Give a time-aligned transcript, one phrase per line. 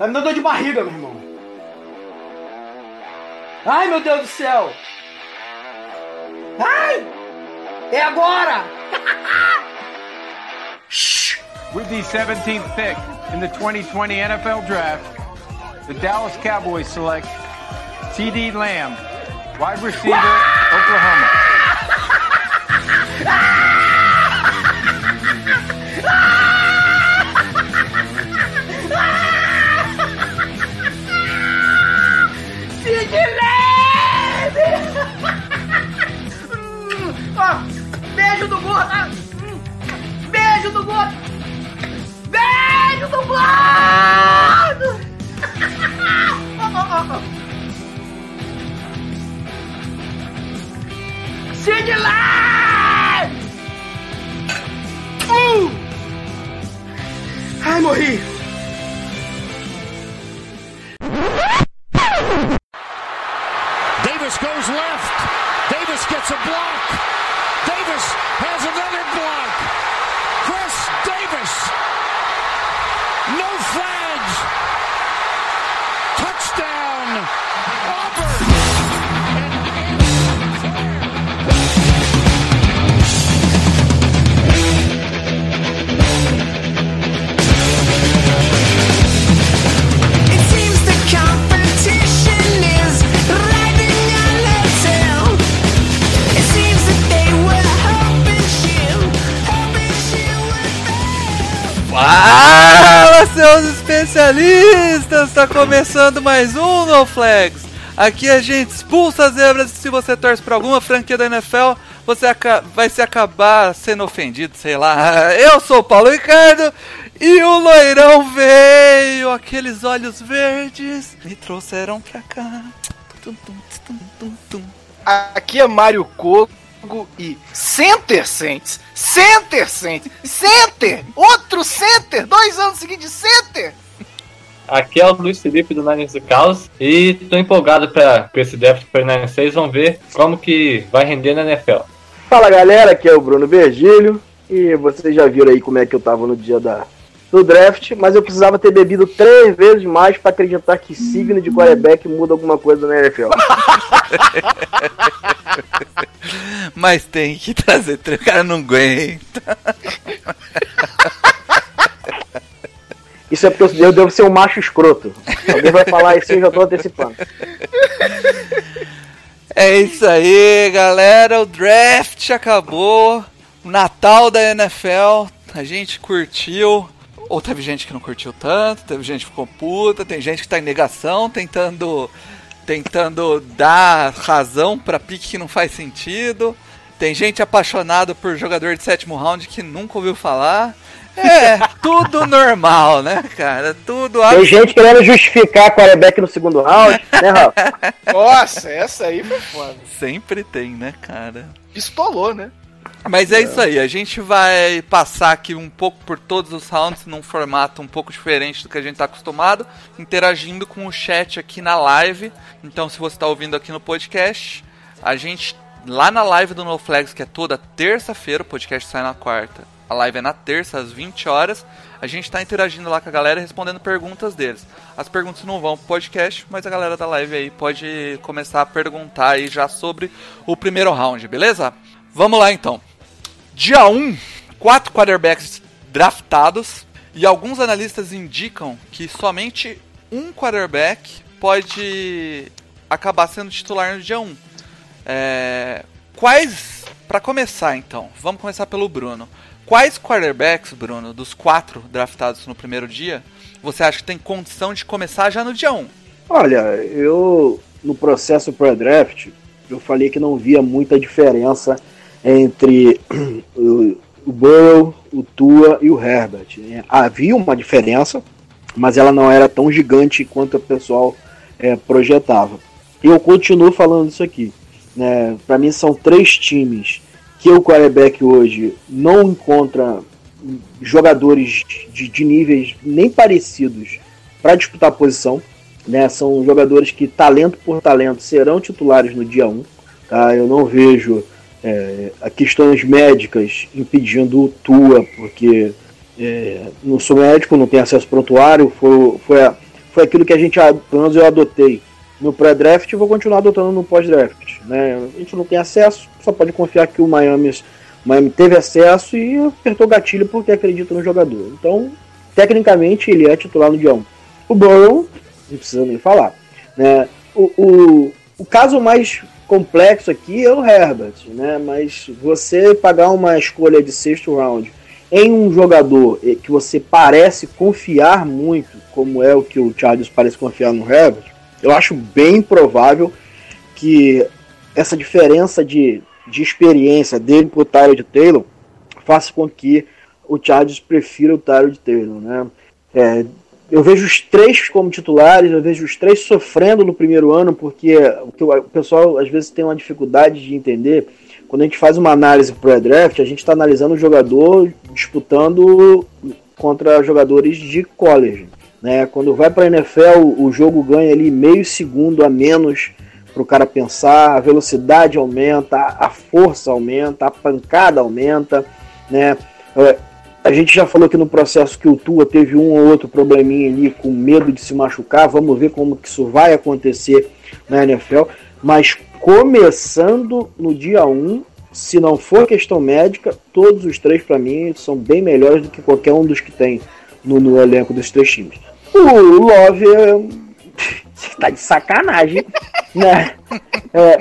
[0.00, 1.14] Tá me dando dor de barriga, meu irmão.
[3.66, 4.72] Ai, meu Deus do céu.
[6.58, 7.06] Ai!
[7.92, 8.64] É agora!
[11.74, 12.96] With the 17th pick
[13.34, 15.04] in the 2020 NFL Draft,
[15.86, 17.28] the Dallas Cowboys select
[18.16, 18.52] T.D.
[18.52, 18.96] Lamb,
[19.60, 21.39] wide receiver, Oklahoma.
[40.30, 41.14] Beijo do gordo!
[42.30, 45.00] Beijo do gordo!
[46.58, 47.20] Ó, ó, ó.
[51.54, 53.34] Sid Leve!
[55.28, 55.70] Uh!
[57.64, 58.29] Ai, morri!
[105.40, 107.62] Está começando mais um No Flags.
[107.96, 111.78] Aqui a gente expulsa as zebras e se você torce para alguma franquia da NFL,
[112.04, 112.26] você
[112.74, 115.32] vai se acabar sendo ofendido, sei lá.
[115.32, 116.70] Eu sou o Paulo Ricardo
[117.18, 122.62] e o loirão veio, aqueles olhos verdes me trouxeram pra cá.
[125.06, 126.50] Aqui é Mário Cogo
[127.18, 133.74] e Center Saints, Center Saints, Center, outro Center, dois anos seguidos de Center.
[134.70, 138.84] Aqui é o Luiz Felipe do Niners do Caos e tô empolgado para esse draft
[138.92, 139.54] para Niners 6.
[139.54, 141.80] Vamos ver como que vai render na NFL.
[142.28, 145.94] Fala galera, aqui é o Bruno Virgílio e vocês já viram aí como é que
[145.94, 146.84] eu tava no dia da,
[147.32, 151.50] do draft, mas eu precisava ter bebido três vezes mais pra acreditar que signo de
[151.50, 153.30] quarterback muda alguma coisa na NFL.
[156.74, 159.42] Mas tem que trazer, tre- o cara não aguenta.
[163.30, 165.14] Isso é porque eu devo ser um macho escroto.
[165.52, 167.14] Alguém vai falar isso e eu já tô antecipando.
[169.54, 171.40] É isso aí, galera.
[171.40, 173.24] O draft acabou.
[173.64, 175.28] Natal da NFL.
[175.54, 176.88] A gente curtiu.
[177.28, 180.48] Ou teve gente que não curtiu tanto, teve gente que ficou puta, tem gente que
[180.48, 182.10] tá em negação, tentando
[182.66, 186.56] tentando dar razão pra pique que não faz sentido.
[186.98, 190.76] Tem gente apaixonada por jogador de sétimo round que nunca ouviu falar.
[191.16, 193.74] É, tudo normal, né, cara?
[193.86, 197.94] Tudo Tem gente querendo justificar quarterback no segundo round, né, Rafa?
[198.12, 199.76] Nossa, essa aí foi foda.
[199.98, 201.48] sempre tem, né, cara?
[201.72, 202.50] Pistolou, né?
[203.08, 207.06] Mas é, isso aí, a gente vai passar aqui um pouco por todos os rounds
[207.06, 209.66] num formato um pouco diferente do que a gente está acostumado,
[209.98, 212.30] interagindo com o chat aqui na live.
[212.62, 214.62] Então, se você está ouvindo aqui no podcast,
[215.02, 215.56] a gente
[215.86, 219.64] lá na live do No Flags, que é toda terça-feira, o podcast sai na quarta.
[219.90, 221.66] A live é na terça, às 20 horas.
[222.00, 224.64] A gente está interagindo lá com a galera respondendo perguntas deles.
[224.96, 228.66] As perguntas não vão pro podcast, mas a galera da live aí pode começar a
[228.66, 230.08] perguntar aí já sobre
[230.46, 231.74] o primeiro round, beleza?
[232.14, 232.80] Vamos lá então.
[233.52, 234.16] Dia 1,
[234.60, 239.76] quatro quarterbacks draftados e alguns analistas indicam que somente
[240.12, 242.46] um quarterback pode
[242.88, 244.36] acabar sendo titular no dia 1.
[245.04, 245.84] É,
[246.14, 249.28] quais, para começar então, vamos começar pelo Bruno.
[249.70, 253.22] Quais quarterbacks, Bruno, dos quatro draftados no primeiro dia,
[253.62, 255.86] você acha que tem condição de começar já no dia 1?
[256.28, 259.28] Olha, eu no processo pré-draft,
[259.70, 261.76] eu falei que não via muita diferença
[262.24, 263.00] entre
[263.54, 263.96] o,
[264.26, 266.58] o Burrow, o Tua e o Herbert.
[266.58, 266.82] né?
[266.88, 268.24] Havia uma diferença,
[268.74, 271.14] mas ela não era tão gigante quanto o pessoal
[271.60, 272.58] é, projetava.
[273.04, 274.52] E eu continuo falando isso aqui.
[274.96, 275.36] Né?
[275.46, 277.00] Para mim são três times
[277.40, 280.00] que o quarterback hoje não encontra
[280.80, 283.98] jogadores de, de níveis nem parecidos
[284.42, 285.42] para disputar a posição.
[285.88, 286.08] Né?
[286.08, 289.64] São jogadores que, talento por talento, serão titulares no dia 1.
[290.08, 290.36] Tá?
[290.36, 291.24] Eu não vejo
[291.64, 295.72] é, questões médicas impedindo o Tua, porque
[296.18, 298.70] é, não sou médico, não tenho acesso prontuário.
[298.78, 299.50] Foi, foi,
[299.92, 300.58] foi aquilo que a gente,
[300.90, 301.80] pelo menos eu adotei
[302.20, 304.60] no pré-draft e vou continuar adotando no pós-draft.
[304.66, 305.10] Né?
[305.14, 307.54] A gente não tem acesso, só pode confiar que o Miami,
[308.04, 311.52] Miami teve acesso e apertou o gatilho porque acredita no jogador.
[311.58, 311.90] Então,
[312.34, 314.04] tecnicamente, ele é titular no dia 1.
[314.48, 315.08] O Burrow,
[315.50, 316.34] não precisa nem falar.
[316.76, 317.08] Né?
[317.34, 321.58] O, o, o caso mais complexo aqui é o Herbert, né?
[321.58, 324.70] mas você pagar uma escolha de sexto round
[325.10, 330.38] em um jogador que você parece confiar muito, como é o que o Chargers parece
[330.38, 331.24] confiar no Herbert,
[331.62, 333.12] eu acho bem provável
[333.74, 334.26] que
[334.74, 338.44] essa diferença de, de experiência dele pro Tyrod Taylor
[339.04, 339.86] faça com que
[340.28, 342.46] o Chargers prefira o Tyrod Taylor, né?
[342.94, 343.24] É,
[343.70, 347.96] eu vejo os três como titulares, eu vejo os três sofrendo no primeiro ano, porque
[348.24, 351.06] o pessoal às vezes tem uma dificuldade de entender.
[351.46, 356.06] Quando a gente faz uma análise pré-draft, a gente está analisando o jogador disputando
[356.56, 358.48] contra jogadores de college.
[358.82, 359.06] Né?
[359.06, 362.92] Quando vai para a NFL, o jogo ganha ali meio segundo a menos
[363.32, 368.64] para o cara pensar, a velocidade aumenta, a força aumenta, a pancada aumenta.
[369.10, 369.36] Né?
[369.76, 369.96] É,
[370.42, 373.70] a gente já falou aqui no processo que o Tua teve um ou outro probleminha
[373.70, 375.28] ali com medo de se machucar.
[375.28, 377.28] Vamos ver como que isso vai acontecer
[377.68, 378.22] na NFL.
[378.62, 384.72] Mas começando no dia 1, se não for questão médica, todos os três para mim
[384.74, 386.80] são bem melhores do que qualquer um dos que tem
[387.24, 388.58] no, no elenco dos três times.
[388.94, 390.20] O Love é...
[391.38, 392.44] tá de sacanagem,
[392.94, 393.34] né?
[393.92, 394.20] É,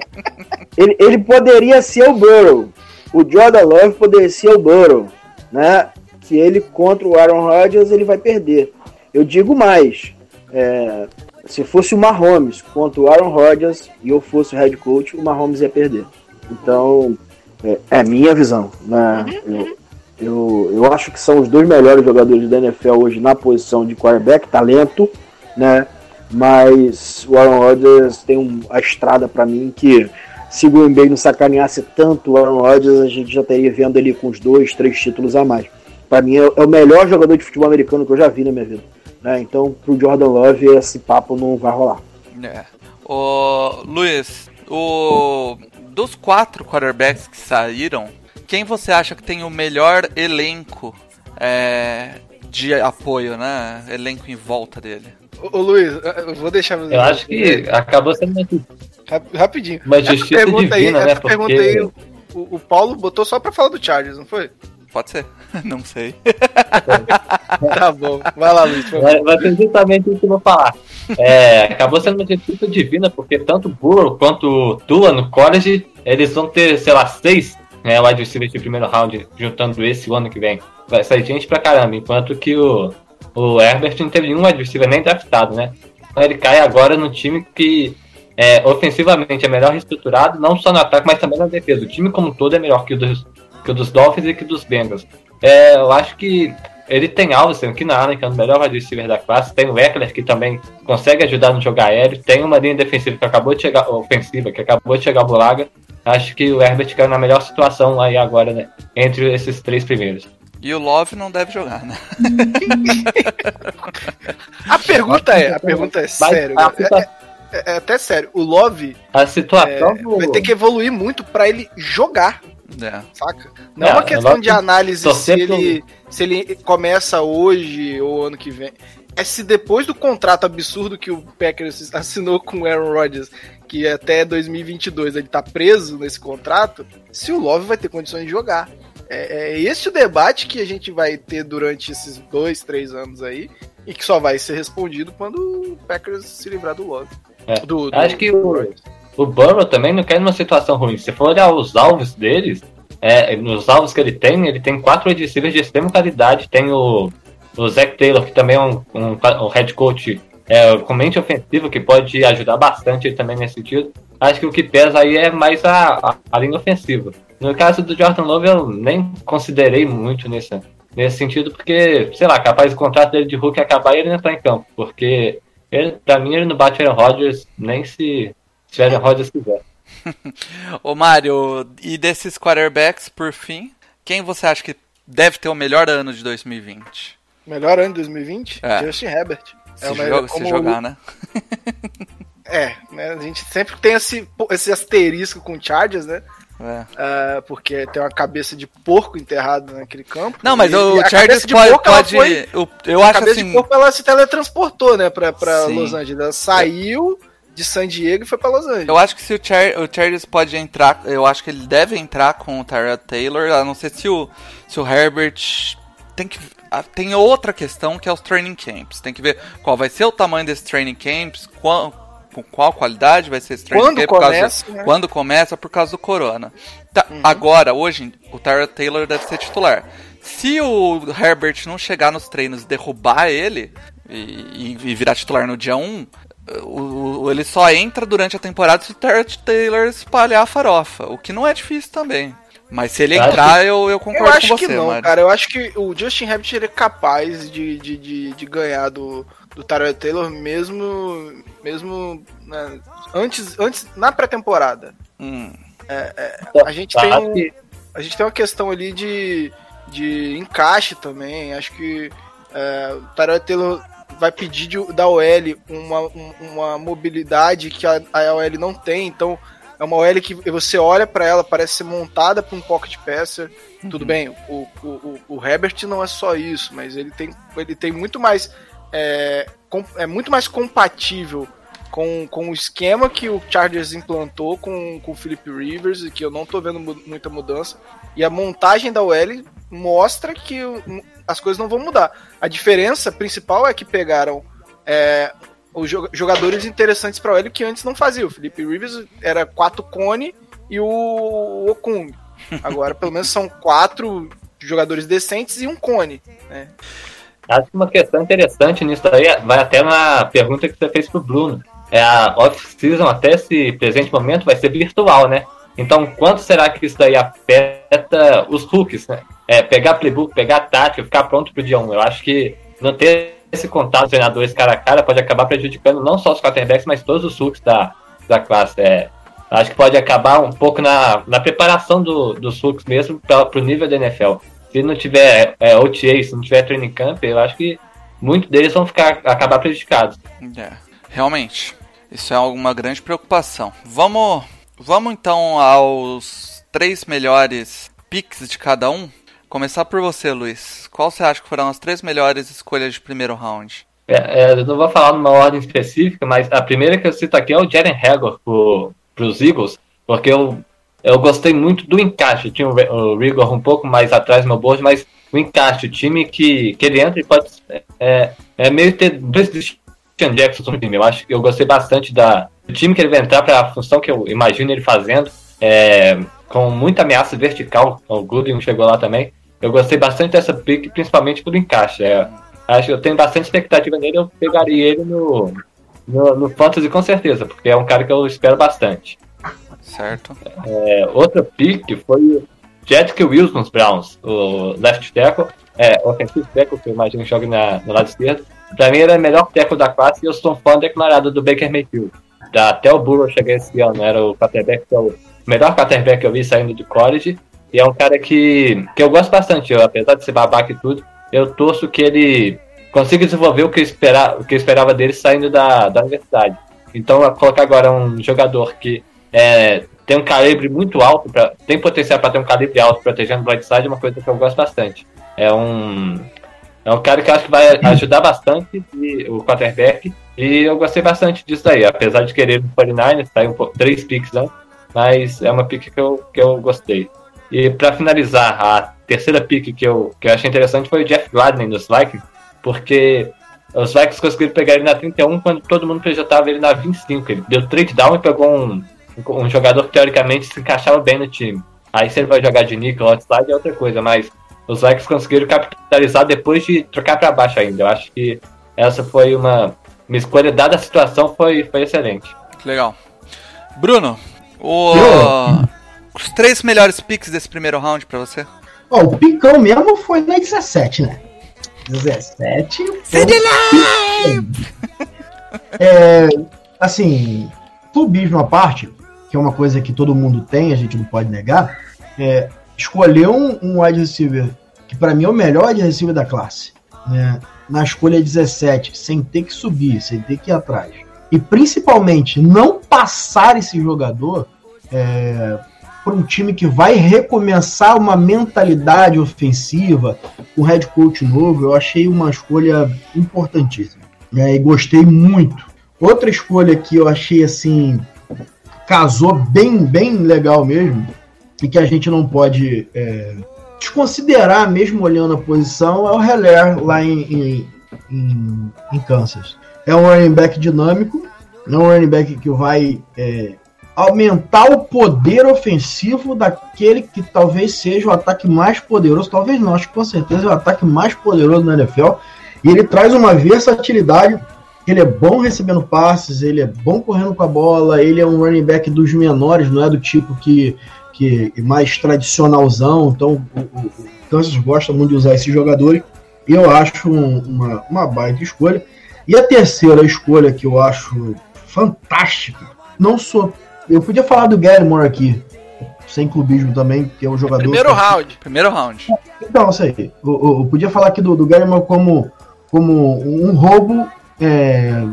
[0.78, 2.70] ele, ele poderia ser o Burrow.
[3.14, 5.08] O Jordan Love poderia ser o Burrow,
[5.52, 5.90] né?
[6.30, 8.72] que ele contra o Aaron Rodgers ele vai perder.
[9.12, 10.14] Eu digo mais,
[10.54, 11.08] é,
[11.44, 15.24] se fosse o Mahomes contra o Aaron Rodgers e eu fosse o head coach, o
[15.24, 16.06] Mahomes ia perder.
[16.52, 17.18] Então,
[17.64, 18.70] é, é minha visão.
[18.86, 19.26] Né?
[19.44, 19.76] Eu,
[20.22, 23.96] eu, eu acho que são os dois melhores jogadores da NFL hoje na posição de
[23.96, 25.10] quarterback, talento,
[25.56, 25.88] né?
[26.32, 30.10] Mas o Aaron Rodgers tem um, a estrada para mim que
[30.50, 33.98] se o Green Bay não sacaneasse tanto o Aaron Rodgers, a gente já teria vendo
[33.98, 35.66] ele com os dois, três títulos a mais.
[36.10, 38.52] Para mim é, é, o melhor jogador de futebol americano que eu já vi na
[38.52, 38.84] minha vida.
[39.22, 39.42] Né?
[39.42, 42.00] Então, pro Jordan Love, esse papo não vai rolar.
[42.44, 42.64] É.
[43.06, 45.58] O Luiz, o
[45.92, 48.08] dos quatro quarterbacks que saíram,
[48.50, 50.94] quem você acha que tem o melhor elenco
[51.40, 52.16] é,
[52.50, 53.86] de apoio, né?
[53.88, 55.06] Elenco em volta dele?
[55.40, 55.94] Ô, ô Luiz,
[56.28, 56.80] eu vou deixar.
[56.80, 58.36] Eu acho que acabou sendo
[59.36, 59.80] rapidinho.
[59.86, 61.12] Uma justiça pergunta divina, aí, né?
[61.12, 61.94] Essa pergunta aí, o,
[62.34, 64.50] o Paulo botou só pra falar do Chargers, não foi?
[64.92, 65.26] Pode ser.
[65.64, 66.16] Não sei.
[67.76, 68.20] tá bom.
[68.36, 68.90] Vai lá, Luiz.
[68.90, 70.76] Vai, vai ser justamente isso que eu vou falar.
[71.18, 75.88] É, acabou sendo uma justiça divina, porque tanto o Burrow quanto o Tua no college,
[76.04, 80.16] eles vão ter, sei lá, seis né, wide receivers de primeiro round, juntando esse o
[80.16, 80.60] ano que vem.
[80.88, 82.94] Vai sair gente pra caramba, enquanto que o,
[83.36, 85.74] o Herbert não teve nenhum wide receiver nem draftado, né?
[86.12, 87.96] Então ele cai agora no time que
[88.36, 91.84] é, ofensivamente é melhor reestruturado, não só no ataque, mas também na defesa.
[91.86, 93.26] O time como um todo é melhor que o dos,
[93.64, 95.06] que o dos Dolphins e que o dos Bengals.
[95.42, 96.54] É, eu acho que
[96.90, 99.70] ele tem alvos, tem o Keenan que é o melhor wide receiver da classe, tem
[99.70, 103.54] o Eckler, que também consegue ajudar no jogo aéreo, tem uma linha defensiva que acabou
[103.54, 105.68] de chegar, ofensiva, que acabou de chegar ao Bulaga.
[106.10, 110.28] Acho que o Herbert caiu na melhor situação aí agora, né, entre esses três primeiros.
[110.62, 111.98] E o Love não deve jogar, né?
[114.68, 116.56] a pergunta é, a pergunta é sério.
[116.60, 117.08] É,
[117.52, 118.30] é, é, até sério.
[118.34, 122.42] O Love a situação é, vai ter que evoluir muito para ele jogar
[122.82, 123.02] é.
[123.14, 123.52] Saca?
[123.76, 128.52] Não é, uma questão de análise se ele, se ele começa hoje ou ano que
[128.52, 128.72] vem.
[129.16, 133.30] É se depois do contrato absurdo que o Packers assinou com o Aaron Rodgers,
[133.70, 138.32] que até 2022 ele tá preso nesse contrato, se o Love vai ter condições de
[138.32, 138.68] jogar.
[139.08, 143.22] É, é esse o debate que a gente vai ter durante esses dois, três anos
[143.22, 143.50] aí,
[143.86, 147.10] e que só vai ser respondido quando o Packers se livrar do Love.
[147.46, 147.60] É.
[147.62, 148.74] Do, do, Acho que o,
[149.16, 150.98] o Burrow também não quer numa situação ruim.
[150.98, 152.64] Se for olhar os alvos deles,
[153.00, 156.50] é, nos alvos que ele tem, ele tem quatro receivers de extrema qualidade.
[156.50, 157.12] Tem o,
[157.56, 161.70] o Zach Taylor, que também é um, um, um head coach é, com mente ofensiva,
[161.70, 163.94] que pode ajudar bastante também nesse sentido.
[164.20, 167.12] Acho que o que pesa aí é mais a, a, a linha ofensiva.
[167.40, 170.60] No caso do Jordan Love, eu nem considerei muito nesse,
[170.94, 174.16] nesse sentido, porque, sei lá, capaz o contrato dele de Hulk acabar e ele não
[174.16, 174.66] entrar em campo.
[174.76, 175.40] Porque,
[175.72, 178.36] ele, pra mim, ele não bate Aaron Rodgers nem se
[178.70, 179.62] se Aaron Rodgers quiser.
[180.84, 183.74] Ô Mário, e desses quarterbacks, por fim,
[184.06, 184.76] quem você acha que
[185.06, 187.18] deve ter o melhor ano de 2020?
[187.46, 188.60] Melhor ano de 2020?
[188.62, 188.86] É.
[188.86, 189.42] Justin Herbert.
[189.80, 190.98] Se, é joga, se jogar, né?
[192.46, 193.12] é, né?
[193.12, 196.22] A gente sempre tem esse, esse asterisco com Chargers, né?
[196.62, 196.86] É.
[197.38, 200.40] é, porque tem uma cabeça de porco enterrada naquele campo.
[200.44, 201.70] Não, mas E o a Chargers pode.
[201.72, 203.48] porco, pode foi- eu eu a acho cabeça assim.
[203.48, 205.76] de porco ela se teletransportou, né, pra, pra Sim.
[205.76, 206.22] Los Angeles.
[206.22, 207.18] Ela saiu
[207.56, 208.90] de San Diego e foi pra Los Angeles.
[208.90, 211.98] Eu acho que se o, Char o Chargers pode entrar, eu acho que ele deve
[211.98, 214.30] entrar com o Tyrod Taylor, a não ser se o,
[214.68, 215.40] se o Herbert
[216.14, 216.38] tem que
[216.94, 219.00] tem outra questão que é os training camps.
[219.02, 223.30] Tem que ver qual vai ser o tamanho desses training camps, qual, com qual qualidade
[223.30, 224.84] vai ser esse training Quando camp, começa, né?
[224.84, 226.54] quando começa por causa do corona.
[226.94, 227.22] Tá, Uhum.
[227.24, 229.84] Agora, hoje, o Tyrod Taylor deve ser titular.
[230.22, 233.74] Se o Herbert não chegar nos treinos e derrubar ele
[234.10, 236.06] e, e virar titular no dia 1,
[236.64, 241.06] o, o- ele só entra durante a temporada se o Tyrod Taylor espalhar a farofa,
[241.06, 242.36] o que não é difícil também.
[242.70, 245.04] Mas se ele Eu entrar, eu, eu Eu concordo acho com você, que não, Mário.
[245.04, 245.22] cara.
[245.22, 249.26] Eu acho que o Justin Herbert ele é capaz de, de, de, de ganhar do,
[249.56, 252.80] do Tyrod Taylor mesmo, mesmo né,
[253.14, 254.94] antes, antes na pré-temporada.
[255.20, 255.52] Hum,
[256.66, 257.54] A gente tem um, que-
[257.94, 259.52] a gente tem uma questão ali de,
[259.88, 261.54] de encaixe também.
[261.56, 262.12] Acho que
[262.54, 263.84] é, o Tyrod Taylor
[264.20, 265.22] vai pedir de- da OL
[265.70, 269.08] uma, um- uma mobilidade que a, a OL não tem.
[269.08, 269.40] Então
[269.80, 273.50] é uma OL que você olha pra ela, parece ser montada para um pocket passer.
[273.90, 277.92] Tudo bem, o, o, o, Herbert não é só isso, mas ele tem, ele tem
[277.92, 278.54] muito mais.
[278.92, 281.48] É, com- é muito mais compatível
[281.92, 286.26] com, com o esquema que o Chargers implantou com, com o Philip Rivers e que
[286.26, 287.80] eu não tô vendo mu- muita mudança.
[288.16, 290.60] E a montagem da OL mostra que
[291.28, 292.12] as coisas não vão mudar.
[292.42, 294.44] A diferença principal é que pegaram
[294.86, 295.32] é,
[295.80, 298.28] os jo- jogadores interessantes para OL que antes não faziam.
[298.28, 300.34] O Philip Rivers era quatro cone
[300.70, 302.14] e o Okung.
[302.64, 306.22] Agora, pelo menos são quatro jogadores decentes e um cone.
[306.50, 306.68] Né?
[307.48, 311.22] Acho que uma questão interessante nisso aí vai até na pergunta que você fez pro
[311.22, 311.64] Bruno.
[311.92, 315.44] É a off-season, até esse presente momento, vai ser virtual, né?
[315.76, 319.22] Então, quanto será que isso daí afeta os rookies, né?
[319.48, 321.94] É, pegar playbook, pegar tática, ficar pronto pro dia 1.
[321.94, 326.04] Eu acho que não ter esse contato dos treinadores cara a cara pode acabar prejudicando
[326.04, 327.94] não só os quarterbacks, mas todos os rookies da,
[328.28, 328.80] da classe.
[328.80, 329.10] É,
[329.50, 333.64] acho que pode acabar um pouco na, na preparação do, dos rookies mesmo para pro
[333.64, 334.36] nível da NFL.
[334.72, 337.80] Se não tiver é, OTA, se não tiver training camp, eu acho que
[338.22, 340.18] muitos deles vão ficar acabar prejudicados.
[340.56, 340.74] é,
[341.10, 341.76] realmente,
[342.12, 343.74] isso é uma grande preocupação.
[343.84, 344.44] Vamos,
[344.78, 349.10] vamos então aos três melhores picks de cada um.
[349.50, 350.88] Começar por você, Luiz.
[350.92, 353.88] Qual você acha que foram as três melhores escolhas de primeiro round?
[354.08, 357.36] É, é, eu não vou falar numa ordem específica, mas a primeira que eu cito
[357.36, 358.40] aqui é o Jaren Hagor
[359.16, 360.64] para os Eagles, porque eu,
[361.04, 362.52] eu gostei muito do encaixe.
[362.52, 366.76] Tinha o, Rigor um pouco mais atrás no board, mas o encaixe, o time que,
[366.76, 367.50] que ele entra e pode.
[368.00, 370.96] É, é meio ter dois Christian Jackson no time.
[370.96, 373.74] Eu acho que eu gostei bastante da, do time que ele vai entrar para a
[373.74, 378.00] função que eu imagino ele fazendo, é, com muita ameaça vertical.
[378.08, 379.34] O Goodwin chegou lá também.
[379.62, 382.04] Eu gostei bastante dessa pick, principalmente pelo encaixe.
[382.04, 382.28] É,
[382.68, 384.18] acho que eu tenho bastante expectativa nele.
[384.18, 385.54] Eu pegaria ele no,
[386.08, 389.18] no, no Fantasy com certeza, porque é um cara que eu espero bastante.
[389.82, 390.36] Certo?
[390.66, 392.48] É, outra pick foi o
[392.86, 395.46] Jedrick Wilson dos Browns, o left tackle,
[395.78, 398.46] é, offensive tackle, que eu imagino que joga na, no lado esquerdo.
[398.76, 401.32] Pra mim, ele é o melhor tackle da classe e eu sou um fã declarado
[401.32, 402.12] do Baker Mayfield.
[402.52, 405.14] Da, até o Burrow chegar esse ano, era o quarterback, que é o
[405.46, 407.38] melhor quarterback que eu vi saindo de college.
[407.72, 410.76] E é um cara que, que eu gosto bastante, eu, apesar de ser babaca e
[410.76, 412.60] tudo, eu torço que ele
[412.92, 416.58] consiga desenvolver o que eu, espera, o que eu esperava dele saindo da, da universidade.
[416.94, 422.20] Então, colocar agora um jogador que é, tem um calibre muito alto, pra, tem potencial
[422.20, 425.06] para ter um calibre alto protegendo o Brightside, é uma coisa que eu gosto bastante.
[425.38, 426.20] É um,
[426.84, 430.78] é um cara que eu acho que vai ajudar bastante e, o quarterback, e eu
[430.78, 434.50] gostei bastante disso aí, apesar de querer o 49ers, tá aí um três picks, né?
[434.96, 437.08] Mas é uma pick que eu, que eu gostei.
[437.52, 441.30] E para finalizar, a terceira pick que eu, que eu achei interessante foi o Jeff
[441.32, 442.26] Gladney dos Vikings,
[442.62, 443.30] porque
[443.74, 447.32] os Vikings conseguiram pegar ele na 31 quando todo mundo projetava ele na 25.
[447.32, 448.84] Ele deu trade down e pegou um,
[449.30, 451.62] um jogador que teoricamente se encaixava bem no time.
[451.92, 454.32] Aí se ele vai jogar de nickel outside é outra coisa, mas
[454.68, 457.84] os Vikings conseguiram capitalizar depois de trocar para baixo ainda.
[457.84, 458.40] Eu acho que
[458.78, 459.76] essa foi uma,
[460.08, 462.30] uma escolha, dada a situação, foi, foi excelente.
[462.64, 462.94] Legal.
[463.78, 464.20] Bruno,
[464.60, 464.94] o-
[466.20, 468.46] os três melhores picks desse primeiro round pra você?
[468.90, 471.20] Ó, o picão mesmo foi na 17, né?
[471.90, 472.84] 17.
[475.80, 476.30] É,
[476.80, 477.50] assim,
[477.92, 478.88] clubismo à parte,
[479.32, 481.76] que é uma coisa que todo mundo tem, a gente não pode negar,
[482.20, 484.48] é, escolher um, um wide receiver
[484.88, 486.74] que para mim é o melhor wide receiver da classe,
[487.08, 487.40] né?
[487.70, 490.92] Na escolha 17, sem ter que subir, sem ter que ir atrás.
[491.32, 494.48] E principalmente não passar esse jogador,
[494.92, 495.60] é,
[496.04, 500.18] para um time que vai recomeçar uma mentalidade ofensiva,
[500.58, 504.04] um head coach novo, eu achei uma escolha importantíssima.
[504.32, 505.66] Né, e gostei muito.
[506.00, 508.00] Outra escolha que eu achei assim
[508.88, 511.06] casou bem, bem legal mesmo,
[511.62, 513.36] e que a gente não pode é,
[513.80, 517.68] desconsiderar, mesmo olhando a posição, é o Heller lá em, em,
[518.10, 519.58] em, em Kansas.
[519.86, 521.28] É um running back dinâmico,
[521.68, 523.54] é um running back que vai é,
[524.00, 529.90] aumentar o poder ofensivo daquele que talvez seja o ataque mais poderoso, talvez não, acho
[529.90, 532.12] que com certeza é o ataque mais poderoso na NFL.
[532.64, 534.40] E ele traz uma versatilidade.
[534.88, 538.38] Ele é bom recebendo passes, ele é bom correndo com a bola, ele é um
[538.38, 540.78] running back dos menores, não é do tipo que,
[541.14, 543.14] que mais tradicionalzão.
[543.14, 543.92] Então o, o, o
[544.32, 546.02] Kansas gosta muito de usar esses jogadores.
[546.48, 548.84] Eu acho um, uma, uma baita escolha.
[549.28, 551.36] E a terceira escolha que eu acho
[551.68, 552.66] fantástica,
[552.98, 553.54] não sou
[553.90, 555.42] eu podia falar do Gallimore aqui,
[556.08, 557.64] sem clubismo também, que é um jogador.
[557.64, 559.08] Primeiro round, primeiro round.
[559.42, 560.12] Então, aí.
[560.24, 562.32] Eu, eu, eu podia falar aqui do, do Gallimore como,
[562.72, 564.08] como um roubo
[564.40, 565.04] é,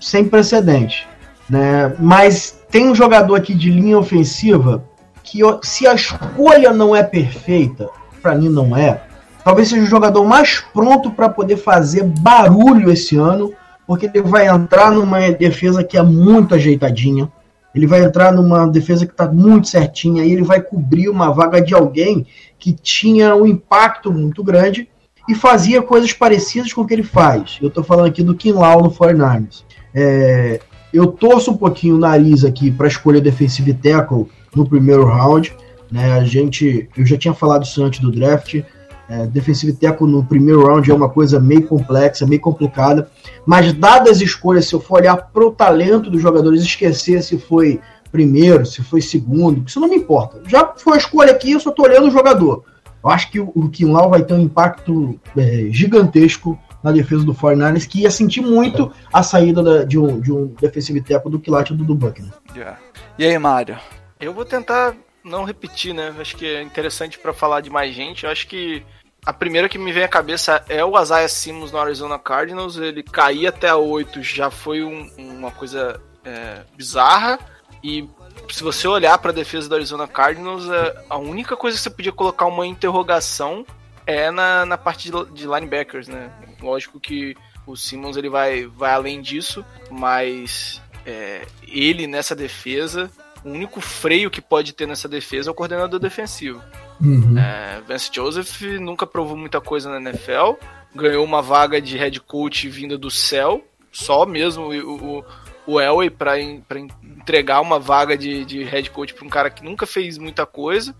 [0.00, 1.06] sem precedente.
[1.48, 1.94] Né?
[1.98, 4.82] Mas tem um jogador aqui de linha ofensiva
[5.22, 7.88] que, se a escolha não é perfeita,
[8.22, 9.02] para mim não é,
[9.44, 13.52] talvez seja o jogador mais pronto para poder fazer barulho esse ano,
[13.86, 17.30] porque ele vai entrar numa defesa que é muito ajeitadinha
[17.76, 21.60] ele vai entrar numa defesa que está muito certinha e ele vai cobrir uma vaga
[21.60, 22.26] de alguém
[22.58, 24.88] que tinha um impacto muito grande
[25.28, 27.58] e fazia coisas parecidas com o que ele faz.
[27.60, 29.62] Eu estou falando aqui do Kinlaw no 49ers.
[29.94, 30.58] É,
[30.90, 35.54] eu torço um pouquinho o nariz aqui para a escolha defensive tackle no primeiro round.
[35.92, 36.14] Né?
[36.14, 38.62] A gente, eu já tinha falado isso antes do draft.
[39.08, 43.08] É, defensive tackle no primeiro round é uma coisa meio complexa, meio complicada.
[43.44, 47.80] Mas dadas as escolhas, se eu for olhar pro talento dos jogadores, esquecer se foi
[48.10, 50.40] primeiro, se foi segundo, isso não me importa.
[50.46, 52.64] Já foi a escolha aqui, eu só tô olhando o jogador.
[53.02, 57.34] Eu acho que o, o Kinlaw vai ter um impacto é, gigantesco na defesa do
[57.34, 61.38] 49ers, que ia sentir muito a saída da, de, um, de um defensive tackle do
[61.38, 62.32] Kilat do, do Buckner.
[62.54, 62.78] Yeah.
[63.18, 63.76] E aí, Mário?
[64.18, 66.14] Eu vou tentar não repetir, né?
[66.18, 68.24] Acho que é interessante para falar de mais gente.
[68.24, 68.82] Eu acho que
[69.26, 72.76] a primeira que me vem à cabeça é o Isaiah Simmons no Arizona Cardinals.
[72.76, 77.36] Ele cair até a 8 já foi um, uma coisa é, bizarra.
[77.82, 78.08] E
[78.48, 81.90] se você olhar para a defesa do Arizona Cardinals, é, a única coisa que você
[81.90, 83.66] podia colocar uma interrogação
[84.06, 86.30] é na, na parte de, de linebackers, né?
[86.62, 87.36] Lógico que
[87.66, 93.10] o Simmons ele vai, vai além disso, mas é, ele nessa defesa
[93.46, 96.60] o único freio que pode ter nessa defesa é o coordenador defensivo.
[97.00, 97.38] Uhum.
[97.38, 100.54] É, Vance Joseph nunca provou muita coisa na NFL,
[100.92, 105.24] ganhou uma vaga de head coach vinda do céu, só mesmo o, o,
[105.64, 109.86] o Elway para entregar uma vaga de, de head coach para um cara que nunca
[109.86, 110.92] fez muita coisa.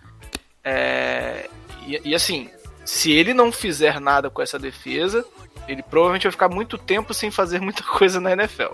[0.62, 1.50] É,
[1.84, 2.48] e, e assim,
[2.84, 5.24] se ele não fizer nada com essa defesa,
[5.66, 8.72] ele provavelmente vai ficar muito tempo sem fazer muita coisa na NFL.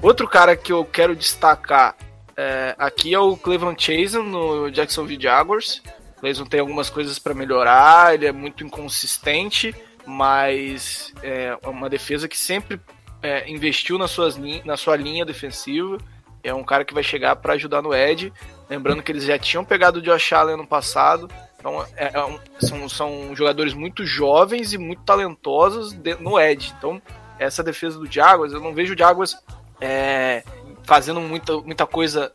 [0.00, 1.96] Outro cara que eu quero destacar
[2.36, 5.82] é, aqui é o Cleveland Chasen no Jacksonville Jaguars.
[6.16, 9.74] O Cleveland tem algumas coisas para melhorar, ele é muito inconsistente,
[10.06, 12.80] mas é uma defesa que sempre
[13.22, 15.98] é, investiu nas suas na sua linha defensiva.
[16.44, 18.32] É um cara que vai chegar para ajudar no Ed.
[18.68, 21.28] Lembrando que eles já tinham pegado o Josh Allen no passado.
[21.56, 26.74] Então, é, é um, são, são jogadores muito jovens e muito talentosos de, no Ed.
[26.76, 27.00] Então,
[27.38, 29.36] essa defesa do Jaguars, eu não vejo o Jaguars
[29.80, 30.42] é,
[30.84, 32.32] fazendo muita, muita coisa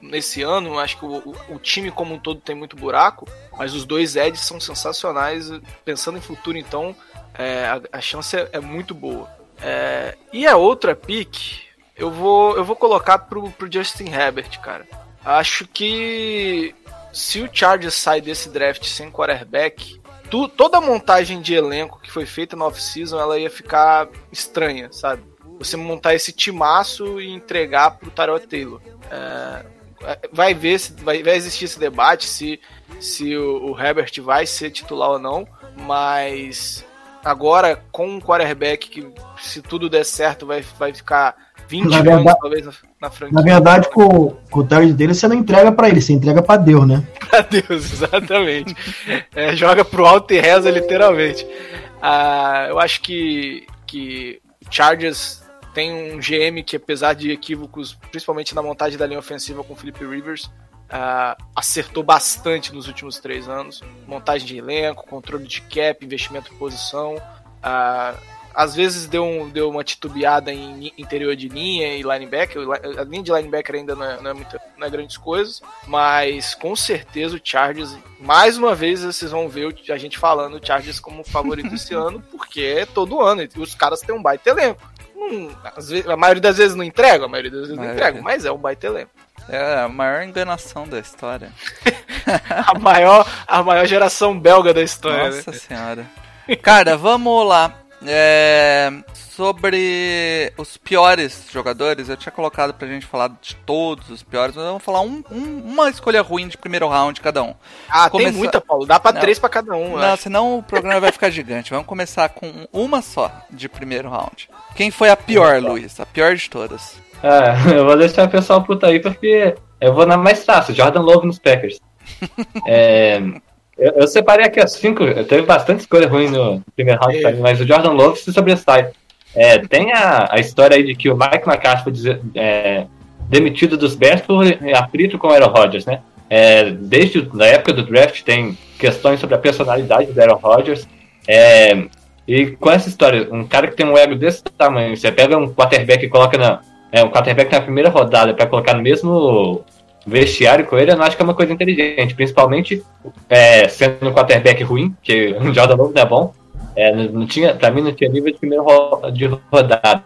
[0.00, 0.78] nesse ano.
[0.78, 4.40] Acho que o, o, time como um todo tem muito buraco, mas os dois Eds
[4.40, 5.50] são sensacionais.
[5.84, 6.94] Pensando em futuro, então,
[7.34, 9.28] é, a, a, chance é, é muito boa.
[9.60, 11.62] É, e a outra pick,
[11.96, 14.86] eu vou, eu vou colocar pro, pro Justin Herbert, cara.
[15.24, 16.74] Acho que
[17.12, 22.10] se o Chargers sai desse draft sem quarterback, tu, toda a montagem de elenco que
[22.10, 25.22] foi feita no off-season, ela ia ficar estranha, sabe?
[25.64, 28.80] Você montar esse timaço e entregar pro Tarot Taylor.
[29.10, 29.64] É,
[30.32, 32.60] vai ver se vai, vai, existir esse debate se,
[32.98, 35.46] se o, o, Herbert vai ser titular ou não,
[35.76, 36.84] mas
[37.24, 39.06] agora com um quarterback que
[39.40, 41.36] se tudo der certo vai, vai ficar
[41.68, 43.36] 20 na verdade, anos talvez na, na franquia.
[43.36, 46.60] Na verdade, com, com o target dele você não entrega para ele, você entrega para
[46.60, 47.06] Deus, né?
[47.32, 48.76] Para Deus, exatamente.
[49.34, 51.46] é, joga pro alto e reza literalmente.
[52.02, 55.41] Ah, eu acho que que Chargers
[55.74, 59.76] tem um GM que, apesar de equívocos, principalmente na montagem da linha ofensiva com o
[59.76, 63.82] Felipe Rivers, uh, acertou bastante nos últimos três anos.
[64.06, 67.16] Montagem de elenco, controle de cap, investimento em posição.
[67.16, 72.62] Uh, às vezes deu, um, deu uma titubeada em interior de linha e linebacker.
[72.98, 76.54] A linha de linebacker ainda não é, não é, muita, não é grandes coisas, mas
[76.54, 81.00] com certeza o Chargers, mais uma vez, vocês vão ver a gente falando o Chargers
[81.00, 84.91] como favorito esse ano, porque é todo ano, e os caras têm um baita elenco.
[85.30, 87.92] Hum, vezes, a maioria das vezes não entrega, a maioria das vezes não é.
[87.92, 89.10] entrega, mas é um baita elenco.
[89.48, 91.50] É a maior enganação da história.
[92.66, 95.30] a, maior, a maior geração belga da história.
[95.30, 95.56] Nossa né?
[95.56, 96.06] senhora.
[96.60, 97.74] Cara, vamos lá.
[98.04, 98.90] É,
[99.36, 104.64] sobre os piores jogadores, eu tinha colocado pra gente falar de todos os piores, mas
[104.64, 107.54] vamos falar um, um, uma escolha ruim de primeiro round cada um.
[107.88, 108.30] Ah, Começa...
[108.30, 108.86] tem muita, Paulo.
[108.86, 109.96] Dá pra não, três pra cada um.
[109.96, 110.24] Não, acho.
[110.24, 111.70] senão o programa vai ficar gigante.
[111.70, 114.50] Vamos começar com uma só de primeiro round.
[114.74, 115.98] Quem foi a pior, Luiz?
[115.98, 117.00] A pior de todas?
[117.22, 121.00] É, eu vou deixar o pessoal puta aí porque eu vou na mais fácil, Jordan
[121.00, 121.80] Love nos Packers.
[122.66, 123.18] é,
[123.78, 127.32] eu, eu, separei aqui as cinco, teve bastante escolha ruim no primeiro round, é.
[127.36, 128.92] mas o Jordan Love se sobressai.
[129.34, 132.86] É, tem a, a história aí de que o Mike McCarthy foi é,
[133.28, 136.00] demitido dos Bears por atrito com o Aaron Rodgers, né?
[136.28, 140.86] É, desde a época do draft tem questões sobre a personalidade do Aaron Rodgers.
[141.28, 141.86] É,
[142.26, 145.52] e com essa história, um cara que tem um ego desse tamanho, você pega um
[145.52, 149.64] quarterback e coloca na, é, um quarterback na primeira rodada para colocar no mesmo
[150.06, 152.82] vestiário com ele, eu não acho que é uma coisa inteligente, principalmente
[153.28, 156.34] é, sendo um quarterback ruim, que o Jordan Love não é bom,
[156.76, 158.64] é, não, tinha, pra mim não tinha nível de primeira
[159.12, 160.04] de rodada.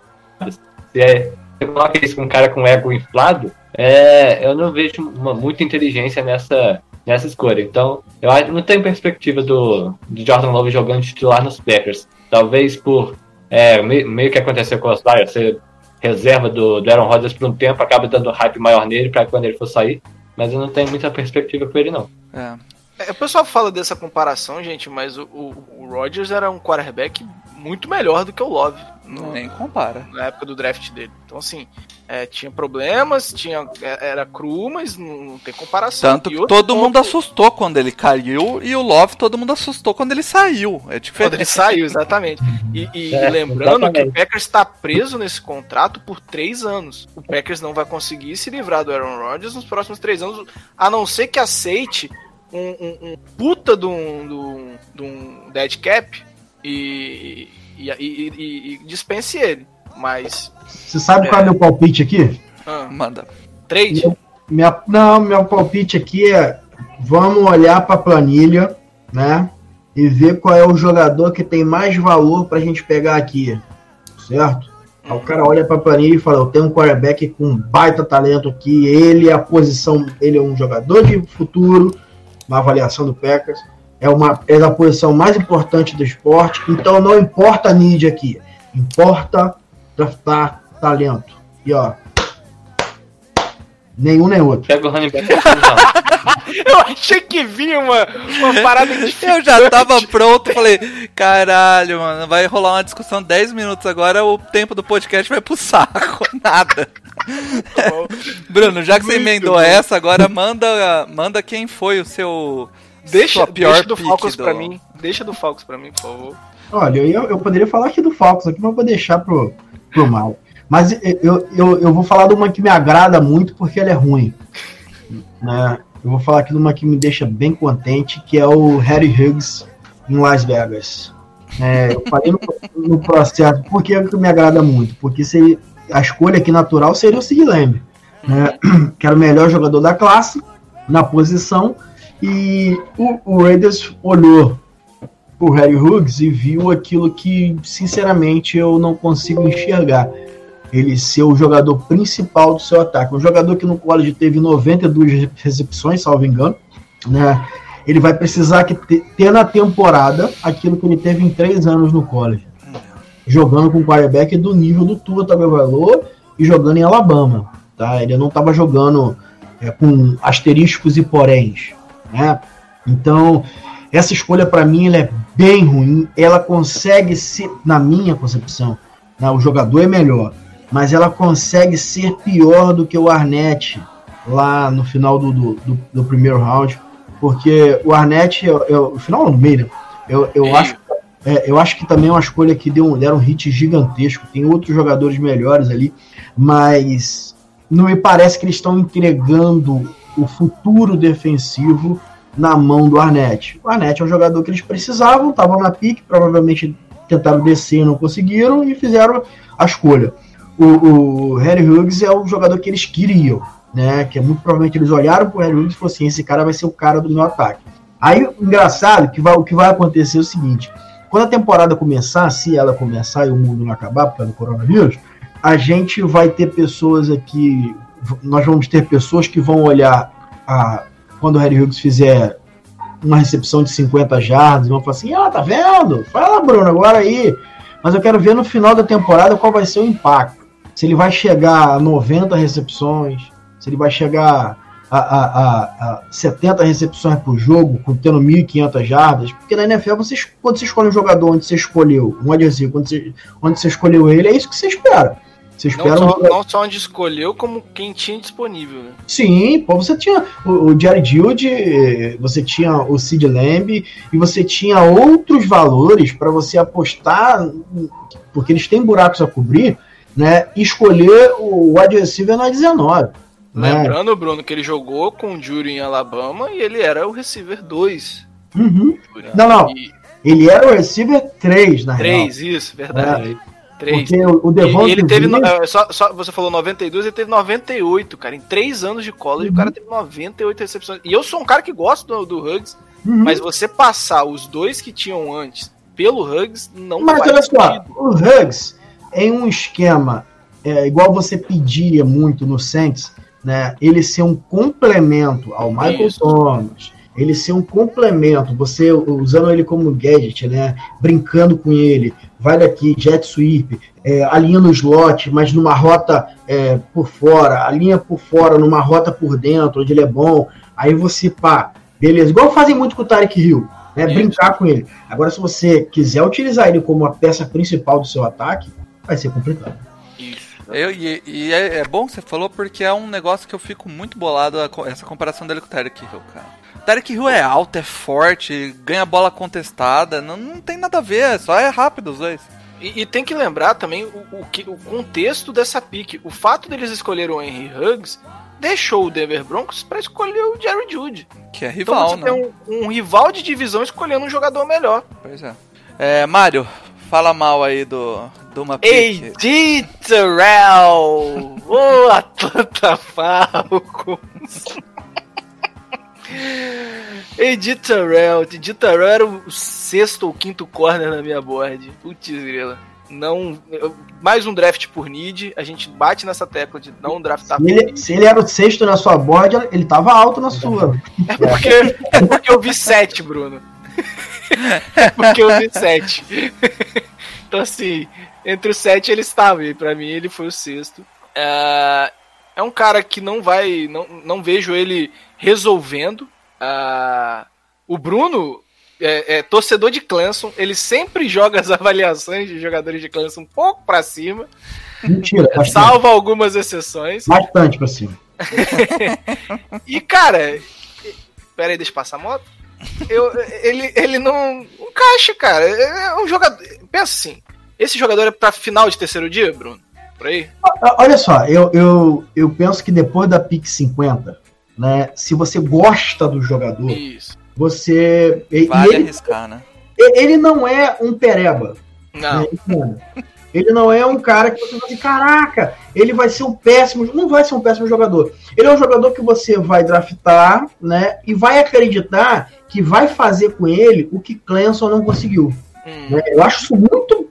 [0.92, 5.02] Se é, você coloca isso com um cara com ego inflado, é, eu não vejo
[5.02, 7.62] uma, muita inteligência nessa, nessa escolha.
[7.62, 12.09] Então, eu não tenho perspectiva do, do Jordan Love jogando titular nos Packers.
[12.31, 13.14] Talvez por
[13.50, 15.59] é, meio, meio que aconteceu com os Lions, você
[16.00, 19.44] reserva do, do Aaron Rodgers por um tempo, acaba dando hype maior nele para quando
[19.44, 20.00] ele for sair,
[20.37, 22.09] mas eu não tenho muita perspectiva com ele não.
[22.33, 22.55] É.
[22.98, 27.26] É, o pessoal fala dessa comparação, gente, mas o, o, o Rodgers era um quarterback
[27.56, 28.80] muito melhor do que o Love.
[29.04, 30.06] No, Nem compara.
[30.12, 31.12] Na época do draft dele.
[31.24, 31.66] Então, assim,
[32.09, 36.12] é, tinha problemas, tinha, é, era cru, mas não, tem comparação.
[36.12, 36.76] Tanto que todo ponto...
[36.76, 40.82] mundo assustou quando ele caiu e o Love todo mundo assustou quando ele saiu.
[40.88, 41.30] É diferente.
[41.30, 42.42] Quando ele saiu, exatamente.
[42.74, 44.02] E, e é, lembrando exatamente.
[44.02, 47.09] que o Packers está preso nesse contrato por três anos.
[47.14, 50.90] O Packers não vai conseguir se livrar do Aaron Rodgers nos próximos três anos, a
[50.90, 52.11] não ser que aceite
[52.52, 56.22] um, um, um puta de um, de um dead cap
[56.62, 59.66] e, e, e, e, dispense ele.
[59.96, 60.52] Mas.
[60.66, 61.30] Você sabe é...
[61.30, 62.40] qual é o meu palpite aqui?
[62.66, 63.26] Ah, Manda.
[63.68, 64.02] Trade?
[64.02, 64.16] Minha,
[64.48, 66.61] minha, não, meu palpite aqui é:
[67.00, 68.76] vamos olhar para a planilha,
[69.12, 69.50] né?
[69.94, 73.59] E ver qual é o jogador que tem mais valor para a gente pegar aqui,
[74.28, 74.70] certo?
[75.02, 78.04] Aí o cara olha para a planilha e fala: Eu tenho um quarterback com baita
[78.04, 78.87] talento aqui.
[78.87, 81.96] Ele é a posição, ele é um jogador de futuro
[82.48, 83.61] na avaliação do Packers.
[84.00, 88.38] É, uma, é da posição mais importante do esporte, então não importa a need aqui,
[88.74, 89.54] importa
[89.96, 91.35] draftar talento.
[91.64, 91.94] E ó,
[93.96, 94.66] nenhum nem outro.
[94.66, 95.26] Pega o running back.
[96.46, 98.06] Eu achei que vinha uma,
[98.38, 100.78] uma parada Eu já tava pronto, falei,
[101.14, 105.56] caralho, mano, vai rolar uma discussão 10 minutos agora, o tempo do podcast vai pro
[105.56, 106.88] saco, nada.
[108.48, 109.61] Bruno, já que Muito você emendou bom.
[109.61, 112.68] essa, agora manda, manda quem foi o seu.
[113.11, 114.44] Deixa, pior deixa do Falcons do...
[114.44, 114.81] pra mim.
[115.00, 116.37] Deixa do Falcons pra mim, por favor.
[116.72, 119.52] Olha, eu, eu poderia falar aqui do Falcons aqui, mas vou deixar pro,
[119.92, 120.37] pro mal.
[120.68, 123.94] Mas eu, eu, eu vou falar de uma que me agrada muito porque ela é
[123.94, 124.35] ruim.
[125.40, 125.79] Né?
[126.02, 129.09] Eu vou falar aqui de uma que me deixa bem contente, que é o Harry
[129.09, 129.66] Hughes
[130.09, 131.14] em Las Vegas.
[131.61, 132.40] É, eu falei no,
[132.76, 135.59] no processo, porque é que me agrada muito, porque se
[135.90, 137.83] a escolha aqui natural seria o Sid Lamb,
[138.27, 138.59] né?
[138.99, 140.42] que era o melhor jogador da classe,
[140.88, 141.77] na posição,
[142.22, 144.59] e o, o Raiders olhou
[145.38, 150.09] o Harry Hughes e viu aquilo que, sinceramente, eu não consigo enxergar.
[150.72, 153.14] Ele ser o jogador principal do seu ataque.
[153.14, 156.57] Um jogador que no college teve 92 recepções, salvo engano,
[157.07, 157.46] né?
[157.87, 162.03] Ele vai precisar que ter na temporada aquilo que ele teve em três anos no
[162.03, 162.46] college
[163.26, 166.02] jogando com o quarterback do nível do Tua Tagovailoa
[166.38, 168.02] e jogando em Alabama, tá?
[168.02, 169.16] Ele não estava jogando
[169.60, 171.72] é, com asteriscos e poréns,
[172.12, 172.38] né?
[172.86, 173.42] Então,
[173.92, 176.08] essa escolha para mim ela é bem ruim.
[176.16, 178.78] Ela consegue ser, na minha concepção,
[179.18, 180.32] né, o jogador é melhor,
[180.70, 183.80] mas ela consegue ser pior do que o Arnett
[184.26, 186.78] lá no final do, do, do, do primeiro round,
[187.20, 189.70] porque o Arnett, eu, final do meio,
[190.08, 190.76] eu, eu acho
[191.26, 194.28] é, eu acho que também é uma escolha que deu, deram um hit gigantesco.
[194.32, 195.92] Tem outros jogadores melhores ali,
[196.38, 197.34] mas
[197.68, 202.00] não me parece que eles estão entregando o futuro defensivo
[202.38, 203.60] na mão do Arnett.
[203.64, 206.76] O Arnett é um jogador que eles precisavam, estavam na pique, provavelmente
[207.08, 209.22] tentaram descer não conseguiram e fizeram
[209.58, 210.14] a escolha.
[210.56, 213.42] O, o Harry Hughes é o jogador que eles queriam,
[213.74, 214.04] né?
[214.04, 216.52] Que é muito provavelmente eles olharam pro Harry Hughes e falaram assim: esse cara vai
[216.52, 217.60] ser o cara do meu ataque.
[218.00, 220.70] Aí, o engraçado, que vai, o que vai acontecer é o seguinte:
[221.16, 224.37] quando a temporada começar, se ela começar e o mundo não acabar por causa do
[224.37, 224.98] coronavírus,
[225.42, 227.74] a gente vai ter pessoas aqui,
[228.22, 230.12] nós vamos ter pessoas que vão olhar
[230.46, 230.85] a,
[231.18, 232.38] quando o Harry Hughes fizer
[233.02, 236.05] uma recepção de 50 jardas, vão falar assim: ah, tá vendo?
[236.05, 237.35] Fala, Bruno, agora aí.
[237.83, 240.44] Mas eu quero ver no final da temporada qual vai ser o impacto.
[240.74, 243.22] Se ele vai chegar a 90 recepções,
[243.59, 244.59] se ele vai chegar
[244.90, 250.14] a, a, a, a 70 recepções por jogo, tendo 1.500 jardas, porque na NFL, você,
[250.40, 254.09] quando você escolhe um jogador onde você escolheu, um adesivo, quando você, onde você escolheu
[254.09, 255.18] ele, é isso que você espera.
[255.57, 258.90] Você espera não, um só, não só onde escolheu, como quem tinha disponível, né?
[259.07, 264.44] Sim, pô, você tinha o, o Jared eh, você tinha o Sid Lamb e você
[264.44, 267.49] tinha outros valores para você apostar,
[268.35, 269.79] porque eles têm buracos a cobrir,
[270.14, 270.49] né?
[270.55, 273.09] E escolher o wide receiver na 19.
[273.56, 273.72] Né?
[273.72, 277.62] Lembrando, Bruno, que ele jogou com o Jury em Alabama e ele era o receiver
[277.62, 278.26] 2.
[278.54, 278.98] Uhum.
[279.34, 279.70] Não, não.
[279.70, 279.92] E
[280.24, 282.20] Ele era o receiver 3, na real.
[282.26, 283.38] 3, isso, verdade.
[283.78, 283.96] 3.
[284.10, 285.26] Porque o, o Devonta E ele teve.
[285.26, 288.34] Smith- é, só, só- você falou 92, ele teve 98, cara.
[288.34, 291.00] Em 3 anos de college, o cara teve 98 recepções.
[291.04, 293.22] E eu sou um cara que gosta do, do Huggs, Uhum.
[293.24, 298.08] mas você passar os dois que tinham antes pelo Huggs, não Mas olha só, o
[298.08, 298.74] Huggs
[299.12, 300.26] em um esquema
[300.64, 303.12] é, igual você pedia muito no Saints,
[303.46, 303.76] né?
[303.80, 306.18] Ele ser um complemento ao Michael Isso.
[306.18, 310.74] Thomas, ele ser um complemento, você usando ele como gadget, né?
[311.00, 316.80] Brincando com ele, vai daqui, jet sweep, é, alinha no slot, mas numa rota é,
[316.92, 320.48] por fora, alinha por fora, numa rota por dentro, onde ele é bom.
[320.76, 322.30] Aí você, pá, beleza.
[322.30, 324.06] Igual fazem muito com o Tarek Hill, né?
[324.09, 324.87] Brincar com ele.
[325.09, 328.68] Agora, se você quiser utilizar ele como a peça principal do seu ataque,
[329.06, 329.76] vai ser complicado.
[330.68, 333.59] Eu, e e é, é bom que você falou porque é um negócio que eu
[333.59, 336.46] fico muito bolado essa comparação dele com o Tarek Hill, cara.
[336.85, 341.38] Tarek Hill é alto, é forte, ganha bola contestada, não, não tem nada a ver,
[341.40, 342.40] só é rápido os dois.
[342.81, 346.20] E, e tem que lembrar também o, o, que, o contexto dessa pique.
[346.22, 348.18] O fato deles escolherem o Henry Huggs
[348.61, 351.29] deixou o Denver Broncos para escolher o Jerry Judy.
[351.52, 352.22] Que é Então rival, você né?
[352.24, 355.05] tem um, um rival de divisão escolhendo um jogador melhor.
[355.22, 355.55] Pois é.
[355.98, 356.66] É, Mário,
[357.08, 358.20] fala mal aí do,
[358.54, 358.74] do uma.
[358.74, 361.56] AD Terrell!
[361.66, 364.64] Ô Atlanta Falcons!
[367.38, 368.46] AD Terrell.
[369.08, 371.92] Era o sexto ou quinto corner na minha board.
[372.02, 372.78] Putz, grila.
[373.08, 375.52] Não, eu- mais um draft por need.
[375.56, 378.84] A gente bate nessa tecla de não draftar Se ele, se ele era o sexto
[378.84, 381.00] na sua board, ele tava alto na sua.
[381.28, 383.62] É porque, é porque eu vi sete, Bruno.
[384.96, 386.24] É porque eu vi sete.
[387.48, 388.09] Então, assim,
[388.44, 391.06] entre os sete ele estava, e pra mim ele foi o sexto.
[391.32, 392.12] É,
[392.56, 393.87] é um cara que não vai.
[393.88, 396.28] Não, não vejo ele resolvendo.
[396.61, 397.46] Ah,
[397.87, 398.64] o Bruno
[399.00, 403.46] é, é torcedor de Clemson, ele sempre joga as avaliações de jogadores de Clemson um
[403.46, 404.48] pouco pra cima,
[405.02, 407.26] Mentira, salvo algumas exceções.
[407.26, 408.18] bastante pra cima.
[409.87, 410.59] E, cara,
[411.54, 412.55] pera aí, deixa eu passar a moto.
[413.08, 415.64] Eu, ele, ele não encaixa, cara.
[415.64, 416.58] É um jogador.
[416.90, 417.42] Pensa assim:
[417.78, 419.80] esse jogador é pra final de terceiro dia, Bruno?
[420.18, 420.48] Por aí?
[420.98, 424.40] Olha só, eu, eu, eu penso que depois da pick 50,
[424.78, 425.10] né?
[425.14, 427.36] Se você gosta do jogador, Isso.
[427.54, 428.46] você.
[428.68, 429.62] Vale ele, arriscar, né?
[429.98, 431.76] ele não é um pereba.
[432.14, 432.48] Não.
[432.66, 432.96] né?
[433.56, 437.10] Ele não é um cara que você fala assim, caraca, ele vai ser um péssimo.
[437.14, 438.32] Não vai ser um péssimo jogador.
[438.54, 441.18] Ele é um jogador que você vai draftar, né?
[441.26, 445.54] E vai acreditar que vai fazer com ele o que Clemson não conseguiu.
[445.86, 446.10] Hum.
[446.10, 446.22] né?
[446.26, 447.28] Eu acho isso muito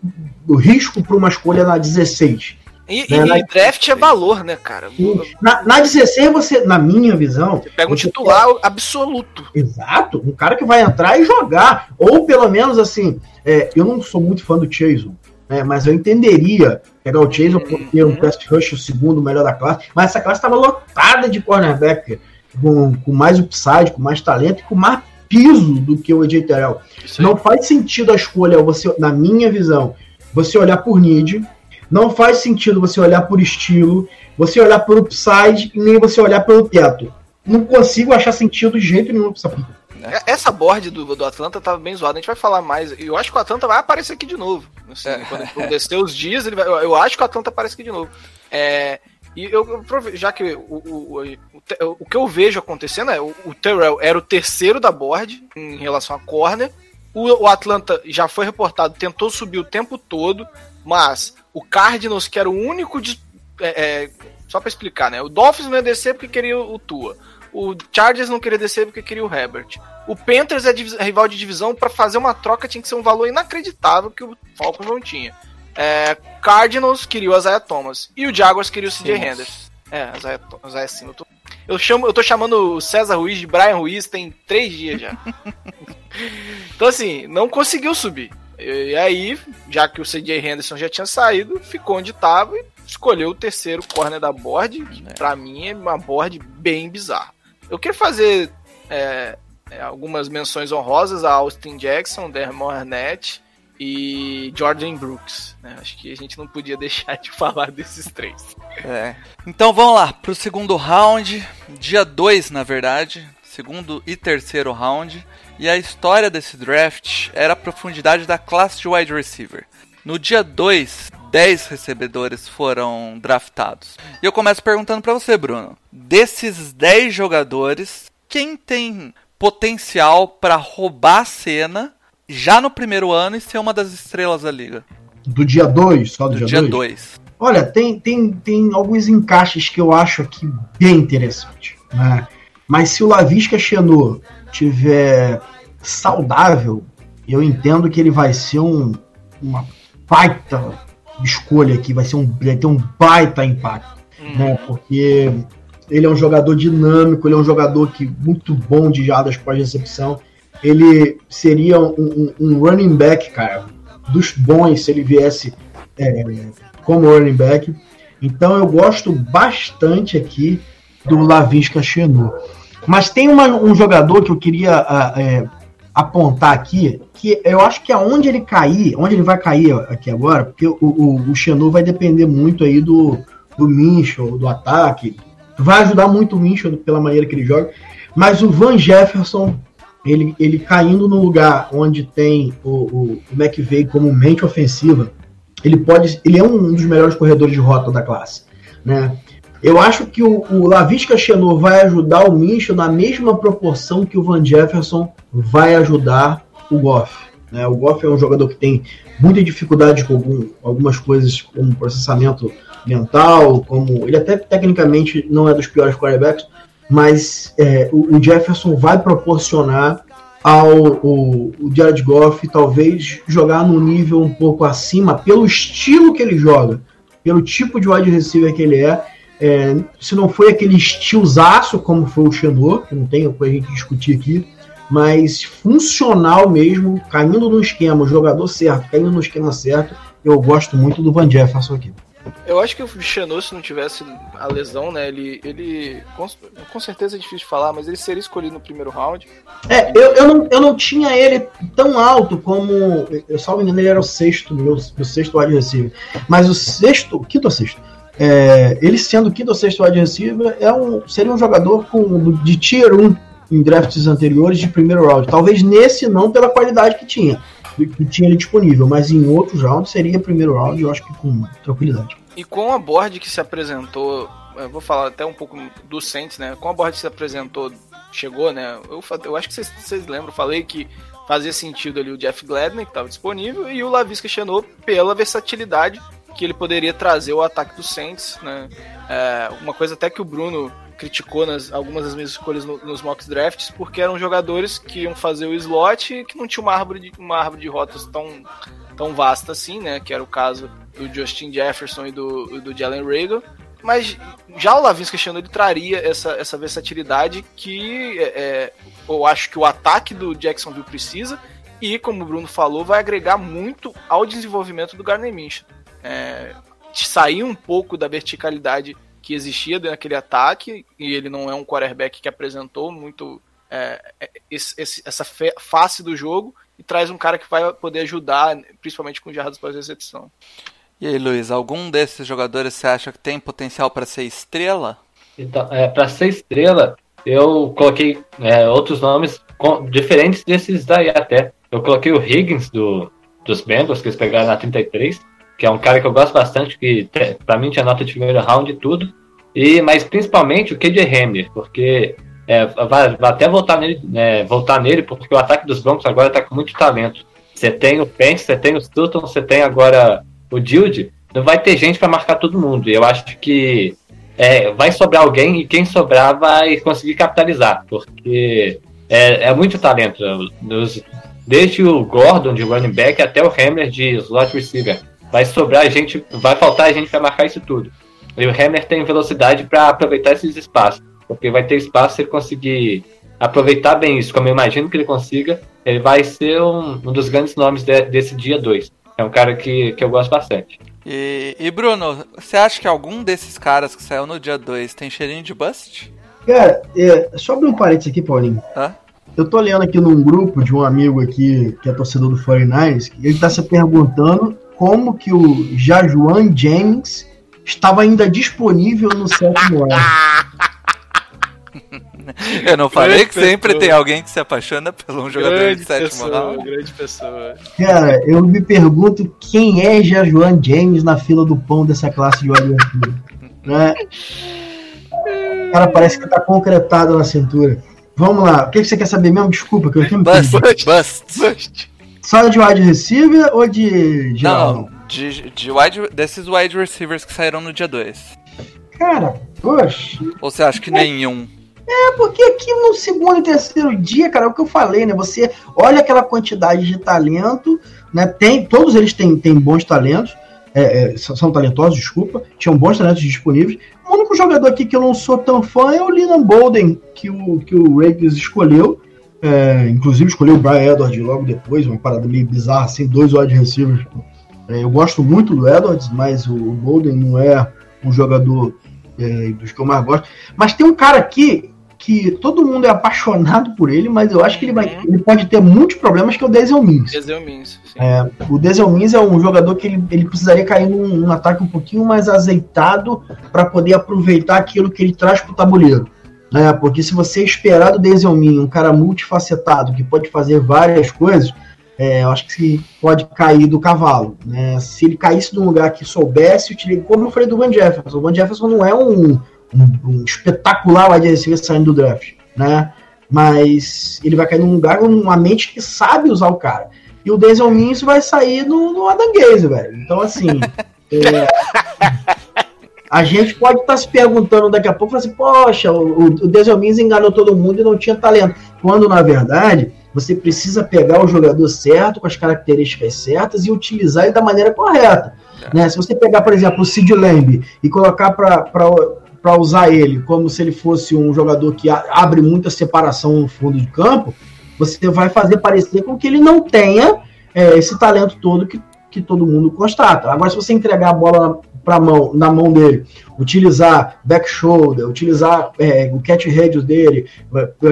[0.57, 2.57] risco para uma escolha na 16.
[2.87, 4.89] E, É, e na- draft é valor, né, cara?
[4.89, 9.43] Você Na, na 16, você, na minha visão, pega um você titular absoluto.
[9.55, 11.89] Exato, um cara que vai entrar e jogar.
[11.97, 15.15] Ou pelo menos assim, é, eu não sou muito fã do Chason,
[15.47, 19.43] né, mas eu entenderia pegar o Chason por ter um pass rush, o segundo melhor
[19.43, 22.19] da classe, mas essa classe estava lotada de cornerback,
[22.61, 26.45] com, com mais upside, com mais talento e com mais piso do que o AJ
[26.45, 26.79] Terrell.
[27.19, 29.95] Não faz sentido a escolha, você, na minha visão,
[30.33, 31.45] você olhar por need,
[31.89, 36.41] não faz sentido você olhar por estilo, você olhar por upside e nem você olhar
[36.41, 37.13] pelo teto.
[37.45, 39.49] Não consigo achar sentido de jeito nenhum pra essa
[40.05, 40.23] pica.
[40.27, 42.91] É- Essa board do, do Atlanta tava bem zoada, a gente vai falar mais.
[42.93, 44.67] E eu acho que o Atlanta vai aparecer aqui de novo.
[44.91, 45.17] Assim, É.
[45.25, 47.83] Quando quando descer os dias, ele vai, eu, eu acho que o Atlanta aparece aqui
[47.83, 48.09] de novo.
[48.51, 48.99] É,
[49.35, 53.53] e eu, já que o, o, o, o que eu vejo acontecendo é o, o
[53.53, 56.71] Terrell era o terceiro da board em relação a corner.
[57.13, 60.47] O, o Atlanta já foi reportado, tentou subir o tempo todo,
[60.85, 63.01] mas o Cardinals, que era o único.
[63.01, 63.19] de-
[63.59, 64.09] é, é,
[64.47, 65.21] só pra explicar, né?
[65.21, 67.17] O Dolphins não ia descer porque queria o Tua.
[67.53, 69.77] O Chargers não queria descer porque queria o Herbert.
[70.07, 73.27] O Panthers é rival de divisão, pra fazer uma troca tinha que ser um valor
[73.27, 75.35] inacreditável que o Falcons não tinha.
[75.75, 78.09] É, Cardinals queria o Isaiah Thomas.
[78.15, 79.15] E o Jaguars queria o CJ.
[79.15, 79.69] Henderson.
[79.91, 81.15] É, Isaiah, Isaiah Simmons.
[81.17, 81.27] Eu tô,
[81.67, 85.17] eu, chamo, eu tô chamando o César Ruiz de Brian Ruiz tem três dias já.
[86.75, 88.31] então, assim, não conseguiu subir.
[88.57, 89.39] E, aí,
[89.69, 93.83] já que o CJ Henderson já tinha saído, ficou onde tava e escolheu o terceiro
[93.93, 97.33] corner da board, que pra mim é uma board bem bizarra.
[97.69, 98.51] Eu queria fazer
[98.89, 99.37] é,
[99.71, 103.41] é, algumas menções honrosas a Austin Jackson, Dermot Arnett
[103.79, 105.55] e Jordan Brooks.
[105.61, 105.75] né?
[105.81, 108.55] Acho que a gente não podia deixar de falar desses três.
[108.83, 109.15] É.
[109.45, 111.45] Então vamos lá, pro segundo round,
[111.79, 115.25] dia 2 na verdade, segundo e terceiro round.
[115.57, 119.65] E a história desse draft era a profundidade da classe de wide receiver.
[120.03, 123.97] No dia 2, 10 recebedores foram draftados.
[124.21, 125.75] E eu começo perguntando pra você, Bruno.
[125.91, 131.93] Desses 10 jogadores, quem tem potencial pra roubar a cena
[132.27, 134.83] já no primeiro ano e ser uma das estrelas da liga?
[135.25, 136.71] Do dia 2, só do, Do dia dia 2?
[136.71, 137.19] 2.
[137.39, 141.75] Olha, tem, tem, tem alguns encaixes que eu acho aqui bem interessantes.
[141.93, 142.27] Né?
[142.67, 144.21] Mas se o Lavisca Chenot
[144.51, 145.41] tiver
[145.81, 146.83] saudável,
[147.27, 148.93] eu entendo que ele vai ser um,
[149.41, 149.65] uma
[150.07, 150.79] baita
[151.23, 154.03] escolha aqui, vai, ser um, vai ter um baita impacto.
[154.19, 154.57] Né?
[154.65, 155.31] Porque
[155.89, 160.19] ele é um jogador dinâmico, ele é um jogador que muito bom de jardas pós-recepção.
[160.63, 163.65] Ele seria um, um- um running back, cara,
[164.09, 165.53] dos bons se ele viesse
[165.97, 166.23] é,
[166.83, 167.73] como running back.
[168.21, 170.59] Então eu gosto bastante aqui
[171.05, 172.33] do Lavisca Chenot.
[172.87, 175.47] Mas tem uma- um jogador que eu queria ah, é,
[175.93, 180.45] apontar aqui, que eu acho que aonde ele cair, onde ele vai cair aqui agora,
[180.45, 183.17] porque o, o, o Chenot vai depender muito aí do,
[183.57, 185.15] do Minchel, do ataque.
[185.57, 187.71] Vai ajudar muito o Minchel pela maneira que ele joga.
[188.15, 189.55] Mas o Van Jefferson,
[190.05, 195.11] ele, ele caindo no lugar onde tem o, o, McVeigh como mente ofensiva,
[195.63, 196.21] ele pode.
[196.23, 198.43] Ele é um dos melhores corredores de rota da classe.
[198.83, 199.17] Né?
[199.63, 204.17] Eu acho que o, o Lavisca Chenot vai ajudar o Minchel na mesma proporção que
[204.17, 207.13] o Van Jefferson vai ajudar o Goff.
[207.51, 207.65] Né?
[207.67, 208.83] O Goff é um jogador que tem
[209.19, 212.51] muita dificuldade com algum- algumas coisas, como processamento
[212.87, 216.45] mental, como ele até tecnicamente não é dos piores quarterbacks,
[216.89, 220.03] mas é, o, o Jefferson vai proporcionar
[220.43, 226.21] ao o, o Jared Goff talvez jogar num nível um pouco acima pelo estilo que
[226.21, 226.81] ele joga,
[227.23, 229.03] pelo tipo de wide receiver que ele é.
[229.41, 233.73] É, se não foi aquele estilozaço como foi o Chenot, que não tem a gente
[233.73, 234.47] discutir aqui,
[234.89, 240.77] mas funcional mesmo, caindo no esquema, o jogador certo, caindo no esquema certo, eu gosto
[240.77, 241.91] muito do Van Jefferson aqui.
[242.45, 244.03] Eu acho que o Chenot, se não tivesse
[244.35, 246.27] a lesão, né, ele, ele com,
[246.71, 249.27] com certeza é difícil de falar, mas ele seria escolhido no primeiro round.
[249.69, 252.73] É, eu, eu, não, eu não tinha ele tão alto como.
[253.27, 255.91] Eu só me engano, ele era o sexto, meu, meu sexto wide receiver.
[256.27, 257.81] Mas o sexto, quinto ou sexto?
[258.19, 262.57] É, ele sendo quinto ou sexto wide receiver, é um, seria um jogador com, de
[262.57, 263.15] tier 1
[263.51, 265.27] em drafts anteriores de primeiro round.
[265.27, 267.41] Talvez nesse não pela qualidade que tinha,
[267.75, 271.43] que tinha ele disponível, mas em outros rounds seria primeiro round, eu acho que com
[271.63, 272.17] tranquilidade.
[272.35, 274.29] E com a board que se apresentou,
[274.71, 275.57] vou falar até um pouco
[275.89, 276.55] do Saints, né?
[276.59, 277.71] Com a board que se apresentou,
[278.11, 278.77] chegou, né?
[278.89, 280.87] Eu, eu acho que vocês, lembram, eu falei que
[281.27, 285.99] fazia sentido ali o Jeff Gladney, que estava disponível, e o Lavisca Chenot pela versatilidade
[286.35, 288.67] que ele poderia trazer ao ataque do Saints, né?
[289.09, 293.01] É, uma coisa até que o Bruno criticou nas algumas das minhas escolhas no- nos
[293.01, 296.73] mock drafts, porque eram jogadores que iam fazer o slot e que não tinha uma
[296.73, 298.43] árvore de, uma árvore de rotas tão,
[298.95, 299.99] tão vasta assim, né?
[299.99, 303.41] Que era o caso do Justin Jefferson e do, do Jalen Rager.
[303.83, 304.17] Mas
[304.57, 308.73] já o Lavinsky Chenot ele traria essa, essa versatilidade que é, é,
[309.07, 311.39] eu acho que o ataque do Jacksonville precisa
[311.79, 315.67] e, como o Bruno falou, vai agregar muito ao desenvolvimento do Garner Minshew.
[316.03, 316.55] É,
[316.93, 322.21] sair um pouco da verticalidade que existia naquele ataque e ele não é um quarterback
[322.21, 327.17] que apresentou muito é, é, esse- esse- essa fe- face do jogo e traz um
[327.17, 330.31] cara que vai poder ajudar, principalmente com jardas pós-recepção.
[331.01, 334.99] E aí, Luiz, algum desses jogadores você acha que tem potencial para ser estrela?
[335.37, 336.95] Então, é, para ser estrela,
[337.25, 341.51] eu coloquei é, outros nomes com- diferentes desses daí até.
[341.71, 343.11] Eu coloquei o Higgins do,
[343.43, 345.19] dos Bengals, que eles pegaram na 33,
[345.57, 347.09] que é um cara que eu gosto bastante, que
[347.45, 349.13] pra mim tinha nota de primeiro round e tudo.
[349.53, 352.15] E, mas principalmente o KJ Hamler, porque
[352.47, 356.29] é, vai, vai até voltar nele, é, voltar nele, porque o ataque dos Broncos agora
[356.29, 357.25] tá com muito talento.
[357.53, 361.11] Você tem o Pence, você tem o Sutton, você tem agora o Dilde.
[361.33, 362.89] Não vai ter gente para marcar todo mundo.
[362.89, 363.95] E eu acho que
[364.37, 368.79] é, vai sobrar alguém e quem sobrar vai conseguir capitalizar, porque
[369.09, 370.21] é, é muito talento.
[370.61, 371.01] Dos,
[371.47, 374.99] desde o Gordon de running back até o Hamler de slot receiver.
[375.35, 377.91] Vai sobrar gente, vai faltar gente para marcar isso tudo.
[378.37, 382.29] E o Hamler tem velocidade para aproveitar esses espaços, porque vai ter espaço se ele
[382.29, 383.03] conseguir
[383.37, 387.27] aproveitar bem isso, como eu imagino que ele consiga, ele vai ser um, um dos
[387.27, 388.89] grandes nomes de, desse dia 2.
[389.17, 390.79] É um cara que, que eu gosto bastante.
[391.05, 395.09] E, e, Bruno, você acha que algum desses caras que saiu no dia 2 tem
[395.09, 396.13] cheirinho de bust?
[396.47, 398.63] Cara, é, só abrir um parênteses aqui, Paulinho.
[398.73, 398.95] Hã?
[399.35, 403.11] Eu tô lendo aqui num grupo de um amigo aqui, que é torcedor do 49ers,
[403.19, 407.27] e ele tá se perguntando como que o Jajuan James
[407.63, 409.95] estava ainda disponível no sétimo ano.
[412.65, 413.51] Eu não falei grande que pessoa.
[413.51, 416.65] sempre tem alguém que se apaixona por um jogador grande de sétimo pessoa, round?
[416.65, 417.55] Grande pessoa.
[417.77, 422.49] Cara, eu me pergunto quem é Jajuan James na fila do pão dessa classe de
[422.49, 422.75] wide
[423.65, 423.93] né?
[425.67, 427.83] O cara parece que tá concretado na cintura.
[428.15, 429.49] Vamos lá, o que você quer saber mesmo?
[429.49, 430.85] Desculpa, que eu tenho bust, bust,
[431.37, 431.91] bust.
[432.25, 434.73] Só de wide receiver ou de geral?
[434.73, 438.17] Não, de, de wide, desses wide receivers que saíram no dia 2.
[438.97, 440.17] Cara, poxa.
[440.41, 441.47] Ou você acha que nenhum?
[441.87, 445.13] É, porque aqui no segundo e terceiro dia, cara, é o que eu falei, né?
[445.13, 447.79] Você olha aquela quantidade de talento,
[448.11, 448.25] né?
[448.25, 450.35] Tem, todos eles têm, têm bons talentos,
[450.73, 453.77] é, é, são talentosos, desculpa, tinham bons talentos disponíveis.
[454.03, 457.29] O único jogador aqui que eu não sou tão fã é o Linan Bolden, que
[457.29, 458.99] o, que o Ravens escolheu.
[459.45, 463.53] É, inclusive escolheu o Brian Edwards logo depois, uma parada meio bizarra, assim, dois wide
[463.53, 464.03] receivers.
[464.67, 467.71] É, eu gosto muito do Edwards, mas o, o Bolden não é
[468.03, 468.73] um jogador
[469.19, 470.27] é, dos que eu mais gosto.
[470.57, 474.59] Mas tem um cara aqui que todo mundo é apaixonado por ele, mas eu acho
[474.59, 475.03] que ele, vai, uhum.
[475.05, 477.11] ele pode ter muitos problemas, que é o Denzel Mims.
[477.11, 481.07] Denzel Mims, é, o Denzel Mims é um jogador que ele, ele precisaria cair num,
[481.07, 483.21] num ataque um pouquinho mais azeitado
[483.51, 486.07] para poder aproveitar aquilo que ele traz para o tabuleiro.
[486.55, 486.71] Né?
[486.71, 491.53] Porque se você esperar do Denzel Mims, um cara multifacetado, que pode fazer várias coisas,
[491.99, 494.37] é, eu acho que pode cair do cavalo.
[494.45, 494.79] Né?
[494.79, 498.21] Se ele caísse num lugar que soubesse utilizar, como eu falei do Van Jefferson, o
[498.21, 499.37] Van Jefferson não é um
[499.73, 502.93] um, um espetacular wide receiver saindo do draft, né?
[503.29, 506.89] Mas ele vai cair num lugar com uma mente que sabe usar o cara.
[507.25, 509.97] E o Denzel Mims vai sair no, no Adam Gaze, velho.
[509.97, 510.47] Então, assim.
[511.11, 511.47] é,
[513.09, 516.97] a gente pode estar tá se perguntando daqui a pouco, assim, poxa, o, o Mims
[516.97, 518.55] enganou todo mundo e não tinha talento.
[518.81, 524.23] Quando, na verdade, você precisa pegar o jogador certo, com as características certas e utilizar
[524.23, 525.33] ele da maneira correta.
[525.61, 525.77] É.
[525.77, 525.89] Né?
[525.89, 528.71] Se você pegar, por exemplo, o Sid Lamb e colocar para
[529.45, 533.77] para usar ele como se ele fosse um jogador que abre muita separação no fundo
[533.77, 534.33] de campo,
[534.79, 537.17] você vai fazer parecer com que ele não tenha
[537.53, 538.81] é, esse talento todo que,
[539.15, 540.29] que todo mundo constata.
[540.29, 543.05] Agora, se você entregar a bola na, mão, na mão dele,
[543.39, 547.27] utilizar back shoulder, utilizar é, o catch radius dele,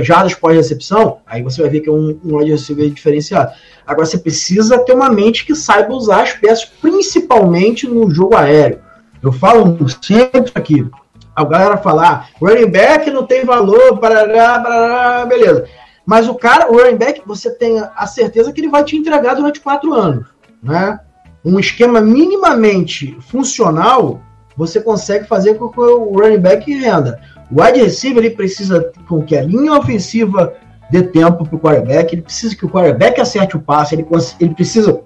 [0.02, 3.54] jardas pós-recepção, aí você vai ver que é um, um wide receiver diferenciado.
[3.88, 8.80] Agora, você precisa ter uma mente que saiba usar as peças, principalmente no jogo aéreo.
[9.22, 10.86] Eu falo sempre aqui,
[11.34, 15.66] a galera falar, ah, running back não tem valor, parará, beleza.
[16.06, 19.36] Mas o cara, o running back, você tem a certeza que ele vai te entregar
[19.36, 20.28] durante quatro anos,
[20.62, 21.00] né?
[21.44, 24.22] Um esquema minimamente funcional,
[24.56, 27.20] você consegue fazer com que o running back renda.
[27.52, 30.54] O wide receiver, ele precisa com que a linha ofensiva
[30.90, 34.06] dê tempo para o quarterback, ele precisa que o quarterback acerte o passe, ele,
[34.40, 35.02] ele precisa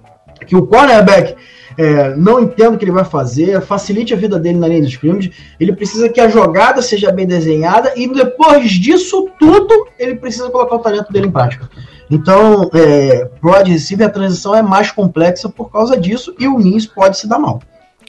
[0.46, 1.34] que o cornerback
[1.76, 4.88] é, não entenda o que ele vai fazer, facilite a vida dele na linha de
[4.88, 10.50] scrimmage, ele precisa que a jogada seja bem desenhada e depois disso tudo, ele precisa
[10.50, 11.68] colocar o talento dele em prática.
[12.10, 16.86] Então, é, pro receiver a transição é mais complexa por causa disso e o Nins
[16.86, 17.60] pode se dar mal.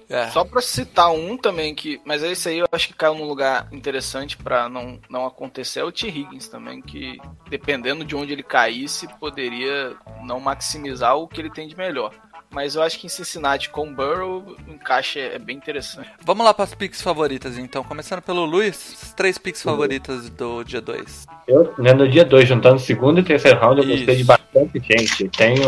[0.10, 0.28] É.
[0.30, 3.68] Só para citar um também que, mas esse aí eu acho que caiu num lugar
[3.72, 6.08] interessante para não, não acontecer é o T.
[6.08, 11.68] Higgins também, que dependendo de onde ele caísse, poderia não maximizar o que ele tem
[11.68, 12.12] de melhor.
[12.52, 16.10] Mas eu acho que em Cincinnati com Burrow o encaixe é bem interessante.
[16.24, 17.84] Vamos lá para as picks favoritas então.
[17.84, 21.28] Começando pelo Luiz, as três picks favoritas do dia 2.
[21.48, 23.98] Eu, né, no dia 2, juntando segundo e terceiro round, eu Isso.
[23.98, 25.30] gostei de bastante gente.
[25.30, 25.68] Tenho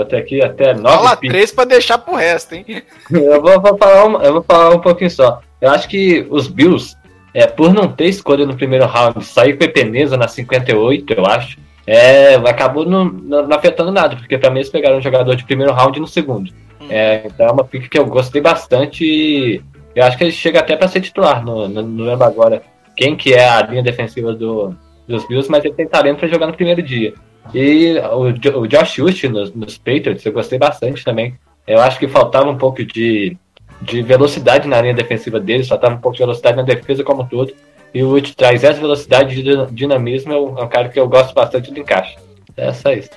[0.00, 1.32] até aqui até nove Fala picks.
[1.34, 2.64] três para deixar pro resto, hein?
[3.12, 5.42] eu, vou, vou falar um, eu vou falar um pouquinho só.
[5.60, 6.96] Eu acho que os Bills,
[7.34, 11.58] é, por não ter escolha no primeiro round, sair com Epeneza na 58, eu acho
[11.86, 16.00] é, acabou não, não, afetando nada, porque também eles pegaram um jogador de primeiro round
[16.00, 16.50] no segundo.
[16.80, 16.86] Hum.
[16.90, 19.62] É, então é uma pick que eu gostei bastante e
[19.94, 21.44] eu acho que ele chega até para ser titular.
[21.44, 22.62] No, não lembro agora
[22.96, 24.74] quem que é a linha defensiva do,
[25.06, 27.14] dos Bills, mas ele tem talento para jogar no primeiro dia.
[27.54, 31.34] E o, o Josh Houston nos, nos Patriots, eu gostei bastante também.
[31.66, 33.36] Eu acho que faltava um pouco de,
[33.80, 37.26] de velocidade na linha defensiva deles, faltava um pouco de velocidade na defesa como um
[37.26, 37.52] todo.
[37.94, 40.98] E o Wood traz essa velocidade de din- dinamismo, é um, é um cara que
[41.00, 42.16] eu gosto bastante do encaixe.
[42.56, 43.10] É só isso.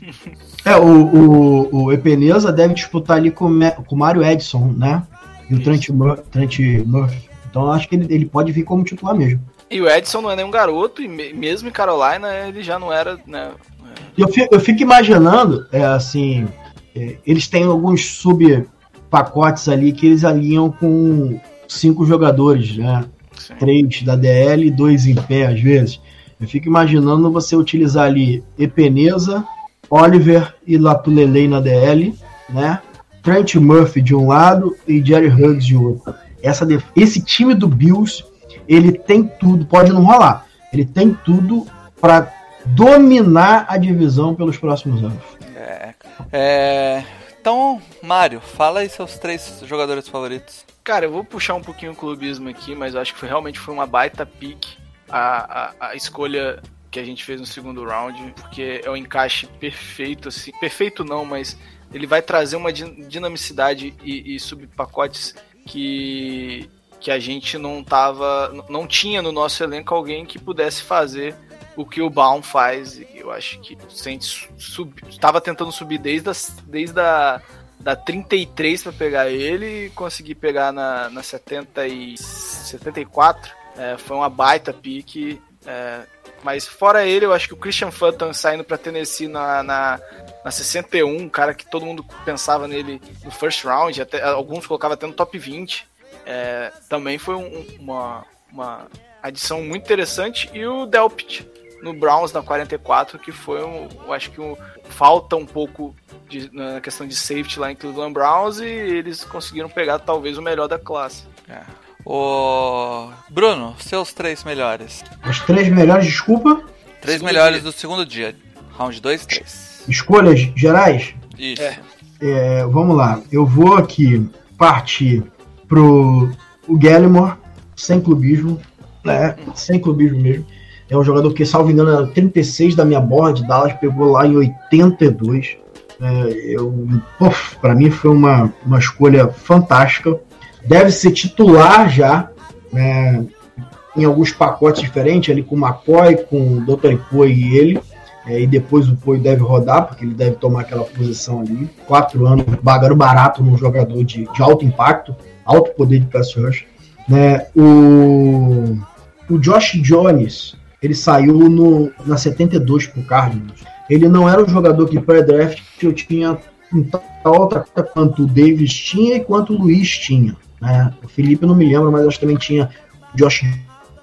[0.66, 3.48] É, o, o, o Epeneza deve disputar ali com,
[3.86, 5.02] com o Mário Edson, né?
[5.48, 7.28] E o Trent, Mur Trent Murphy.
[7.50, 9.40] Então eu acho que ele, ele pode vir como titular mesmo.
[9.70, 12.90] E o Edson não é nenhum garoto, e me- mesmo em Carolina ele já não
[12.92, 13.50] era, né?
[14.16, 16.46] Eu fico, eu fico imaginando, é, assim,
[16.96, 21.38] é, eles têm alguns subpacotes ali que eles alinham com
[21.68, 23.04] cinco jogadores, né?
[23.38, 23.54] Sim.
[23.58, 26.00] Três da DL e dois em pé, às vezes.
[26.40, 29.44] Eu fico imaginando você utilizar ali Epeneza,
[29.88, 32.14] Oliver e Lapulelei na DL,
[32.48, 32.80] né?
[33.22, 36.14] Trent Murphy de um lado e Jerry Huggs de outro.
[36.42, 38.22] Essa esse time do Bills,
[38.68, 40.46] ele tem tudo, pode não rolar.
[40.72, 41.66] Ele tem tudo
[42.00, 42.30] para
[42.66, 45.22] dominar a divisão pelos próximos anos.
[45.56, 45.94] É.
[46.32, 47.04] É,
[47.40, 50.63] Então, Mário, fala aí seus três jogadores favoritos.
[50.84, 53.58] Cara, eu vou puxar um pouquinho o clubismo aqui, mas eu acho que foi, realmente
[53.58, 54.76] foi uma baita pick
[55.08, 59.46] a, a, a escolha que a gente fez no segundo round, porque é um encaixe
[59.46, 60.52] perfeito, assim.
[60.60, 61.58] Perfeito não, mas
[61.92, 65.34] ele vai trazer uma din- dinamicidade e, e subpacotes
[65.66, 66.68] que,
[67.00, 68.52] que a gente não tava.
[68.68, 71.34] não tinha no nosso elenco alguém que pudesse fazer
[71.76, 72.98] o que o Baum faz.
[72.98, 77.40] E Eu acho que o Saints sub, tava tentando subir desde, as, desde a
[77.84, 83.52] da 33 para pegar ele e consegui pegar na, na 70 e 74.
[83.76, 85.40] É, foi uma baita pique.
[85.66, 86.00] é,
[86.42, 90.00] mas fora ele, eu acho que o Christian Fulton saindo para Tennessee na, na,
[90.44, 94.94] na 61, um cara que todo mundo pensava nele no first round, até, alguns colocavam
[94.94, 95.86] até no top 20.
[96.26, 98.86] é, também foi um- uma, uma
[99.22, 100.48] adição muito interessante.
[100.54, 101.46] E o Delpit
[101.84, 104.56] no Browns na 44, que foi, um, eu acho que um,
[104.88, 105.94] falta um pouco
[106.28, 110.42] de- na questão de safety lá em Cleveland Browns e eles conseguiram pegar talvez o
[110.42, 111.24] melhor da classe.
[112.04, 115.02] O Bruno, seus três melhores.
[115.28, 116.62] Os três melhores, desculpa,
[117.00, 117.70] Três Segundo melhores dia.
[117.70, 118.34] do segundo dia.
[118.78, 119.84] Round 2, 3.
[119.88, 121.14] escolhas gerais.
[121.38, 121.60] Isso.
[121.62, 121.78] É.
[122.20, 124.26] É, vamos lá, eu vou aqui
[124.56, 125.22] partir
[125.68, 126.30] pro
[126.66, 127.36] o Gallimore,
[127.76, 128.58] sem clubismo,
[129.04, 129.36] né?
[129.54, 130.46] Sem clubismo mesmo.
[130.88, 134.36] É um jogador que, salvo engano, era 36 da minha board, Dallas pegou lá em
[134.36, 135.56] 82.
[136.00, 136.72] É, eu,
[137.18, 140.18] puf, pra mim foi uma, uma escolha fantástica.
[140.66, 142.30] Deve ser titular já,
[142.72, 143.24] né,
[143.96, 146.96] em alguns pacotes diferentes, ali com o McCoy, com o Dr.
[147.10, 147.80] Poe e ele.
[148.26, 151.68] É, e depois o Poe deve rodar, porque ele deve tomar aquela posição ali.
[151.86, 155.14] Quatro anos, bagaro barato num jogador de, de alto impacto,
[155.44, 156.64] alto poder de pass rush.
[157.08, 157.46] Né?
[157.54, 158.78] O,
[159.28, 163.64] o Josh Jones, ele saiu no, na 72 pro Cardinals.
[163.88, 166.38] Ele não era um jogador que pré-draft eu tinha
[167.24, 167.64] outra
[167.94, 170.36] quanto o Davis tinha e quanto o Luiz tinha.
[170.60, 170.92] Né?
[171.02, 172.68] O Felipe não me lembro, mas acho que também tinha
[173.14, 173.44] o Josh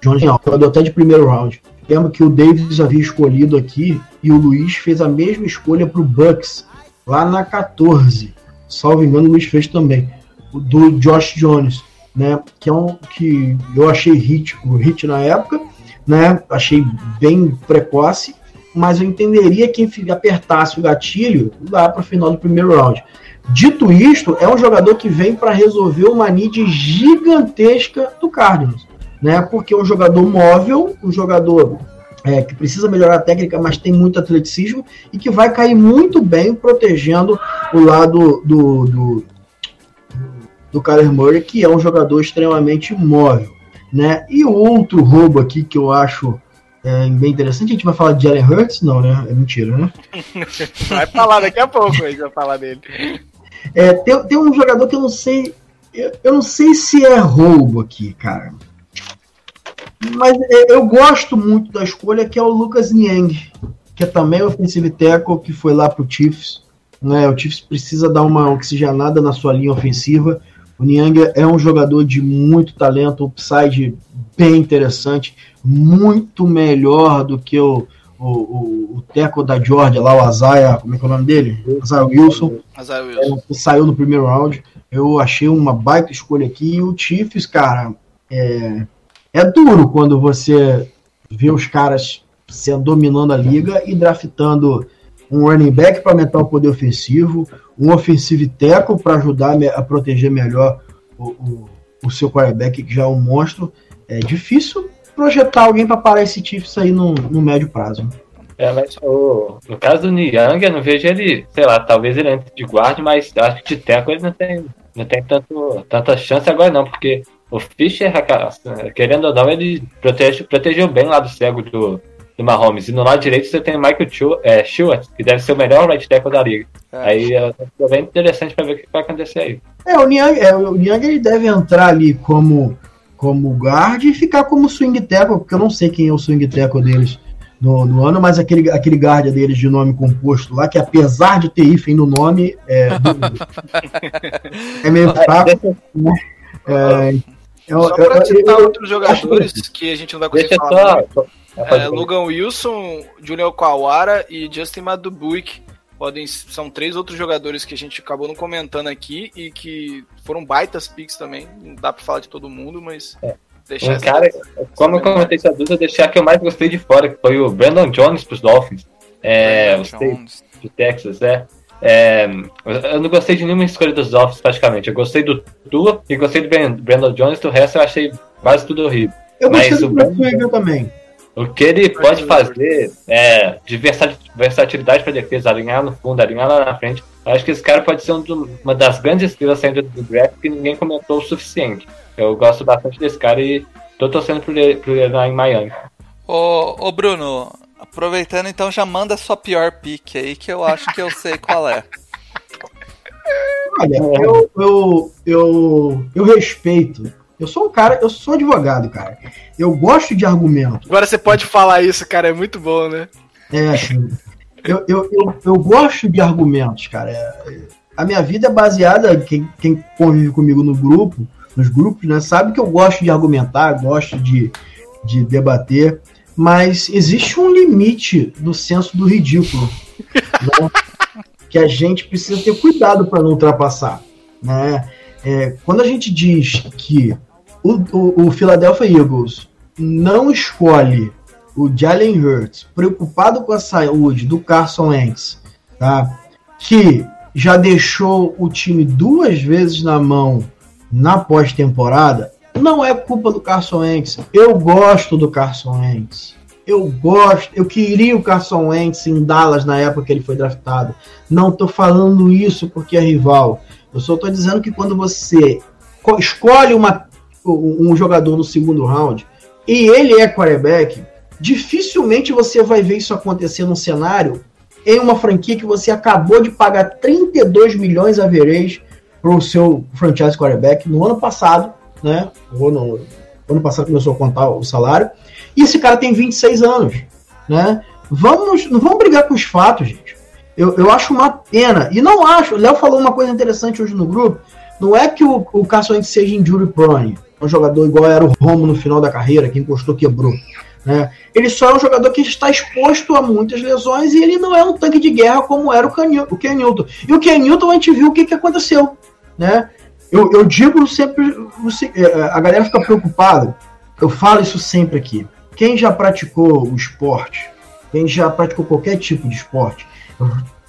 [0.02, 1.62] Jones, não, jogador até de primeiro round.
[1.88, 6.00] Lembro que o Davis havia escolhido aqui e o Luiz fez a mesma escolha para
[6.00, 6.66] o Bucks
[7.06, 8.34] lá na 14.
[8.68, 10.10] Salvo engano, o Luiz fez também.
[10.52, 11.82] Do Josh Jones,
[12.14, 12.40] né?
[12.58, 15.60] Que é um que eu achei hit, hit na época,
[16.06, 16.42] né?
[16.48, 16.84] Achei
[17.20, 18.34] bem precoce,
[18.74, 23.02] mas eu entenderia quem fi- apertasse o gatilho lá para o final do primeiro round.
[23.50, 28.92] Dito isto, é um jogador que vem para resolver uma need gigantesca do Cardinals
[29.22, 29.40] né?
[29.40, 31.78] Porque é um jogador móvel, um jogador
[32.24, 36.20] é, que precisa melhorar a técnica, mas tem muito atleticismo e que vai cair muito
[36.20, 37.38] bem protegendo
[37.72, 39.24] o lado do, do,
[40.72, 43.52] do Kyler Murray, que é um jogador extremamente móvel,
[43.92, 44.24] né?
[44.28, 46.40] E o outro roubo aqui que eu acho
[46.84, 48.82] é, bem interessante, a gente vai falar de Jalen Hurts?
[48.82, 49.26] Não, né?
[49.28, 49.92] É mentira, né?
[50.88, 52.80] Vai falar daqui a pouco, a gente vai falar dele.
[53.74, 55.54] É, tem, tem um jogador que eu não sei.
[55.94, 58.52] Eu, eu não sei se é roubo aqui, cara.
[60.16, 63.52] Mas é, eu gosto muito da escolha que é o Lucas Niang,
[63.94, 66.64] que é também offensive tackle, que foi lá pro Chiefs.
[67.00, 67.28] Né?
[67.28, 70.40] O Chiefs precisa dar uma oxigenada na sua linha ofensiva.
[70.82, 73.94] O Niang é um jogador de muito talento, upside
[74.36, 77.86] bem interessante, muito melhor do que o,
[78.18, 81.24] o, o, o tackle da Georgia lá, o Azaia, como é que é o nome
[81.24, 81.64] dele?
[81.80, 83.42] Azaia Wilson Isaiah Wilson.
[83.46, 84.60] que saiu no primeiro round.
[84.90, 86.74] Eu achei uma baita escolha aqui.
[86.74, 87.94] E o Chiefs, cara,
[88.28, 88.84] é,
[89.32, 90.90] é duro quando você
[91.30, 94.84] vê os caras sendo dominando a liga e draftando
[95.30, 97.48] um running back para aumentar o poder ofensivo,
[97.78, 100.80] um offensive tackle para ajudar a proteger melhor
[101.18, 101.68] o, o,
[102.04, 103.72] o seu quarterback, que já é um monstro.
[104.08, 108.08] É difícil projetar alguém para parar esse Chiefs aí no, no médio prazo.
[108.58, 112.30] É, mas o, no caso do Niang, eu não vejo ele, sei lá, talvez ele
[112.30, 114.64] entre de guarda, mas acho que de teco ele não tem,
[114.94, 118.12] não tem tanto, tanta chance agora não, porque o Fischer,
[118.94, 122.00] querendo ou não, ele protege, protegeu bem lá do cego do,
[122.36, 122.88] do Mahomes.
[122.88, 124.08] E no lado direito você tem o Michael
[124.64, 126.66] Stewart, é, que deve ser o melhor right tackle da liga.
[126.92, 126.96] É.
[126.96, 127.52] Aí é
[127.88, 129.60] bem interessante para ver o que vai acontecer aí.
[129.86, 132.78] É, o Niang, é, o Niang ele deve entrar ali como,
[133.16, 136.46] como guard e ficar como swing tackle, porque eu não sei quem é o swing
[136.48, 137.18] tackle deles
[137.60, 141.48] no, no ano, mas aquele, aquele guarda deles de nome composto lá, que apesar de
[141.48, 142.88] ter hífen no nome, é,
[144.82, 145.76] é meio fraco.
[145.94, 146.12] Né?
[146.66, 147.14] É,
[147.68, 151.04] eu, só para citar eu, outros jogadores que a gente não vai conseguir falar.
[151.14, 151.24] Só,
[151.56, 155.62] é, Logan Wilson, Julian Kawara e Justin Madubuik
[155.98, 160.44] podem são três outros jogadores que a gente acabou não comentando aqui e que foram
[160.44, 161.46] baitas picks também.
[161.62, 163.34] Não dá para falar de todo mundo, mas é.
[163.68, 164.28] Deixar um cara,
[164.74, 167.48] como eu comentei essa dúvida, deixar que eu mais gostei de fora, que foi o
[167.48, 168.86] Brandon Jones pros Dolphins.
[169.22, 170.24] É, Brandon
[170.60, 171.46] de Texas, é.
[171.80, 172.28] é.
[172.64, 174.88] Eu não gostei de nenhuma escolha dos Dolphins, praticamente.
[174.88, 175.40] Eu gostei do
[175.70, 179.14] Tua e gostei do Brandon Jones, do resto eu achei quase tudo horrível.
[179.40, 180.92] Eu gostei Mas do Brandon também.
[181.34, 183.76] O que ele pode fazer é de
[184.36, 187.02] versatilidade para defesa, alinhar no fundo, alinhar lá na frente.
[187.24, 190.48] Eu acho que esse cara pode ser uma das grandes estrelas saindo do draft que
[190.48, 191.88] ninguém comentou o suficiente.
[192.16, 193.64] Eu gosto bastante desse cara e
[193.98, 195.72] tô torcendo por ele, lá em Miami.
[196.26, 201.00] Ô, ô Bruno, aproveitando então, já manda sua pior pick aí que eu acho que
[201.00, 201.82] eu sei qual é.
[203.80, 207.10] Olha, eu, eu, eu, eu respeito.
[207.42, 209.18] Eu sou um cara, eu sou advogado, cara.
[209.58, 210.86] Eu gosto de argumento.
[210.86, 213.08] Agora você pode falar isso, cara, é muito bom, né?
[213.52, 213.74] É,
[214.62, 217.12] eu, eu, eu, eu gosto de argumentos, cara.
[217.96, 221.26] A minha vida é baseada, quem, quem convive comigo no grupo,
[221.56, 224.52] nos grupos, né, sabe que eu gosto de argumentar, gosto de,
[225.04, 226.00] de debater,
[226.36, 229.68] mas existe um limite do senso do ridículo
[230.14, 230.70] né,
[231.50, 234.00] que a gente precisa ter cuidado para não ultrapassar.
[234.40, 234.88] Né?
[235.24, 237.16] É, quando a gente diz que
[237.62, 239.48] o, o, o Philadelphia Eagles
[239.78, 241.12] não escolhe
[241.56, 245.40] o Jalen Hurts preocupado com a saúde do Carson Wentz,
[245.78, 246.18] tá?
[246.58, 247.04] que
[247.34, 250.44] já deixou o time duas vezes na mão
[250.90, 254.18] na pós-temporada, não é culpa do Carson Wentz.
[254.32, 256.34] Eu gosto do Carson Wentz.
[256.66, 260.94] Eu gosto, eu queria o Carson Wentz em Dallas na época que ele foi draftado.
[261.28, 263.62] Não estou falando isso porque é rival.
[263.92, 265.60] Eu só estou dizendo que quando você
[266.18, 267.06] escolhe uma,
[267.44, 269.26] um jogador no segundo round
[269.66, 271.02] e ele é quarterback,
[271.40, 274.44] dificilmente você vai ver isso acontecer num cenário
[274.84, 278.80] em uma franquia que você acabou de pagar 32 milhões a vereis
[279.20, 281.72] para o seu franchise quarterback no ano passado,
[282.02, 282.30] né?
[282.52, 283.00] Ano,
[283.48, 285.10] ano passado começou a contar o salário.
[285.56, 286.96] E esse cara tem 26 anos,
[287.48, 287.82] né?
[288.10, 290.16] Vamos, não vamos brigar com os fatos, gente.
[290.56, 291.88] Eu, eu acho uma pena.
[291.92, 292.56] E não acho.
[292.56, 294.40] O Léo falou uma coisa interessante hoje no grupo.
[294.80, 298.66] Não é que o, o Carson seja injury prone, um jogador igual era o Romo
[298.66, 300.32] no final da carreira, que encostou, quebrou.
[300.84, 301.10] Né?
[301.34, 304.64] Ele só é um jogador que está exposto a muitas lesões e ele não é
[304.64, 306.86] um tanque de guerra como era o Ken Newton.
[307.08, 308.96] E o Ken Newton a gente viu o que, que aconteceu
[309.36, 309.70] né?
[310.10, 311.24] Eu, eu digo sempre,
[311.94, 313.56] é, a galera fica preocupada,
[314.00, 315.26] eu falo isso sempre aqui.
[315.56, 317.48] Quem já praticou o esporte,
[317.90, 319.86] quem já praticou qualquer tipo de esporte,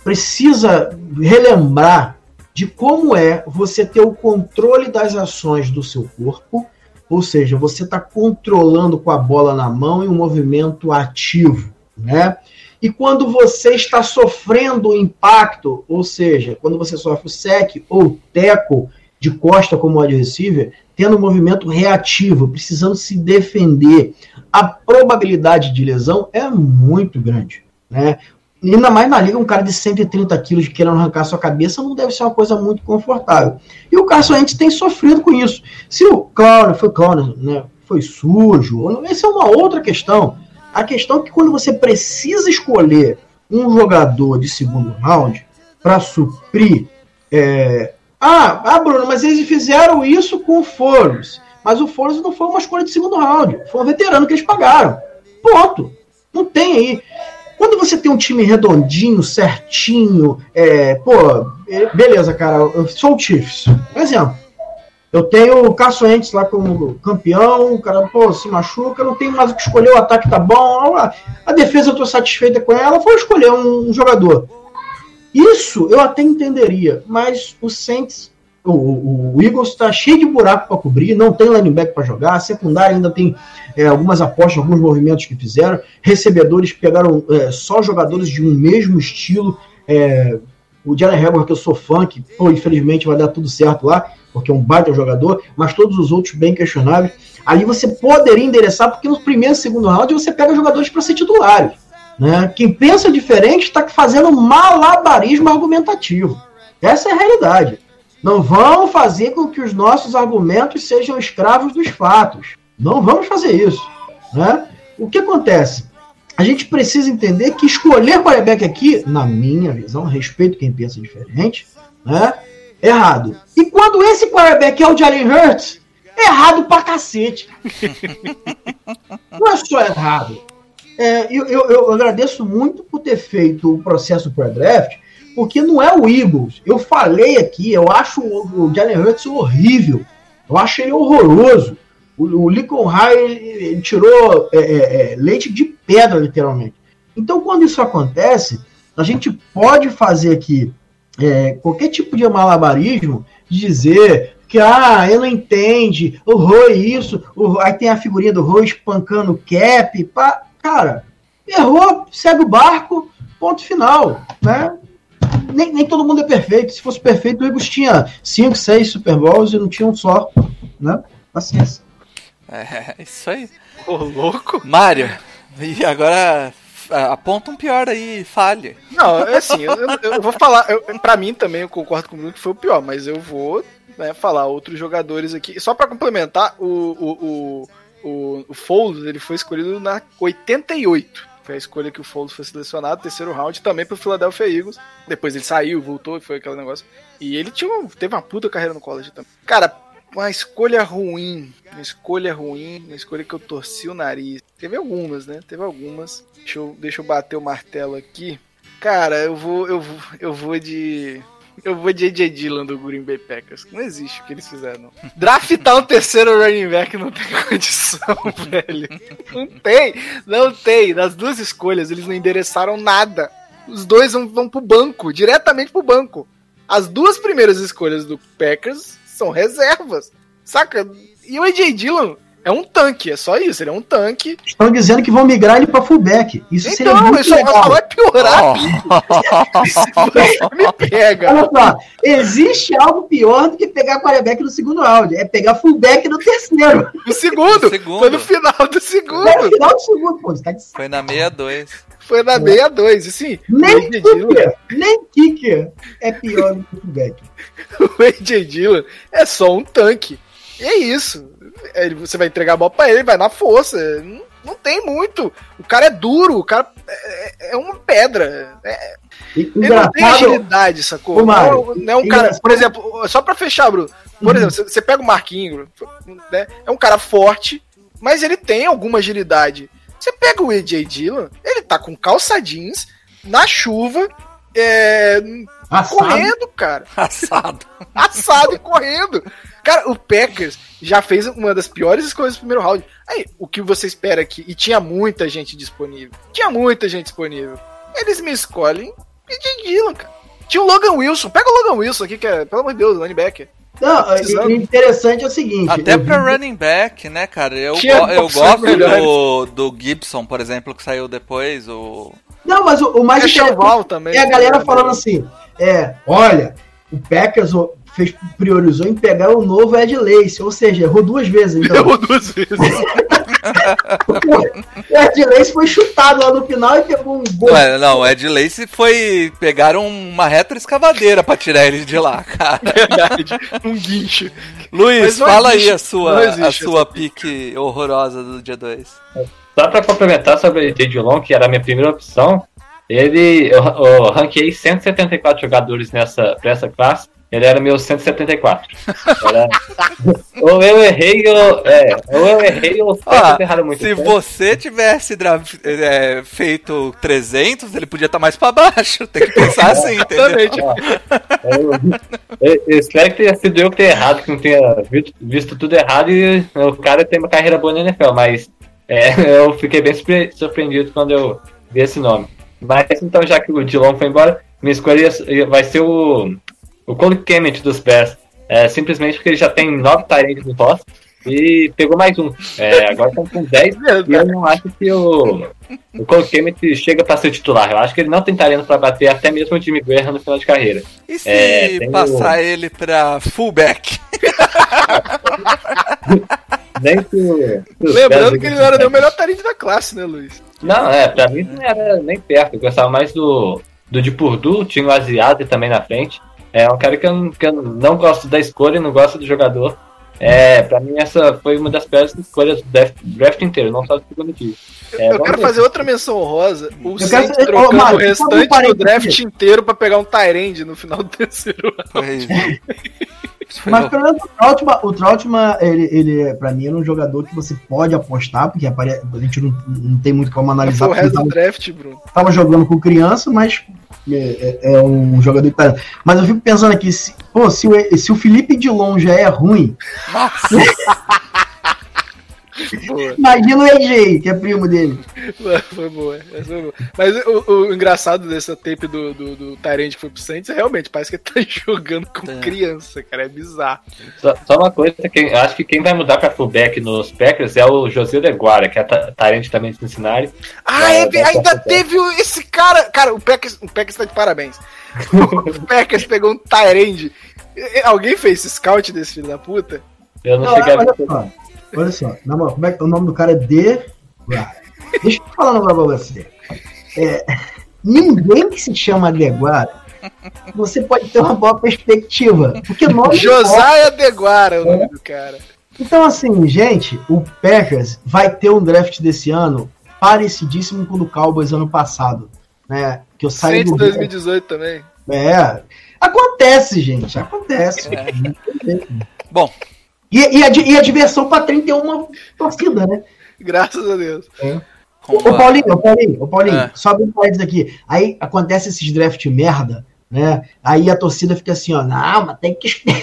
[0.03, 2.17] precisa relembrar
[2.54, 6.66] de como é você ter o controle das ações do seu corpo,
[7.10, 12.38] ou seja, você está controlando com a bola na mão em um movimento ativo, né?
[12.82, 18.20] E quando você está sofrendo o impacto, ou seja, quando você sofre o sec ou
[18.34, 18.89] teco
[19.20, 24.14] de costa como wide receiver, tendo um movimento reativo, precisando se defender,
[24.51, 27.64] a probabilidade de lesão é muito grande.
[27.89, 28.20] Né?
[28.64, 32.14] Ainda mais na liga, um cara de 130 quilos querendo arrancar sua cabeça não deve
[32.14, 33.57] ser uma coisa muito confortável.
[33.91, 35.61] E o Carson Wentz tem sofrido com isso.
[35.89, 40.38] Se o Clown foi Clown, né, foi sujo, essa é uma outra questão.
[40.74, 43.20] A questão é que quando você precisa escolher
[43.51, 45.45] um jogador de segundo round
[45.82, 46.88] para suprir.
[47.32, 47.93] É...
[48.20, 51.41] Ah, ah, Bruno, mas eles fizeram isso com o Foros.
[51.64, 53.59] Mas o Foros não foi uma escolha de segundo round.
[53.70, 54.97] Foi um veterano que eles pagaram.
[55.41, 55.91] Ponto.
[56.34, 57.03] Não tem aí.
[57.58, 61.14] Quando você tem um time redondinho, certinho, é, pô,
[61.93, 63.66] beleza, cara, eu sou o Chiefs.
[63.91, 64.36] Por exemplo,
[65.14, 69.51] eu tenho o Caçoentes lá como campeão, o cara pô, se machuca, não tenho mais
[69.51, 73.14] o que escolher, o ataque tá bom, a defesa eu tô satisfeita com ela, vou
[73.14, 74.47] escolher um, um jogador.
[75.34, 78.32] Isso eu até entenderia, mas o Saints
[78.72, 82.39] o, o, Eagles está cheio de buraco para cobrir, não tem linebacker para jogar, a
[82.39, 83.36] secundária ainda tem
[83.76, 88.97] é, algumas apostas, alguns movimentos que fizeram, recebedores pegaram é, só jogadores de um mesmo
[88.97, 89.57] estilo.
[89.86, 90.39] É,
[90.86, 94.05] o Jalen Herbert, que eu sou fã, que pô, infelizmente vai dar tudo certo lá,
[94.32, 97.14] porque é um baita jogador, mas todos os outros bem questionáveis.
[97.45, 101.14] Ali você poderia endereçar, porque no primeiro e segundo round você pega jogadores para ser
[101.14, 101.74] titulares.
[102.18, 102.51] Né?
[102.55, 106.41] Quem pensa diferente está fazendo malabarismo argumentativo.
[106.82, 107.80] Essa é a realidade.
[108.24, 112.55] Não vão fazer com que os nossos argumentos sejam escravos dos fatos.
[112.80, 113.86] Não vamos fazer isso.
[114.34, 114.69] Né?
[114.97, 115.91] O que acontece?
[116.38, 121.67] A gente precisa entender que escolher quarterback aqui, na minha visão, respeito quem pensa diferente,
[122.03, 122.34] né?
[122.82, 123.38] Errado.
[123.55, 125.82] E quando esse quarterback é o Jalen Hurts,
[126.17, 127.49] errado pra cacete.
[129.32, 130.41] Não é só errado.
[130.97, 134.97] É, eu, eu, eu, agradeço muito por ter feito o processo pré-draft,
[135.36, 136.61] porque não é o Eagles.
[136.65, 140.01] Eu falei aqui, eu acho o, Jalen Hurts horrível.
[140.49, 141.77] Eu acho ele horroroso.
[142.17, 146.75] O, o Lincoln High tirou é, é, é, leite de pedra, literalmente.
[147.15, 148.59] Então, quando isso acontece,
[148.95, 150.71] a gente pode fazer aqui
[151.19, 157.23] é, qualquer tipo de malabarismo de dizer que ah, ele não entende, o Roy isso,
[157.36, 161.05] o, aí tem a figurinha do Roy espancando o cap, pá, cara,
[161.47, 164.77] errou, segue o barco, ponto final, né?
[165.54, 166.74] Nem, nem todo mundo é perfeito.
[166.74, 170.30] Se fosse perfeito, o Eagles tinha 5, 6 Super Bowls e não tinha um só,
[170.80, 171.04] né?
[171.32, 171.84] Paciência.
[172.51, 173.49] É, isso aí.
[173.88, 174.62] Ô, louco.
[174.64, 175.10] Mário,
[175.60, 176.54] e agora
[176.89, 178.76] aponta um pior aí, falhe.
[178.91, 182.18] Não, é assim, eu, eu vou falar, eu, pra mim também, eu concordo com o
[182.18, 183.64] Bruno que foi o pior, mas eu vou
[183.97, 185.60] né, falar outros jogadores aqui.
[185.60, 187.12] Só para complementar, o, o,
[188.04, 191.32] o, o, o Foles, ele foi escolhido na 88.
[191.43, 194.77] Foi a escolha que o Foles foi selecionado, terceiro round, também pro Philadelphia Eagles.
[195.07, 196.85] Depois ele saiu, voltou, foi aquele negócio.
[197.19, 197.69] E ele tinha,
[197.99, 199.29] teve uma puta carreira no college também.
[199.45, 199.75] Cara,
[200.15, 204.41] uma escolha ruim, uma escolha ruim, uma escolha que eu torci o nariz.
[204.57, 205.41] Teve algumas, né?
[205.45, 206.23] Teve algumas.
[206.35, 208.39] Deixa eu, deixa eu bater o martelo aqui.
[208.79, 211.21] Cara, eu vou, eu vou, eu vou de
[211.64, 213.66] eu vou de AJ Dillon do Green Bay Packers.
[213.72, 214.91] Não existe o que eles fizeram.
[215.16, 218.16] Draftar um terceiro running back não tem condição,
[218.49, 218.88] velho.
[219.34, 219.93] Não tem,
[220.26, 220.93] não tem.
[220.93, 223.32] Das duas escolhas, eles não endereçaram nada.
[223.68, 226.28] Os dois vão, vão pro banco, diretamente pro banco.
[226.68, 230.12] As duas primeiras escolhas do Packers são reservas.
[230.43, 230.89] Saca?
[231.26, 234.37] E o AJ Dillon é um tanque, é só isso, ele é um tanque.
[234.45, 236.43] Estão dizendo que vão migrar ele para fullback.
[236.51, 237.69] Isso então, seria muito isso legal.
[237.69, 238.53] vai piorar.
[238.53, 239.63] Oh.
[239.65, 241.29] isso me pega.
[241.31, 245.15] Olha só, existe algo pior do que pegar quarterback no segundo round.
[245.15, 246.91] É pegar fullback no terceiro.
[247.05, 247.69] No segundo.
[247.69, 247.99] segundo.
[247.99, 249.23] Foi no final do segundo.
[249.23, 250.33] Foi no final do segundo, pô.
[250.33, 250.63] Tá de...
[250.73, 251.69] Foi na 62.
[251.99, 253.39] Foi na 62, assim.
[253.47, 255.71] Nem kicker, nem kicker
[256.01, 257.23] é pior do que o fullback.
[257.79, 260.19] O AJ Dillon é só um tanque.
[260.64, 261.30] E é isso.
[261.76, 263.78] Ele, você vai entregar a bola pra ele, vai na força.
[264.01, 265.32] Não, não tem muito.
[265.59, 268.57] O cara é duro, o cara é, é, é uma pedra.
[268.64, 268.95] É,
[269.36, 271.26] ele não tem agilidade, sacou?
[271.26, 273.89] Não, não é um cara, por exemplo, só pra fechar, Bruno.
[274.20, 274.47] Por uhum.
[274.47, 275.68] exemplo, você pega o Marquinhos,
[276.32, 276.47] né?
[276.66, 277.61] É um cara forte,
[277.99, 279.70] mas ele tem alguma agilidade.
[279.99, 282.88] Você pega o AJ Dillon, ele tá com calça jeans,
[283.24, 284.07] na chuva,
[284.55, 285.22] é,
[285.89, 286.86] correndo, cara.
[286.95, 287.66] Assado.
[287.93, 289.24] Assado e correndo.
[289.64, 292.84] Cara, o Packers já fez uma das piores escolhas do primeiro round.
[293.07, 294.43] Aí, o que você espera aqui?
[294.47, 296.11] E tinha muita gente disponível.
[296.34, 297.57] Tinha muita gente disponível.
[297.95, 298.93] Eles me escolhem
[299.30, 300.14] e de Dylan, cara.
[300.47, 301.30] Tinha o Logan Wilson.
[301.30, 303.47] Pega o Logan Wilson aqui, que é, pelo amor de Deus, linebacker.
[303.82, 304.05] Não,
[304.45, 305.70] o interessante é o seguinte.
[305.70, 306.32] Até pra vi...
[306.32, 307.57] running back, né, cara?
[307.57, 311.68] Eu, go eu gosto do, do Gibson, por exemplo, que saiu depois.
[311.68, 312.14] O...
[312.45, 315.28] Não, mas o, o mais é interessante também, é a galera falando assim:
[315.59, 316.53] é, olha,
[316.91, 317.51] o Packers
[317.95, 321.63] fez, priorizou em pegar o novo Ed Lace, ou seja, errou duas vezes.
[321.63, 321.75] Então.
[321.77, 322.51] Errou duas vezes.
[324.89, 327.51] o Ed Lace foi chutado lá no final e pegou um gol.
[327.53, 329.31] Não, não o Ed Lace foi.
[329.39, 332.59] Pegaram uma retroescavadeira pra tirar ele de lá, cara.
[332.63, 333.25] Verdade,
[333.63, 334.31] um guincho.
[334.71, 338.87] Luiz, fala existe, aí a sua, a sua pique horrorosa do dia 2.
[339.57, 340.99] Só pra complementar sobre o J.
[340.99, 342.43] Long, que era a minha primeira opção,
[342.89, 347.07] ele, eu, eu ranqueei 174 jogadores nessa, pra essa classe.
[347.34, 348.67] Ele era meu 174.
[349.27, 349.49] Era...
[350.39, 353.79] ou eu errei, ou, é, ou eu errei, ou ah, erraram muito.
[353.79, 354.03] Se tempo.
[354.03, 355.17] você tivesse
[355.63, 359.07] é, feito 300, ele podia estar mais para baixo.
[359.07, 360.29] Tem que pensar assim, entendeu?
[361.43, 361.71] eu,
[362.39, 365.55] eu, eu, espero que tenha sido eu que tenha errado, que não tenha visto, visto
[365.57, 368.47] tudo errado e o cara tem uma carreira boa na NFL, mas
[368.88, 369.09] é,
[369.39, 369.95] eu fiquei bem
[370.31, 372.27] surpreendido quando eu vi esse nome.
[372.61, 375.09] Mas então, já que o Dilon foi embora, minha escolha
[375.49, 376.36] vai ser o
[376.86, 378.17] o Cole Kemet dos Bears.
[378.49, 380.93] é, simplesmente porque ele já tem nove Tyrants no roster
[381.25, 382.31] e pegou mais um.
[382.57, 385.47] É, agora estão com 10 e eu não acho que o,
[385.97, 387.71] o Cole Kemet chega para ser titular.
[387.71, 390.19] Eu acho que ele não tem talento para bater até mesmo o Jimmy Guerra no
[390.19, 390.84] final de carreira.
[391.07, 393.97] E se É, passar ele pra fullback?
[396.81, 399.95] Nem que o- Lembrando Bears- que ele não era nem o melhor talento da classe,
[399.95, 400.41] né, Luiz?
[400.61, 402.55] Não, é, pra mim não era nem perto.
[402.55, 406.21] Eu gostava mais do, do de Purdue, tinha o Asiate também na frente.
[406.54, 409.18] É um cara que eu, não- que eu não gosto da escolha e não gosto
[409.18, 409.76] do jogador.
[410.20, 413.97] É, pra mim essa foi uma das piores escolhas do draft, draft inteiro, não só
[413.97, 414.54] do segundo dia.
[414.93, 415.41] É, eu quero ver.
[415.43, 416.70] fazer outra menção honrosa.
[416.84, 419.97] O Eu quero Saints saber- trocando Mário, o um restante do draft inteiro pra pegar
[419.97, 422.06] um Tyrande no final do terceiro ano.
[423.65, 427.35] Mas pelo menos o Trautmann, o Trautmann, ele, ele, pra mim, era um jogador que
[427.35, 430.91] você pode apostar, porque apare- a gente não, não tem muito como analisar, Foi o
[430.97, 432.01] resto do tava, draft, Bruno.
[432.13, 433.61] tava jogando com criança, mas
[434.11, 435.75] é, é- é um jogador que tá.
[436.03, 439.27] Mas eu fico pensando aqui, se, pô, se o, se o Felipe Dilon já é
[439.27, 439.75] ruim,
[440.11, 440.47] Nossa,
[442.88, 443.16] Boa.
[443.18, 444.99] imagina o EJ, que é primo dele.
[445.74, 446.18] Foi boa.
[446.34, 446.74] essa foi boa.
[446.97, 450.54] Mas o, o engraçado dessa tape do, do, do Tyrande que foi pro Saints é
[450.54, 452.39] realmente, parece que ele tá jogando com É.
[452.39, 453.24] criança, cara.
[453.24, 453.80] É bizarro.
[454.18, 457.66] Só, só uma coisa, que acho que quem vai mudar pra fullback nos Packers é
[457.66, 460.32] o José Leguara, que é Tyrant também de Cincinnati.
[460.66, 462.84] Ah, é, ainda teve o- esse cara.
[462.91, 464.60] Cara, o Packers, o Packers tá de parabéns.
[465.14, 467.12] O Packers pegou um Tyrande.
[467.84, 469.82] Alguém fez esse scout desse filho da puta?
[470.24, 471.32] Eu não, Não, cheguei a olha ver.
[471.76, 473.82] Olha só, na moral, como é que o nome do cara é De.
[475.01, 476.28] Deixa eu falar um negócio pra você.
[476.97, 477.26] É,
[477.84, 479.84] ninguém que se chama Deguara,
[480.55, 482.61] você pode ter uma boa perspectiva.
[482.65, 485.38] Porque nome Josiah Deguara é o nome do cara.
[485.80, 491.05] Então, assim, gente, o Packers vai ter um draft desse ano parecidíssimo com o do
[491.07, 492.30] Cowboys ano passado.
[492.69, 493.01] Né?
[493.17, 493.76] Que eu saí do.
[493.76, 494.84] 2018 também.
[495.09, 495.63] É.
[495.99, 497.17] Acontece, gente.
[497.17, 497.89] Acontece.
[499.32, 499.51] Bom.
[500.14, 502.07] E, e, a, e a diversão pra 31
[502.38, 503.01] torcida, né?
[503.39, 504.28] Graças a Deus.
[505.07, 506.72] Ô, ô, Paulinho, ô, Paulinho, ô, Paulinho, É.
[506.76, 507.80] só um parênteses aqui.
[507.88, 510.43] Aí acontece esses draft merda, né?
[510.64, 513.01] Aí a torcida fica assim, ó, não, mas tem que esperar.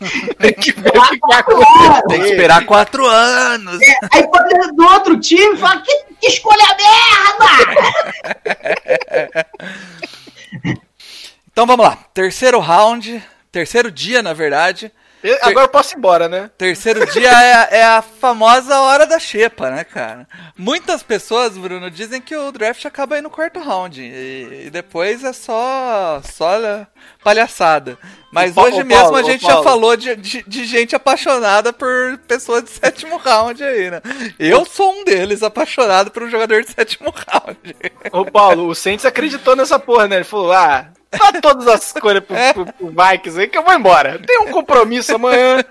[0.38, 2.02] Tem que ver o que vai acontecer.
[2.08, 3.78] tem que esperar quatro anos.
[4.10, 7.50] Aí quando é do outro time, fala, que, que escolha merda!
[11.52, 11.98] Então vamos lá.
[12.14, 13.22] Terceiro round.
[13.52, 14.90] Terceiro dia, na verdade.
[15.22, 16.50] Eu- Agora eu posso ir embora, né?
[16.56, 20.26] Terceiro dia é, a- é a famosa hora da xepa, né, cara?
[20.56, 24.00] Muitas pessoas, Bruno, dizem que o draft acaba aí no quarto round.
[24.00, 26.86] E, e depois é só, só
[27.22, 27.98] palhaçada.
[28.32, 32.62] Mas hoje mesmo Paulo, a gente já falou de, de, de gente apaixonada por pessoas
[32.64, 34.00] de sétimo round aí, né?
[34.38, 37.76] Eu sou um deles, apaixonado por um jogador de sétimo round.
[38.12, 40.16] Ô, Paulo, o Saints acreditou nessa porra, né?
[40.16, 43.74] Ele falou, ah, dá todas as escolhas pro, pro, pro Vikings aí que eu vou
[43.74, 44.18] embora.
[44.18, 45.64] Tem um compromisso amanhã.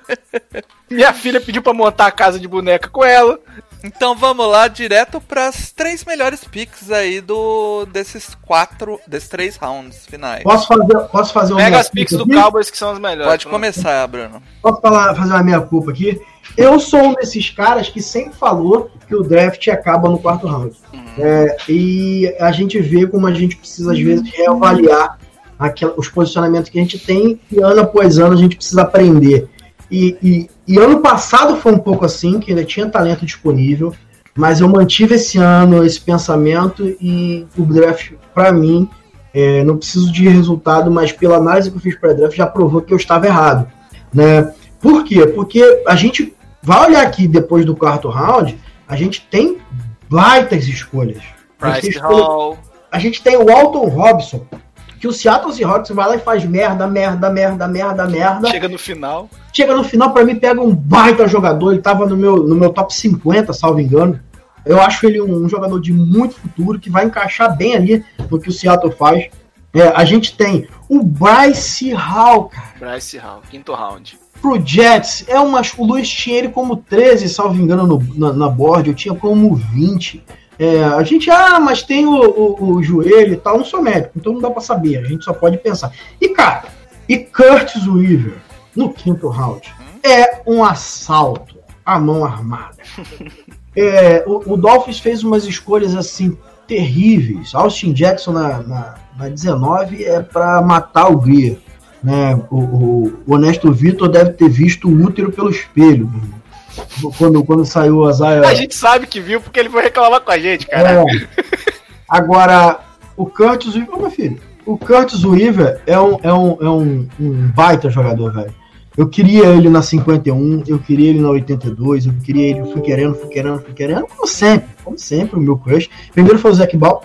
[0.90, 3.40] Minha filha pediu pra montar a casa de boneca com ela.
[3.82, 9.56] Então vamos lá direto para as três melhores picks aí do desses quatro, desses três
[9.56, 10.44] rounds finais.
[10.44, 12.34] Posso fazer, posso fazer Pega as picks do aqui?
[12.34, 13.32] Cowboys que são as melhores.
[13.32, 14.44] Pode começar, Bruno.
[14.62, 16.20] Posso falar, fazer uma minha culpa aqui?
[16.58, 20.76] Eu sou um desses caras que sempre falou que o draft acaba no quarto round.
[21.18, 25.18] É, e a gente vê como a gente precisa, às vezes, reavaliar
[25.60, 29.47] aquela- os posicionamentos que a gente tem e ano após ano a gente precisa aprender.
[29.91, 33.93] E, e- e ano passado foi um pouco assim, que ainda tinha talento disponível,
[34.36, 38.88] mas eu mantive esse ano esse pensamento e o draft, para mim,
[39.34, 42.82] é, não preciso de resultado, mas pela análise que eu fiz para draft já provou
[42.82, 43.68] que eu estava errado.
[44.14, 44.53] Né?
[44.80, 45.28] Por quê?
[45.28, 46.34] Porque a gente
[46.64, 48.57] vai olhar aqui depois do quarto round,
[48.88, 49.57] a gente tem
[50.10, 51.22] baitas escolhas.
[51.62, 52.57] A gente tem Price escolha-
[52.91, 54.45] a gente tem o Alton Robson,
[55.00, 58.50] que o Seattle Seahawks vai lá e faz merda, merda, merda, merda, merda.
[58.50, 59.30] Chega no final.
[59.54, 61.72] Chega no final, pra mim, pega um baita jogador.
[61.72, 64.20] Ele tava no meu, no meu top 50, salvo engano.
[64.66, 68.39] Eu acho ele um, um jogador de muito futuro, que vai encaixar bem ali no
[68.39, 69.30] que o Seattle faz.
[69.74, 74.18] É, a gente tem o Bryce Hall, cara, Bryce Hall, quinto round.
[74.41, 75.24] pro Jets.
[75.28, 78.89] É uma, o Luiz tinha ele como 13, salvo engano, no- na, na board.
[78.89, 80.24] Eu tinha como 20.
[80.60, 83.57] É, a gente, ah, mas tem o, o- o joelho e tal.
[83.57, 84.97] Não sou médico, então não dá pra saber.
[84.97, 85.91] A gente só pode pensar.
[86.20, 86.66] E, cara,
[87.07, 88.36] e Curtis Weaver
[88.76, 91.55] no quinto round é um assalto
[91.86, 92.76] à mão armada.
[93.76, 96.38] É, o, o Dolphins fez umas escolhas assim
[96.68, 97.55] terríveis.
[97.55, 101.57] Austin Jackson na, na, na 19 é pra matar o Greer.
[102.03, 102.36] Né?
[102.49, 106.07] O, o, o Honesto Vitor deve ter visto o útero pelo espelho.
[106.07, 106.39] meu irmão.
[107.18, 110.40] Quando, quando saiu as A gente sabe que viu porque ele foi reclamar com a
[110.40, 111.04] gente, cara.
[111.04, 111.04] é.
[112.08, 112.80] Agora,
[113.16, 117.08] o Curtis Weaver, ô, meu filho, o Curtis Weaver é um, é um, é um,
[117.20, 118.54] um baita jogador, velho.
[118.98, 123.16] Eu queria ele na 51, eu queria ele na 82, eu queria ele, fui querendo,
[123.16, 125.90] fui querendo, fui querendo, como sempre, como sempre, o meu crush.
[126.12, 127.04] Primeiro foi o Zac Ball.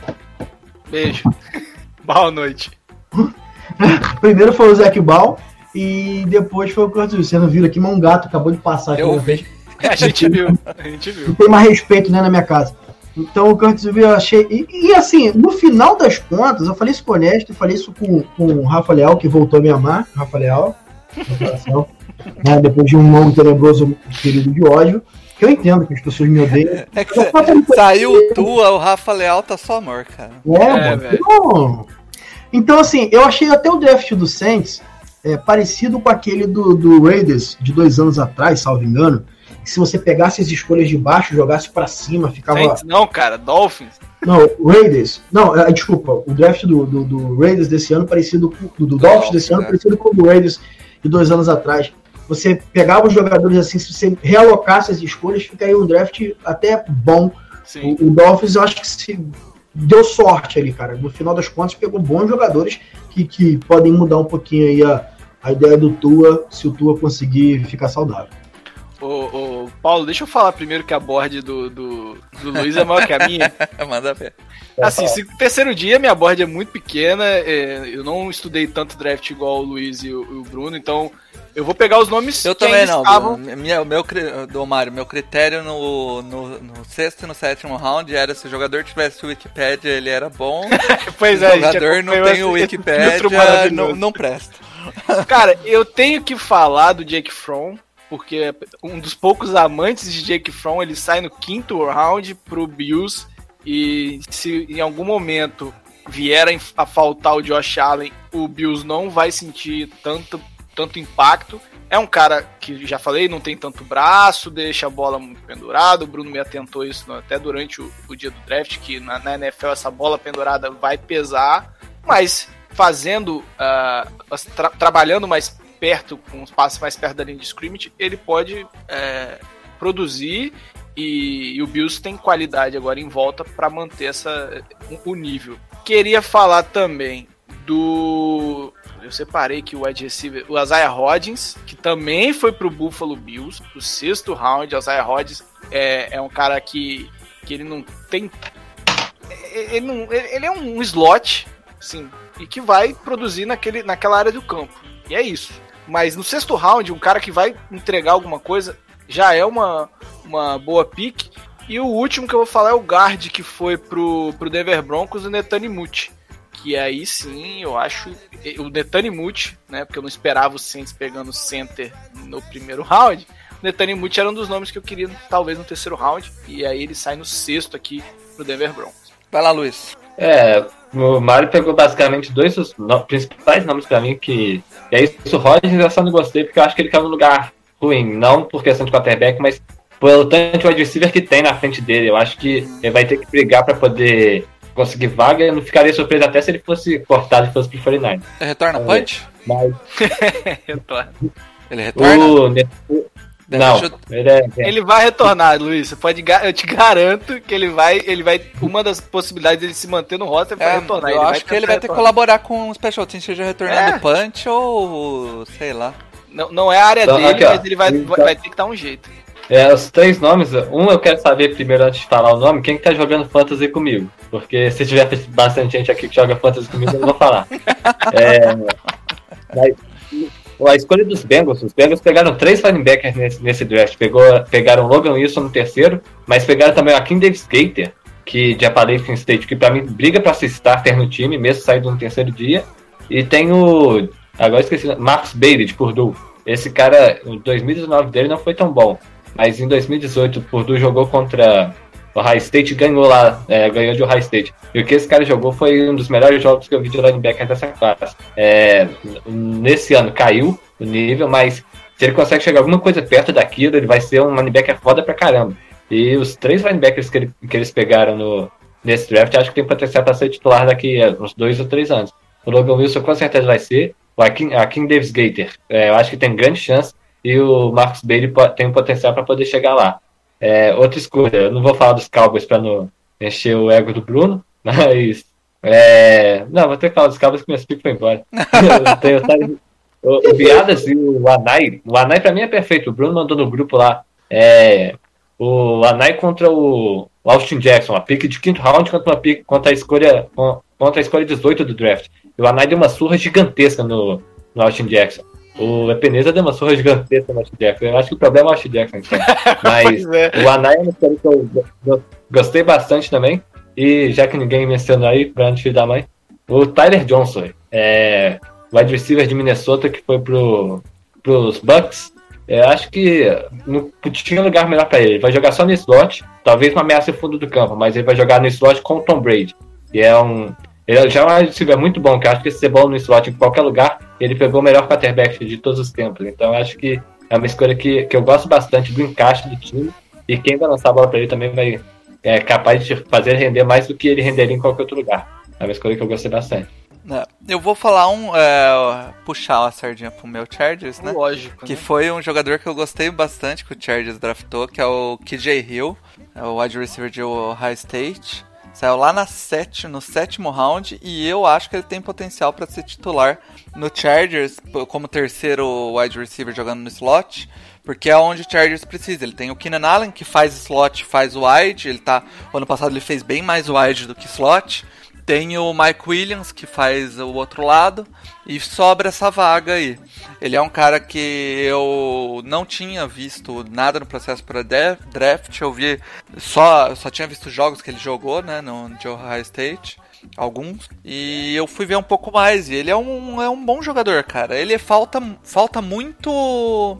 [0.90, 1.22] Beijo.
[2.02, 2.70] Boa noite.
[4.20, 5.38] Primeiro foi o Zac Ball
[5.74, 7.28] e depois foi o Curtis Wilson.
[7.28, 9.02] Você não viu aqui, mas um gato acabou de passar aqui.
[9.02, 9.46] Eu frente.
[9.88, 10.58] A gente viu.
[10.66, 11.28] A gente viu.
[11.28, 12.74] Não tem mais respeito né, na minha casa.
[13.16, 14.46] Então o Curtis Wilson eu achei.
[14.50, 17.76] E, e, assim, no final das contas, eu falei isso com o Honesto, eu falei
[17.76, 20.06] isso com, com o Rafa Leal, que voltou a me amar.
[20.16, 20.76] Rafa Leal.
[22.44, 25.02] né, depois de um longo e tenebroso período de ódio.
[25.38, 26.84] Que eu entendo que as pessoas me odeiam.
[26.94, 27.30] É que cê-
[27.74, 30.30] saiu o tua, o Rafa Leal tá só amor, cara.
[30.48, 31.02] É, É, mano.
[31.02, 31.18] velho.
[31.20, 31.86] Então,
[32.52, 34.80] então, assim, eu achei até o draft do Saints
[35.24, 39.24] é, parecido com aquele do, do Raiders de dois anos atrás, salvo engano.
[39.64, 42.58] Que se você pegasse as escolhas de baixo, jogasse pra cima, ficava.
[42.58, 43.38] Saints não, cara.
[43.38, 43.94] Dolphins.
[44.24, 45.22] Não, Raiders.
[45.32, 46.12] Não, é, desculpa.
[46.12, 48.68] O draft do, do, do Raiders desse ano parecido com.
[48.78, 49.68] Do, do Dolphins desse ano né?
[49.68, 50.60] parecido com o do Raiders
[51.02, 51.92] de dois anos atrás.
[52.28, 57.30] Você pegava os jogadores assim, se você realocasse as escolhas, ficaria um draft até bom.
[57.64, 57.96] Sim.
[58.00, 59.18] O, o Dolphins, eu acho que se
[59.74, 60.94] deu sorte ali, cara.
[60.96, 65.08] No final das contas, pegou bons jogadores que, que podem mudar um pouquinho aí a,
[65.42, 68.28] a ideia do Tua, se o Tua conseguir ficar saudável.
[69.00, 72.84] Ô, ô, Paulo, deixa eu falar primeiro que a board do, do, do Luiz é
[72.84, 73.52] maior que a minha.
[73.88, 74.34] Manda ver.
[74.80, 77.24] Assim, se terceiro dia, minha board é muito pequena.
[77.24, 81.10] é, eu não estudei tanto draft igual o Luiz e o, e o Bruno, então
[81.54, 83.36] eu vou pegar os nomes Eu também não, estavam.
[83.36, 84.04] Minha, o meu,
[84.50, 88.50] do Mário, meu critério no, no, no sexto e no sétimo round era se o
[88.50, 90.68] jogador tivesse o Wikipedia, ele era bom.
[91.16, 93.18] Pois Se é, o jogador não tem o Wikipedia,
[93.70, 94.54] não, não presta.
[95.28, 97.76] Cara, eu tenho que falar do Jake Fromm,
[98.16, 103.26] porque um dos poucos amantes de Jake Fromm, ele sai no quinto round pro Bills,
[103.66, 105.74] e se em algum momento
[106.08, 106.46] vier
[106.76, 110.40] a faltar o Josh Allen, o Bills não vai sentir tanto,
[110.76, 111.60] tanto impacto.
[111.90, 116.04] É um cara que, já falei, não tem tanto braço, deixa a bola muito pendurada.
[116.04, 119.34] O Bruno me atentou isso até durante o, o dia do draft, que na, na
[119.34, 121.74] NFL essa bola pendurada vai pesar.
[122.06, 123.42] Mas fazendo,
[124.30, 128.16] as- tra- trabalhando mais perto, com os passos mais perto da linha de scrimmage, ele
[128.16, 129.38] pode é,
[129.78, 130.52] produzir
[130.96, 135.58] e, e o Bills tem qualidade agora em volta para manter essa, o, o nível.
[135.84, 137.28] Queria falar também
[137.66, 138.72] do.
[139.02, 143.62] Eu separei aqui o wide receiver, o Isaiah Hodgins, que também foi pro Buffalo Bills,
[143.76, 144.74] o sexto round.
[144.74, 147.10] O Isaiah Hodgins é, é um cara que,
[147.44, 148.30] que ele não tem.
[149.52, 151.46] Ele, não, ele é um slot,
[151.80, 154.74] sim, e que vai produzir naquele, naquela área do campo.
[155.08, 155.52] E é isso.
[155.86, 158.78] Mas no sexto round, um cara que vai entregar alguma coisa
[159.08, 159.88] já é uma,
[160.24, 161.30] uma boa pick.
[161.68, 164.82] E o último que eu vou falar é o guard que foi pro, pro Denver
[164.82, 166.12] Broncos, o Netanimuti.
[166.52, 168.10] Que aí sim, eu acho.
[168.58, 169.84] O Netanimuti, né?
[169.84, 173.26] Porque eu não esperava o Saints pegando center no primeiro round.
[173.52, 176.30] O Netanimuti era um dos nomes que eu queria, talvez, no terceiro round.
[176.46, 178.02] E aí ele sai no sexto aqui
[178.36, 179.12] pro Denver Broncos.
[179.30, 179.96] Vai lá, Luiz.
[180.16, 185.04] É, o Mario pegou basicamente dois dos no- principais nomes pra mim, que e é
[185.04, 187.52] isso, o Rodgers eu só não gostei porque eu acho que ele caiu no lugar
[187.80, 189.60] ruim, não por questão de quarterback, mas
[190.00, 192.10] pelo tanto de wide receiver que tem na frente dele.
[192.10, 195.44] Eu acho que ele vai ter que brigar pra poder conseguir vaga.
[195.44, 198.22] Eu não ficaria surpreso até se ele fosse cortado e fosse pro 49.
[198.40, 199.22] Ele retorna punch?
[199.46, 199.74] Mas
[200.66, 201.12] Retorna.
[201.70, 202.24] Ele retorna?
[202.88, 203.06] o...
[203.48, 204.46] Não, eu- ele é...
[204.56, 205.92] Ele vai retornar, Luiz.
[205.94, 208.40] Pode, eu te garanto que ele vai, ele vai.
[208.62, 211.10] Uma das possibilidades dele se manter no roster é É, retornar.
[211.10, 213.98] eu acho que ele vai ter que colaborar com o Special Teams, seja retornando É.
[213.98, 215.92] punch ou sei lá.
[216.30, 218.56] Não, não é a área Então, dele, aqui, mas ele vai, vai, vai ter que
[218.56, 219.08] dar um jeito.
[219.50, 222.78] É, os três nomes, um eu quero saber primeiro antes de falar o nome, quem
[222.78, 224.10] que tá jogando fantasy comigo.
[224.30, 227.46] Porque se tiver bastante gente aqui que joga fantasy comigo, eu não vou falar.
[228.14, 228.54] É,
[229.54, 229.74] mas,
[230.66, 233.96] a escolha dos Bengals, os Bengals pegaram três linebackers nesse, nesse draft.
[233.96, 237.92] Pegou, pegaram Logan Wilson no terceiro, mas pegaram também o Akin Davis Gator,
[238.24, 241.90] que de Appalachian State, que pra mim briga pra ser starter no time, mesmo saindo
[241.90, 242.64] no terceiro dia.
[243.10, 244.08] E tem o.
[244.38, 246.14] Agora esqueci, Marcus Bailey, de Purdue.
[246.46, 248.98] Esse cara, o 2019 dele não foi tão bom.
[249.34, 251.74] Mas em 2018 o Purdue jogou contra
[252.14, 254.54] o High State ganhou lá, é, ganhou de High State.
[254.74, 257.00] E o que esse cara jogou foi um dos melhores jogos que eu vi de
[257.00, 258.14] linebacker dessa classe.
[258.36, 258.88] É,
[259.26, 261.64] nesse ano caiu o nível, mas
[261.96, 265.14] se ele consegue chegar alguma coisa perto daquilo, ele vai ser um linebacker foda pra
[265.14, 265.54] caramba.
[265.90, 268.50] E os três linebackers que, ele- que eles pegaram no,
[268.82, 271.90] nesse draft, acho que tem potencial para ser titular daqui a uns dois ou três
[271.90, 272.10] anos.
[272.44, 273.94] O Logan Wilson com certeza vai ser.
[274.16, 276.92] O Akin, Akin Davis Gator, é, eu acho que tem grande chance.
[277.24, 279.98] E o Marcus Bailey tem um potencial para poder chegar lá.
[280.44, 284.02] É, outra escolha, eu não vou falar dos Cowboys para não encher o ego do
[284.02, 285.24] Bruno, mas.
[285.62, 288.22] é, não, vou ter que falar dos Cowboys que meu speak foi embora.
[289.02, 289.58] eu tenho
[290.02, 292.90] o Viadas e o Anai, o Anai pra mim é perfeito.
[292.90, 294.04] O Bruno mandou no grupo lá.
[294.28, 294.96] É,
[295.38, 299.70] o Anai contra o Austin Jackson, a pick de quinto round contra, uma pick, contra,
[299.70, 300.26] a escolha,
[300.78, 302.08] contra a escolha 18 do draft.
[302.36, 304.20] E o Anai deu uma surra gigantesca no,
[304.54, 305.22] no Austin Jackson.
[305.58, 307.84] O Epeneza deu uma surra gigantesca no Austin Jackson.
[307.84, 308.96] Eu acho que o problema é o Austin Jackson.
[308.98, 309.18] Então.
[309.62, 310.30] Mas é.
[310.44, 311.26] o Anai é que
[311.86, 313.42] eu gostei bastante também.
[313.76, 316.06] E já que ninguém mencionou aí, pra antes da mãe,
[316.48, 318.38] o Tyler Johnson, é,
[318.72, 320.82] wide receiver de Minnesota que foi pro,
[321.22, 322.12] pros Bucks.
[322.46, 323.26] É, acho que
[323.66, 325.14] não tinha lugar melhor para ele.
[325.14, 328.04] Ele vai jogar só no slot, talvez uma ameaça no fundo do campo, mas ele
[328.04, 329.54] vai jogar no slot com o Tom Brady.
[329.92, 330.54] E é um.
[330.86, 333.32] Ele já é um receiver muito bom, que acho que ser bom no slot em
[333.32, 336.26] qualquer lugar, ele pegou o melhor quarterback de todos os tempos.
[336.26, 339.90] Então acho que é uma escolha que, que eu gosto bastante do encaixe do time.
[340.26, 341.80] E quem vai lançar a bola para ele também vai
[342.22, 345.42] é capaz de fazer render mais do que ele renderia em qualquer outro lugar.
[345.60, 346.68] É uma escolha que eu gostei bastante.
[347.10, 348.34] É, eu vou falar um.
[348.34, 351.12] É, puxar a sardinha pro meu Chargers, né?
[351.12, 351.66] Lógico.
[351.66, 351.78] Que né?
[351.78, 355.60] foi um jogador que eu gostei bastante que o Chargers draftou, que é o KJ
[355.68, 355.96] Hill,
[356.34, 358.44] é o wide receiver de Ohio State.
[358.74, 362.66] Saiu lá na sete, no sétimo round e eu acho que ele tem potencial para
[362.66, 363.38] ser titular
[363.76, 364.56] no Chargers
[364.88, 367.48] como terceiro wide receiver jogando no slot,
[367.84, 369.24] porque é onde o Chargers precisa.
[369.24, 372.90] Ele tem o Keenan Allen que faz slot, faz wide, ele tá, o ano passado
[372.90, 374.84] ele fez bem mais wide do que slot.
[375.26, 378.06] Tem o Mike Williams, que faz o outro lado,
[378.46, 379.98] e sobra essa vaga aí.
[380.40, 385.72] Ele é um cara que eu não tinha visto nada no processo para draft, eu
[385.72, 385.98] vi
[386.36, 389.98] só, só tinha visto jogos que ele jogou, né, no de Ohio State
[390.36, 390.88] alguns.
[391.04, 392.68] E eu fui ver um pouco mais.
[392.68, 394.56] E ele é um, é um bom jogador, cara.
[394.56, 396.98] Ele falta, falta muito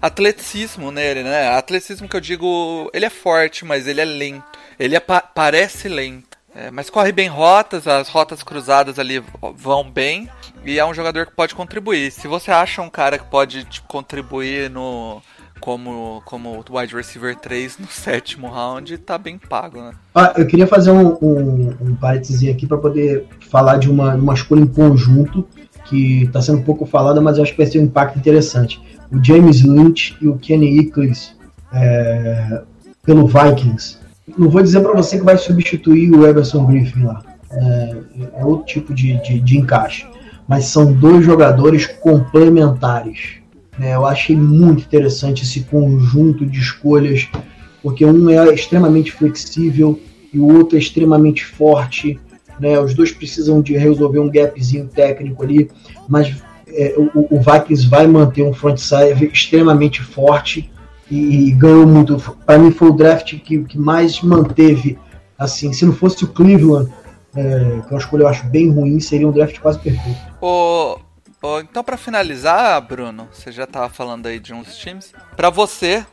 [0.00, 1.48] atleticismo nele, né?
[1.48, 4.44] Atleticismo que eu digo, ele é forte, mas ele é lento.
[4.78, 6.29] Ele é, parece lento.
[6.54, 9.22] É, mas corre bem rotas, as rotas cruzadas ali
[9.56, 10.28] vão bem.
[10.64, 12.10] E é um jogador que pode contribuir.
[12.10, 15.22] Se você acha um cara que pode tipo, contribuir no
[15.60, 19.92] como, como wide receiver 3 no sétimo round, tá bem pago, né?
[20.14, 24.34] Ah, eu queria fazer um, um, um parênteses aqui para poder falar de uma, uma
[24.34, 25.46] escolha em conjunto
[25.84, 28.80] que está sendo pouco falada, mas eu acho que vai ter um impacto interessante.
[29.12, 31.36] O James Lynch e o Kenny Eccles
[31.72, 32.62] é,
[33.04, 33.99] pelo Vikings
[34.38, 37.22] não vou dizer para você que vai substituir o Everson Griffin lá.
[37.50, 37.96] É,
[38.36, 40.06] é outro tipo de, de, de, encaixe.
[40.48, 43.40] Mas são dois jogadores complementares.
[43.78, 43.94] Né?
[43.94, 47.28] Eu achei muito interessante esse conjunto de escolhas,
[47.82, 49.98] porque um é extremamente flexível
[50.32, 52.18] e o outro é extremamente forte.
[52.58, 52.78] Né?
[52.78, 55.70] Os dois precisam de resolver um gapzinho técnico ali,
[56.08, 60.70] mas é, o, o Vikings vai manter um front side extremamente forte
[61.10, 62.18] e, ganhou muito.
[62.46, 64.98] Para mim foi o draft que, que mais manteve,
[65.38, 66.92] assim, se não fosse o Cleveland,
[67.34, 67.42] é,
[67.86, 70.18] que é uma escolha eu acho bem ruim, seria um draft quase perfeito.
[70.40, 70.98] O,
[71.42, 75.12] o então para finalizar, Bruno, você já tava falando aí de uns times.
[75.36, 76.04] Para você,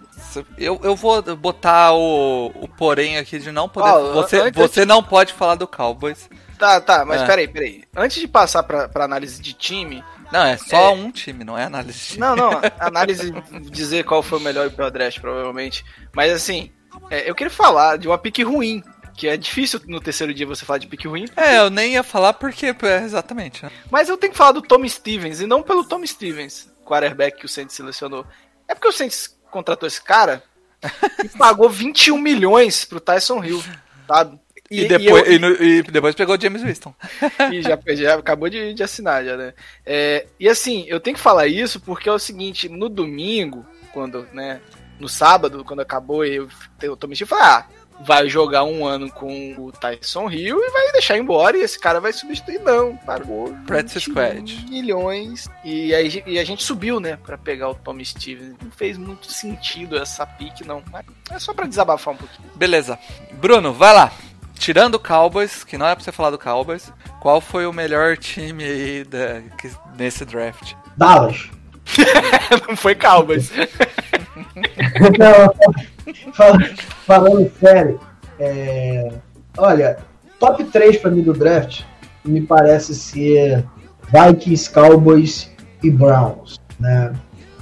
[0.57, 3.91] eu, eu vou botar o, o porém aqui de não poder.
[3.91, 6.29] Oh, você você não pode falar do Cowboys.
[6.57, 7.25] Tá, tá, mas é.
[7.25, 7.83] peraí, peraí.
[7.95, 10.89] Antes de passar pra análise de time, não, é só é...
[10.89, 12.19] um time, não é análise.
[12.19, 13.31] Não, não, análise
[13.71, 15.83] dizer qual foi o melhor e o pior draft, provavelmente.
[16.13, 16.71] Mas assim,
[17.09, 18.83] é, eu queria falar de uma pique ruim.
[19.15, 21.25] Que é difícil no terceiro dia você falar de pique ruim.
[21.25, 21.39] Porque...
[21.39, 23.63] É, eu nem ia falar porque, é, exatamente.
[23.63, 23.71] Né?
[23.89, 27.45] Mas eu tenho que falar do Tom Stevens, e não pelo Tom Stevens, quarterback que
[27.47, 28.27] o Saints selecionou.
[28.67, 30.43] É porque o Saints contratou esse cara
[31.23, 33.63] e pagou 21 milhões pro Tyson Hill,
[34.07, 34.39] sabe?
[34.69, 36.93] E, e depois, e, eu, e, depois pegou o James Winston.
[37.51, 39.53] E já, já acabou de, de assinar, já, né?
[39.85, 44.27] É, e assim, eu tenho que falar isso porque é o seguinte, no domingo, quando,
[44.33, 44.59] né,
[44.99, 46.49] no sábado, quando acabou eu,
[46.81, 47.65] eu tomei e falei, ah,
[47.99, 51.99] vai jogar um ano com o Tyson Hill e vai deixar embora e esse cara
[51.99, 52.59] vai substituir.
[52.59, 54.65] Não, pagou Practice Squad.
[54.69, 55.47] milhões.
[55.63, 58.55] E, aí, e a gente subiu, né, para pegar o Tommy Stevens.
[58.61, 60.83] Não fez muito sentido essa pique, não.
[60.91, 62.49] Mas é só para desabafar um pouquinho.
[62.55, 62.99] Beleza.
[63.33, 64.11] Bruno, vai lá
[64.57, 68.17] tirando o Cowboys, que não é pra você falar do Cowboys, qual foi o melhor
[68.17, 70.73] time aí da, que, nesse draft?
[70.95, 71.49] Dallas.
[72.67, 73.51] não foi Cowboys.
[75.17, 76.65] não, falando,
[77.05, 77.99] falando sério,
[78.39, 79.11] é,
[79.57, 79.97] olha,
[80.39, 81.83] top 3 pra mim do draft
[82.25, 83.65] me parece ser
[84.11, 85.51] Vikings, Cowboys
[85.83, 87.13] e Browns, né?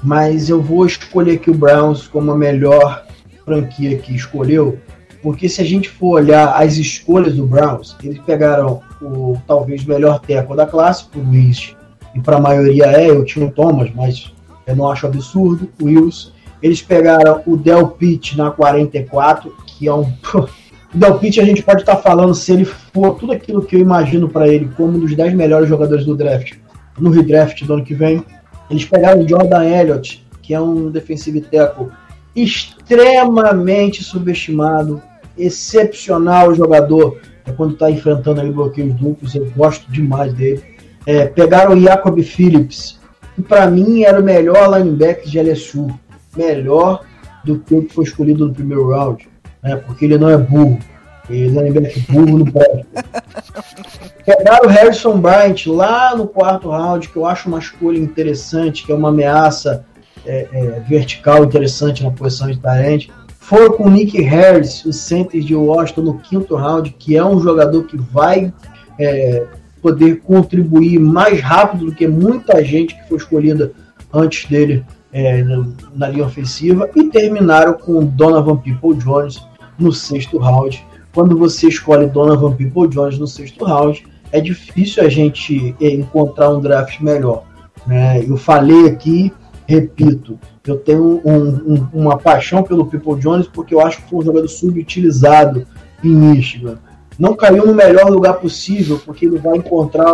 [0.03, 3.05] Mas eu vou escolher aqui o Browns como a melhor
[3.43, 4.79] franquia que escolheu,
[5.25, 10.19] porque se a gente for olhar as escolhas do Browns, eles pegaram o talvez melhor
[10.19, 11.75] teco da classe, o Luiz,
[12.13, 14.31] e para a maioria é, o Thomas, mas
[14.67, 16.31] eu não acho absurdo, o Wills.
[16.61, 20.13] Eles pegaram o Del Pitt na 44, que é um.
[20.93, 23.75] O Del Pitt a gente pode estar tá falando se ele for tudo aquilo que
[23.75, 26.53] eu imagino para ele como um dos 10 melhores jogadores do draft
[26.97, 28.23] no redraft do ano que vem.
[28.69, 31.87] Eles pegaram o Jordan Elliott, que é um defensive tackle
[32.35, 35.01] extremamente subestimado,
[35.37, 37.19] excepcional jogador.
[37.45, 40.63] É quando está enfrentando aí bloqueios duplos, eu gosto demais dele.
[41.05, 42.99] É, pegaram o Jacob Phillips,
[43.35, 45.87] que para mim era o melhor linebacker de LSU,
[46.35, 47.03] melhor
[47.43, 49.27] do que o que foi escolhido no primeiro round,
[49.61, 50.79] né, porque ele não é burro.
[51.29, 52.85] Ele é linebacker burro no presta.
[54.25, 58.91] Pegaram o Harrison Bryant lá no quarto round, que eu acho uma escolha interessante, que
[58.91, 59.85] é uma ameaça
[60.25, 63.13] é, é, vertical interessante na posição de talento.
[63.45, 67.39] Foram com o Nick Harris, o center de Washington, no quinto round, que é um
[67.39, 68.51] jogador que vai
[68.99, 69.45] é,
[69.83, 73.71] poder contribuir mais rápido do que muita gente que foi escolhida
[74.11, 76.89] antes dele é, na, na, linha ofensiva.
[76.95, 79.39] E terminaram com Donovan People Jones
[79.77, 80.83] no sexto round.
[81.13, 86.49] Quando você escolhe Donovan People Jones no sexto round, é difícil a gente é, encontrar
[86.49, 87.43] um draft melhor.
[87.85, 88.25] Né?
[88.27, 89.31] Eu falei aqui
[89.67, 94.19] repito, eu tenho um, um, uma paixão pelo People Jones porque eu acho que foi
[94.19, 95.67] um jogador subutilizado
[96.03, 96.77] em Michigan.
[97.17, 100.11] Não caiu no melhor lugar possível porque ele vai encontrar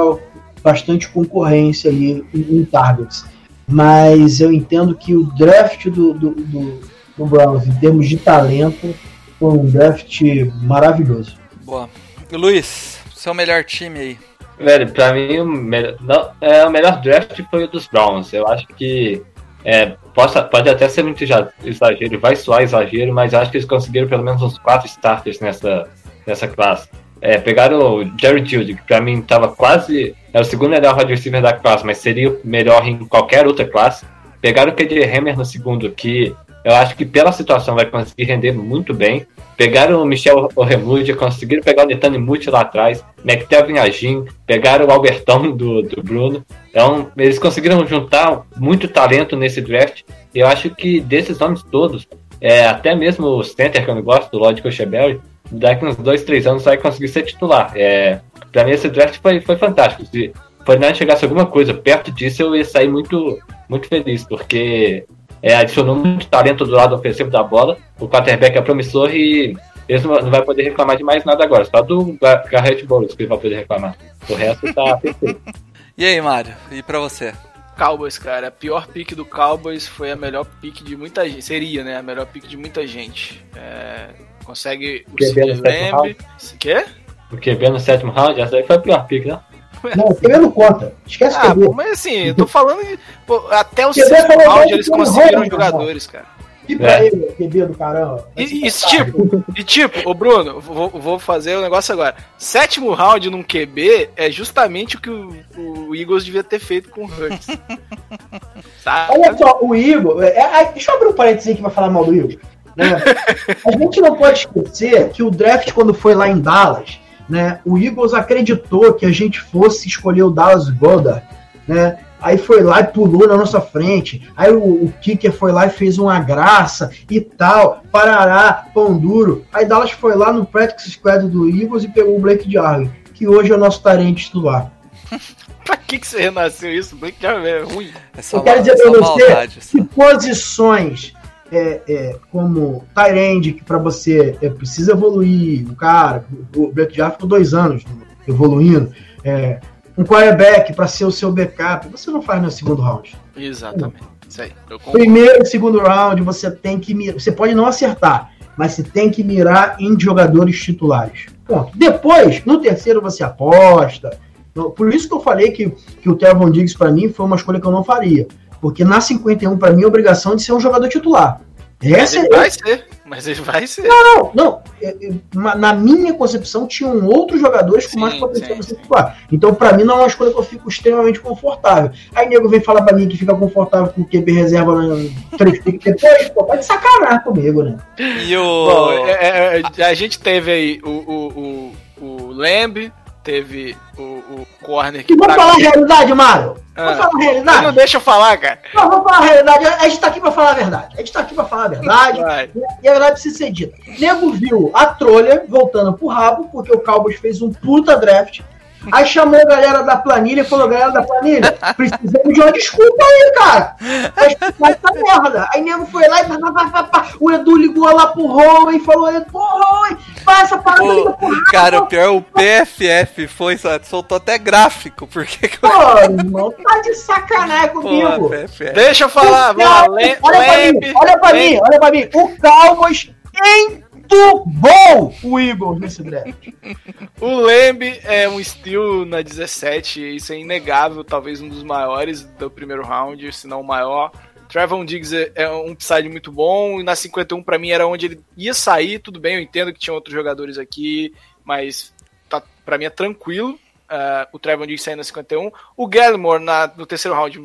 [0.64, 3.26] bastante concorrência ali em, em targets.
[3.68, 6.80] Mas eu entendo que o draft do, do, do,
[7.18, 8.94] do Browns, em termos de talento,
[9.40, 10.22] foi um draft
[10.62, 11.38] maravilhoso.
[11.64, 11.90] Boa.
[12.32, 14.18] E Luiz, seu melhor time aí?
[14.60, 18.32] Velho, pra mim o melhor, não, é, o melhor draft foi o dos Browns.
[18.32, 19.24] Eu acho que
[19.64, 24.08] é, possa, pode até ser muito exagero, vai soar exagero, mas acho que eles conseguiram
[24.08, 25.88] pelo menos uns quatro starters nessa,
[26.26, 26.90] nessa classe.
[27.22, 30.16] É, pegaram o Jerry Judy, que pra mim estava quase.
[30.34, 34.06] É o segundo melhor wide receiver da classe, mas seria melhor em qualquer outra classe.
[34.42, 36.36] Pegaram o KJ Hammer no segundo, que
[36.66, 39.28] eu acho que pela situação vai conseguir render muito bem.
[39.58, 44.92] Pegaram o Michel Oremud, conseguiram pegar o Netani Muti lá atrás, McTevin Agin, pegaram o
[44.92, 46.46] Albertão do, do Bruno.
[46.70, 50.02] Então, eles conseguiram juntar muito talento nesse draft.
[50.34, 52.08] Eu acho que desses nomes todos,
[52.40, 55.20] é, até mesmo o center que eu não gosto, do Lodge Cocheberry,
[55.52, 57.72] daqui uns dois, três anos vai conseguir ser titular.
[57.76, 58.20] É,
[58.66, 60.06] mim esse draft foi, foi fantástico.
[60.06, 60.34] Se
[60.66, 65.06] Fortnite chegasse alguma coisa perto disso, eu ia sair muito, muito feliz, porque
[65.42, 67.78] é, adicionou muito talento do lado ofensivo da bola.
[68.00, 69.58] O quarterback é promissor e
[69.88, 71.66] eles não, não vai poder reclamar de mais nada agora.
[71.66, 72.18] Só do
[72.50, 73.96] Garrett Bowles que ele vai poder reclamar.
[74.30, 75.42] O resto tá perfeito.
[75.98, 76.54] e aí, Mário?
[76.72, 77.34] E pra você?
[77.78, 78.50] Cowboys, cara.
[78.50, 81.42] A pior pick do Cowboys foi a melhor pick de muita gente.
[81.42, 81.98] Seria, né?
[81.98, 83.44] A melhor pick de muita gente.
[83.56, 84.10] É,
[84.44, 86.16] consegue o QB Lamb.
[86.60, 86.86] Quê?
[87.32, 88.40] O QB no sétimo round?
[88.40, 89.40] Essa aí foi a pior pick, né?
[89.96, 90.94] Não, QB não conta.
[91.08, 91.70] Esquece ah, QB.
[91.76, 96.26] mas assim, eu tô falando de, pô, até o sétimo round eles conseguiram jogadores, cara.
[96.68, 97.08] E pra é.
[97.08, 98.28] ele, QB do caramba.
[98.38, 102.16] E, e tipo, e tipo, ô Bruno, vou, vou fazer o um negócio agora.
[102.38, 107.06] Sétimo round num QB é justamente o que o, o Eagles devia ter feito com
[107.06, 107.48] o Hurts.
[108.84, 109.08] tá?
[109.10, 110.22] Olha só, o Eagles.
[110.22, 112.38] É, é, deixa eu abrir um parênteses aqui pra falar mal do Eagles.
[112.76, 112.86] Né?
[113.66, 117.01] A gente não pode esquecer que o draft, quando foi lá em Dallas,
[117.32, 117.62] né?
[117.64, 121.24] O Eagles acreditou que a gente fosse escolher o Dallas Goddard,
[121.66, 121.98] né?
[122.22, 124.30] Aí foi lá e pulou na nossa frente.
[124.36, 127.82] Aí o, o Kicker foi lá e fez uma graça e tal.
[127.90, 129.46] Parará, pão duro.
[129.52, 133.28] Aí Dallas foi lá no practice squad do Eagles e pegou o Blake Jarvin, que
[133.28, 134.72] hoje é o nosso tarente titular.
[135.66, 136.96] pra que, que você renasceu isso?
[136.98, 137.92] Blake Jarvin é ruim.
[138.16, 141.14] É Eu quero dizer pra você que posições
[141.52, 146.26] é, é, como Tyrande, que para você é, precisa evoluir, o cara,
[146.56, 147.84] o Black já ficou dois anos
[148.28, 148.92] evoluindo,
[149.24, 149.60] é,
[149.98, 153.16] um quarterback para ser o seu backup, você não faz no segundo round.
[153.36, 154.02] Exatamente.
[154.28, 154.52] Isso aí,
[154.94, 159.10] Primeiro e segundo round você tem que mirar, você pode não acertar, mas você tem
[159.10, 161.26] que mirar em jogadores titulares.
[161.46, 161.78] Ponto.
[161.78, 164.18] Depois, no terceiro você aposta.
[164.76, 165.70] Por isso que eu falei que,
[166.02, 168.28] que o Trevon Diggs para mim foi uma escolha que eu não faria.
[168.62, 171.42] Porque na 51, para mim, é obrigação de ser um jogador titular.
[171.84, 172.38] Essa mas ele é...
[172.38, 173.88] vai ser, mas ele vai ser.
[173.88, 174.62] Não, não, não.
[174.80, 179.18] É, é, na minha concepção, tinham outros jogadores com sim, mais potencial de ser titular.
[179.32, 181.90] Então, para mim, não é uma escolha que eu fico extremamente confortável.
[182.14, 184.80] Aí, nego vem falar para mim que fica confortável com o QB reserva
[185.38, 187.78] três piques depois, pô, pode sacanar comigo, né?
[187.98, 188.66] E o.
[188.66, 194.48] Bom, é, é, a gente teve aí o, o, o, o Lamb, teve o, o
[194.62, 195.16] corner que.
[195.16, 196.62] Vamos falar a realidade, Mário!
[196.76, 197.66] Vamos ah, falar a realidade?
[197.66, 198.60] Não deixa eu falar, cara.
[198.74, 199.66] Não, vamos falar a realidade.
[199.66, 200.94] A gente tá aqui pra falar a verdade.
[200.94, 202.20] A gente tá aqui pra falar a verdade.
[202.82, 203.78] E a verdade precisa ser dita.
[204.00, 208.42] Nego viu a trolha voltando pro rabo, porque o Cowboys fez um puta draft.
[208.92, 213.04] Aí chamou a galera da planilha e falou: galera da planilha, precisamos de uma desculpa
[213.04, 213.76] aí, cara.
[214.58, 215.50] Vai essa merda.
[215.54, 218.74] Aí nego foi lá e pá, pá, pá, pá, o Edu ligou lá pro Rowan
[218.76, 222.22] e falou: pô, Rowan, Faz essa parada ali da O, porrada, cara, o pior, o
[222.22, 225.08] PFF foi, soltou até gráfico.
[225.08, 225.68] Porque Pô,
[226.00, 228.30] irmão, tá de sacanagem comigo.
[228.30, 228.72] PFF.
[228.74, 229.88] Deixa eu falar, vamos lá.
[229.96, 232.10] Le- olha pra mim, olha pra mim, olha pra mim.
[232.14, 232.30] O
[234.12, 236.50] Cowboys entubou o Eagles nesse draft.
[237.20, 242.50] O Lamb é um steal na 17, isso é inegável, talvez um dos maiores do
[242.52, 244.12] primeiro round, se não o maior.
[244.50, 248.06] Trevon Diggs é- é um upside muito bom, e na 51 pra mim era onde
[248.08, 251.14] ele ia sair, tudo bem, eu entendo que tinha outros jogadores aqui,
[251.44, 251.94] mas
[252.28, 253.58] tá, pra mim é tranquilo.
[253.94, 255.52] ah, o Trevon Diggs saindo na 51.
[255.76, 257.42] O Gallimore na, no terceiro round.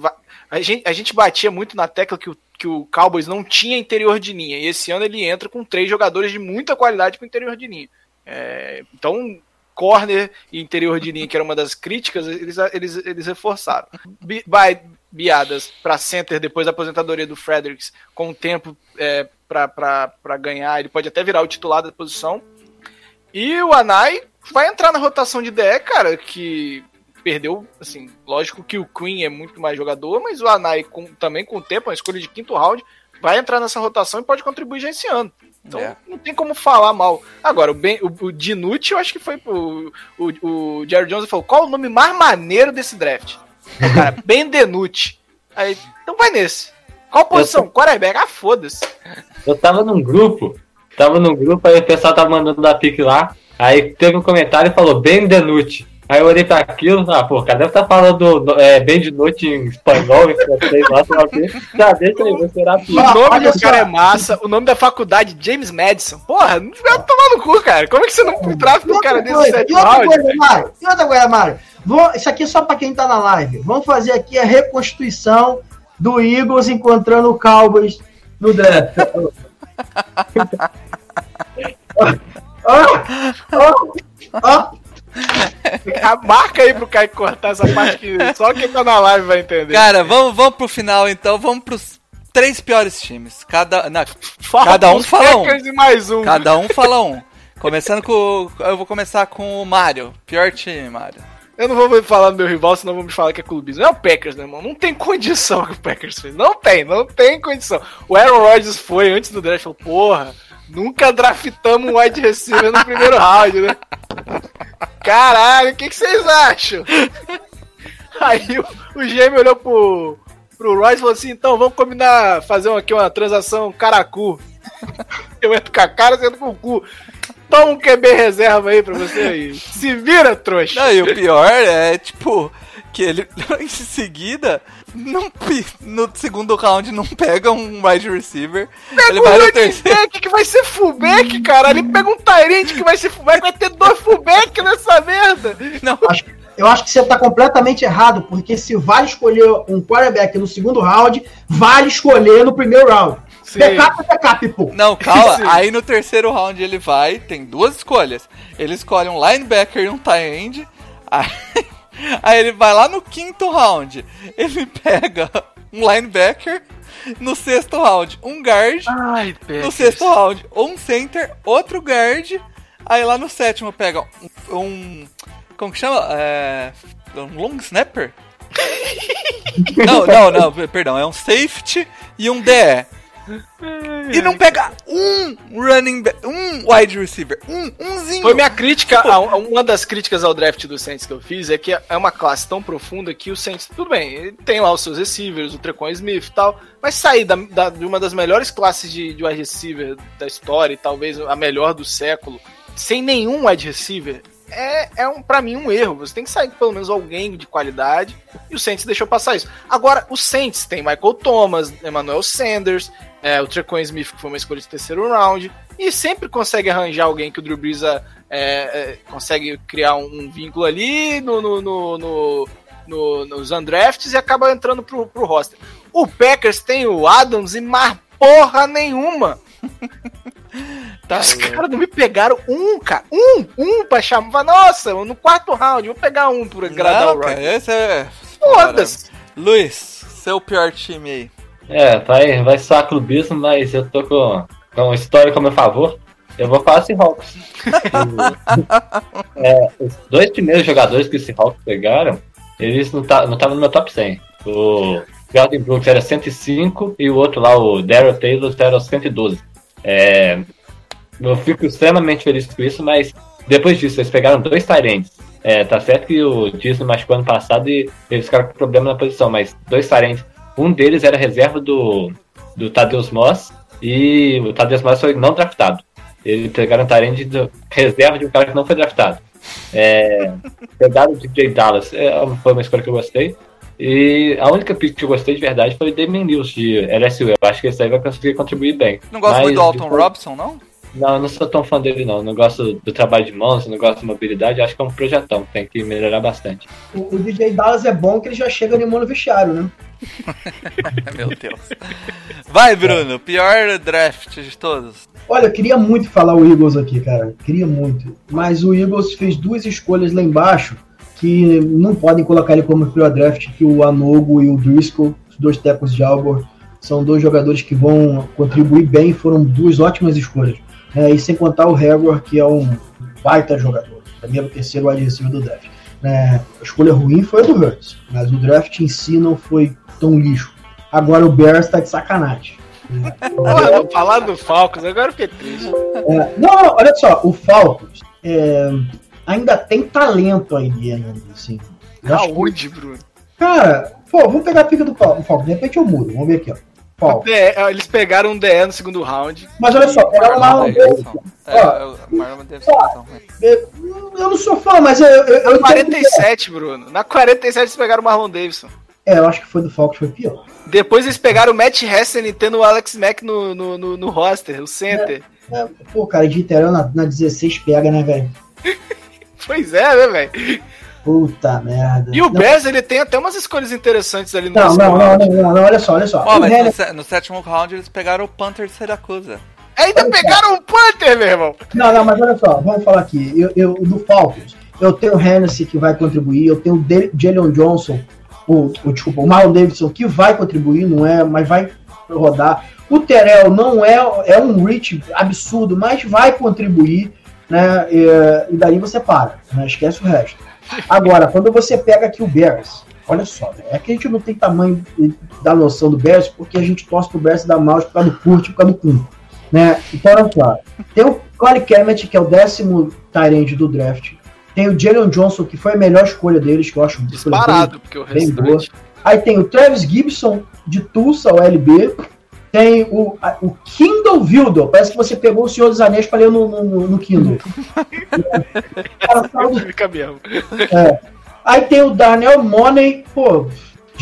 [0.49, 2.37] A gente, a gente batia muito na tecla que o,
[2.67, 4.59] que o Cowboys não tinha interior de linha.
[4.59, 7.89] E esse ano ele entra com três jogadores de muita qualidade pro interior de linha.
[8.27, 9.41] É, então,
[9.73, 13.87] corner e interior de linha, que era uma das críticas, eles, eles, eles reforçaram.
[14.21, 14.81] By
[15.13, 20.89] Biadas para center depois da aposentadoria do Fredericks, com o tempo é, para ganhar, ele
[20.89, 22.43] pode até virar o titular da posição.
[23.33, 24.23] E o Anai
[24.53, 26.85] vai entrar na rotação de DE, cara, que
[27.27, 31.45] perdeu, assim, lógico que o Queen é muito mais jogador, mas o Anai com, também
[31.45, 32.85] com o tempo, uma escolha de quinto round,
[33.21, 35.33] vai entrar nessa rotação e pode contribuir já esse ano.
[35.65, 35.97] Então É.
[36.07, 37.21] não tem como falar mal.
[37.43, 39.93] Agora, o, ben, o, o Dinucci, eu acho que foi pro.
[40.17, 43.35] O, o Jerry Jones falou: qual o nome mais maneiro desse draft?
[43.75, 45.19] O cara, Ben Denucci.
[45.57, 46.71] Aí, então vai nesse.
[47.11, 47.69] Qual posição?
[47.69, 48.17] Quarterback?
[48.17, 48.87] Ah, foda-se.
[49.45, 50.57] Eu tava num grupo,
[50.97, 54.71] tava num grupo, aí o pessoal tava mandando da pique lá, aí teve um comentário
[54.71, 55.96] e falou bem Denucci.
[56.09, 59.11] Aí eu olhei pra aquilo, ah, pô, cadê deve tá falando do, é, bem de
[59.11, 61.49] noite em espanhol, em francês, lá, sei lá o quê.
[61.77, 64.67] Já deixa aí, vou esperar a O nome olha do cara é massa, o nome
[64.67, 66.19] da faculdade, James Madison.
[66.21, 67.89] Porra, não vai tomar no cu, cara.
[67.89, 70.87] Como é que você não tráfica um cara desse coisa, e outra coisa, Mário, e
[70.87, 71.59] outra coisa, Mário.
[71.85, 73.59] Vou- isso aqui é só pra quem tá na live.
[73.65, 75.61] Vamos fazer aqui a reconstituição
[75.99, 77.99] do Eagles encontrando o Cowboys
[78.39, 78.95] no draft.
[82.69, 82.85] Ó,
[83.53, 83.87] ó,
[84.43, 84.71] ó.
[86.03, 89.41] Ah, Marca aí pro Caio cortar essa parte que só quem tá na live vai
[89.41, 89.73] entender.
[89.75, 92.01] Cara, vamos, vamos pro final então, vamos pros
[92.33, 93.45] três piores times.
[93.49, 93.91] Cada,
[94.65, 95.47] cada um fala um.
[95.49, 96.23] E mais um.
[96.23, 97.21] cada um fala um.
[97.59, 98.13] Começando com.
[98.13, 100.13] o- Eu vou começar com o Mario.
[100.27, 101.23] Pior time, Mario.
[101.57, 103.83] Eu não vou falar do meu rival, senão vão me falar que é clubismo.
[103.83, 104.61] É o Packers, né, irmão?
[104.61, 106.35] Não tem condição que o Packers fez.
[106.37, 107.81] Não tem, não tem condição.
[108.07, 110.35] O Aaron Rodgers foi antes do draft, falou, porra,
[110.69, 113.75] nunca draftamos um wide receiver no primeiro round, né?
[115.03, 116.85] Caralho, o que, que vocês acham?
[118.21, 118.63] Aí o,
[118.99, 120.19] o GM olhou pro,
[120.57, 124.41] pro Rodgers e falou assim, então vamos combinar, fazer aqui uma transação caracu.
[125.41, 126.85] Eu entro com a cara, você entra com o cu.
[127.49, 129.55] Toma um QB reserva aí pra você aí.
[129.55, 130.81] Se vira, trouxa.
[130.81, 132.51] Não, e o pior é, tipo,
[132.97, 133.29] que ele
[133.61, 134.63] em seguida,
[134.95, 135.31] não,
[135.83, 138.71] no segundo round, não pega um wide receiver.
[139.11, 140.09] ele vai no terceiro.
[140.09, 141.69] que vai ser fullback, cara.
[141.69, 145.55] Ele pega um Tyrant que vai ser fullback, vai ter dois fullback nessa merda.
[145.83, 146.25] Não, Acho-
[146.57, 150.81] eu acho que você tá completamente errado, porque se vale escolher um quarterback no segundo
[150.81, 153.19] round, vale escolher no primeiro round.
[153.43, 153.59] Sim.
[153.59, 154.71] Backup é backup, pô.
[154.73, 155.37] Não, calma.
[155.37, 155.43] Sim.
[155.49, 158.27] Aí no terceiro round ele vai, tem duas escolhas.
[158.59, 160.69] Ele escolhe um linebacker e um tight end.
[161.11, 161.27] Aí,
[162.23, 164.05] aí ele vai lá no quinto round.
[164.37, 165.31] Ele pega
[165.73, 166.63] um linebacker.
[167.21, 168.85] No sexto round, um guard.
[168.89, 172.33] Ai, No sexto round, um center, outro guard.
[172.85, 174.57] Aí lá no sétimo pega um.
[174.59, 175.09] um-
[175.57, 176.07] como que chama?
[176.11, 176.73] É,
[177.15, 178.13] um long snapper?
[179.87, 180.99] não, não, não, perdão.
[180.99, 181.87] É um safety
[182.19, 182.87] e um DE.
[184.13, 188.23] E não pega um running back, um wide receiver, um, umzinho.
[188.23, 191.51] Foi minha crítica, a- a- uma das críticas ao draft do Saints que eu fiz
[191.51, 194.81] é que é uma classe tão profunda que o Saints, tudo bem, tem lá os
[194.81, 198.51] seus receivers, o Trequan Smith e tal, mas sair da, da- de uma das melhores
[198.51, 202.41] classes de, de wide receiver da história, e talvez a melhor do século,
[202.77, 205.95] sem nenhum wide receiver, é, é um, para mim um erro.
[205.97, 208.17] Você tem que sair com pelo menos alguém de qualidade,
[208.51, 209.49] e o Saints deixou passar isso.
[209.69, 212.91] Agora, o Saints tem Michael Thomas, Emmanuel Sanders,
[213.23, 217.05] é, o Trequan Smith, que foi uma escolha de terceiro round, e sempre consegue arranjar
[217.05, 221.61] alguém que o Drew Brees é, é, consegue criar um, um vínculo ali no, no,
[221.61, 222.49] no, no-
[222.87, 225.59] no- nos undrafts e acaba entrando pro, pro roster.
[225.93, 229.39] O Packers tem o Adams e mais porra nenhuma.
[231.09, 233.05] Tá, Os caras não me pegaram um, cara.
[233.13, 234.43] Um, um pra chamar.
[234.43, 237.41] Nossa, no quarto round, vou pegar um por agradar não, o Rodgers.
[237.41, 238.07] esse é.
[238.41, 239.11] Foda-se.
[239.37, 241.31] Luiz, seu pior time aí.
[241.69, 245.99] É, vai, vai soar clubismo, mas eu tô com, com história a meu favor.
[246.39, 247.37] Eu vou falar Seahawks.
[249.37, 252.21] é, os dois primeiros jogadores que os Seahawks pegaram,
[252.59, 254.21] eles não estavam não tavam no meu top 100.
[254.45, 255.03] O
[255.35, 259.41] Jordan Brooks era 105 e o outro lá, o Daryl Taylor, era 112.
[259.83, 260.41] É,
[261.21, 263.15] eu fico extremamente feliz com isso, mas
[263.47, 265.11] depois disso, eles pegaram dois Tyrants.
[265.43, 268.99] É, tá certo que o Disney machucou ano passado e eles ficaram com problema na
[268.99, 270.25] posição, mas dois Tyrants.
[270.59, 272.11] Um deles era reserva do,
[272.57, 275.83] do Tadeus Moss e o Tadeus Moss foi não draftado.
[276.25, 279.19] Eles pegaram um Tyrant de reserva de um cara que não foi draftado.
[279.73, 280.33] É,
[280.79, 282.11] pegaram o DJ Dallas, é,
[282.43, 283.37] foi uma escolha que eu gostei.
[283.79, 287.29] E a única pick que eu gostei de verdade foi o Damien Lewis de LSU.
[287.29, 289.01] Eu acho que esse aí vai conseguir contribuir bem.
[289.13, 290.59] Não gosta muito do Alton Robson, não?
[290.97, 292.23] Não, eu não sou tão fã dele não.
[292.23, 294.61] Não gosto do trabalho de mãos, não gosto de mobilidade.
[294.61, 296.67] Acho que é um projetão, tem que melhorar bastante.
[296.95, 299.71] O, o DJ Dallas é bom que ele já chega animando o vestiário, né?
[301.17, 301.61] Meu Deus.
[302.49, 305.09] Vai, Bruno, pior draft de todos.
[305.29, 307.35] Olha, eu queria muito falar o Eagles aqui, cara.
[307.45, 308.15] Queria muito.
[308.31, 310.77] Mas o Eagles fez duas escolhas lá embaixo
[311.17, 315.37] que não podem colocar ele como pior draft, que o Anogo e o Driscoll, os
[315.39, 316.47] dois tecos de Albor,
[316.81, 320.59] são dois jogadores que vão contribuir bem, foram duas ótimas escolhas.
[320.97, 322.69] É, e sem contar o Hagor, que é um
[323.23, 325.67] baita jogador, primeiro, terceiro wide receiver do draft.
[326.03, 329.77] É, a escolha ruim foi a do Hurts, mas o draft em si não foi
[330.01, 330.55] tão lixo.
[330.91, 332.57] Agora o Bears tá de sacanagem.
[332.89, 335.67] Mano, falar do Falcons, agora eu fiquei triste.
[335.67, 338.71] É, não, não, olha só, o Falcons é,
[339.27, 341.59] ainda tem talento aí dentro, assim.
[342.03, 342.99] Eu acho que- Bruno?
[343.37, 345.45] cara, pô, vamos pegar a pica do Falcons.
[345.45, 346.57] De repente eu mudo, vamos ver aqui, ó.
[346.99, 347.25] Falcons.
[347.25, 349.49] DE, eles pegaram um DE no segundo round.
[349.61, 350.41] Mas olha só, pegaram.
[350.73, 351.23] Davidson.
[351.47, 353.07] É, o Marlon Davidson, então.
[353.43, 353.71] Eu,
[354.19, 355.07] não sou fã, mas eu.
[355.07, 356.91] eu, que- 47, Bruno.
[356.91, 358.69] Na 47 eles pegaram o Marlon Davidson.
[359.05, 360.45] É, eu acho que foi do Falcons, foi pior.
[360.67, 364.61] Depois eles pegaram o Matt Hessen tendo o Alex Mack no, no, no, no roster,
[364.63, 365.23] o center.
[365.53, 368.31] É, pô, cara, de Iterel na, na 16 pega, né, velho?
[369.47, 370.63] Pois é, né, velho?
[371.07, 372.11] Puta merda.
[372.13, 375.19] E o não, Bears, ele tem até umas escolhas interessantes ali no não, não, não,
[375.19, 376.25] não, não, não, olha só, olha só.
[376.27, 379.39] Ó, O mas no, sé- no sétimo round eles pegaram o Panther de Siracusa.
[379.77, 381.55] Ainda pegaram um Panther, meu irmão.
[381.73, 383.33] Não, não, mas olha só, vamos falar aqui.
[383.41, 387.13] Eu, eu, do Falcons, eu tenho o Hennessy que vai contribuir, eu tenho o De-
[387.17, 388.01] Jalen Johnson,
[388.49, 391.71] o, o, desculpa, o Marlon Davidson que vai contribuir, não é, mas vai
[392.11, 392.65] rodar.
[392.91, 393.95] O Terrell não é,
[394.27, 397.13] é um reach absurdo, mas vai contribuir,
[397.49, 397.87] né?
[397.91, 398.07] E,
[398.51, 399.67] e daí você para, né?
[399.67, 400.37] esquece o resto.
[400.89, 403.65] Agora, quando você pega aqui o Bears, olha só, né?
[403.71, 404.85] é que a gente não tem tamanho
[405.43, 408.19] da noção do Bears, porque a gente torce pro Bears dar mal por causa do
[408.19, 409.05] Kurt, por causa do Kuhn.
[409.51, 409.81] Né?
[409.95, 410.59] Então, olha só.
[410.95, 414.13] Tem o Corey Kemet, que é o décimo Tyrande do draft.
[414.55, 417.99] Tem o Jalen Johnson, que foi a melhor escolha deles, que eu acho Disparado, porque
[417.99, 418.57] o bem, bem boa.
[418.57, 418.73] restante.
[419.05, 421.95] Aí tem o Travis Gibson, de Tulsa, o LB.
[422.57, 424.69] Tem o, a- o Kindle Vildor.
[424.69, 427.39] Parece que você pegou o Senhor dos Anéis para ler no, no, no Kindle.
[429.01, 429.29] Cara,
[429.67, 430.19] Fica mesmo.
[430.73, 430.99] é.
[431.45, 433.47] Aí tem o Darnell Money, pô.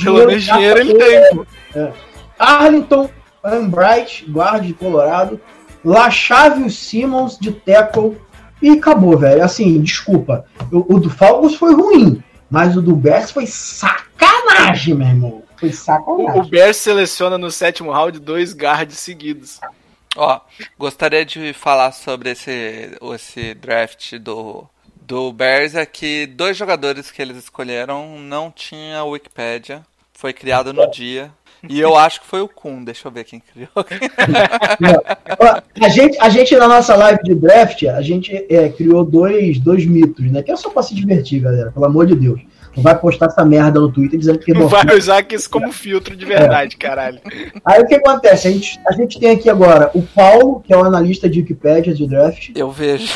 [0.03, 1.45] Pelo menos dinheiro ele tem.
[1.77, 1.93] É.
[2.39, 3.09] Arlington
[3.43, 5.41] Ambright, guarda de Colorado.
[5.85, 8.17] Lachavius Simmons, de Tackle.
[8.63, 9.45] E acabou, velho.
[9.45, 10.45] Assim, desculpa.
[10.73, 12.23] O, o do Falcons foi ruim,
[12.55, 15.43] mas o do Bears foi sacanagem, meu irmão.
[15.57, 16.51] Foi O, o sacanagem.
[16.51, 19.59] Bears seleciona no sétimo round dois guards seguidos.
[20.17, 20.41] Ó,
[20.79, 24.65] gostaria de falar sobre esse, esse draft do,
[25.03, 29.83] do Bears é que dois jogadores que eles escolheram não tinha Wikipedia.
[30.13, 31.33] Foi criado no dia.
[31.69, 33.69] E eu acho que foi o Kun, deixa eu ver quem criou.
[35.81, 39.87] A gente, a gente, na nossa live de draft, a gente é, criou dois, dois
[39.87, 40.43] mitos, né?
[40.43, 41.71] Que é só pra se divertir, galera.
[41.71, 42.41] Pelo amor de Deus.
[42.77, 46.25] Vai postar essa merda no Twitter dizendo que Não vai usar isso como filtro de
[46.25, 47.21] verdade, caralho.
[47.65, 48.49] Aí o que acontece?
[48.49, 51.95] A gente, a gente tem aqui agora o Paulo, que é o analista de Wikipedia
[51.95, 52.51] de draft.
[52.55, 53.13] Eu vejo.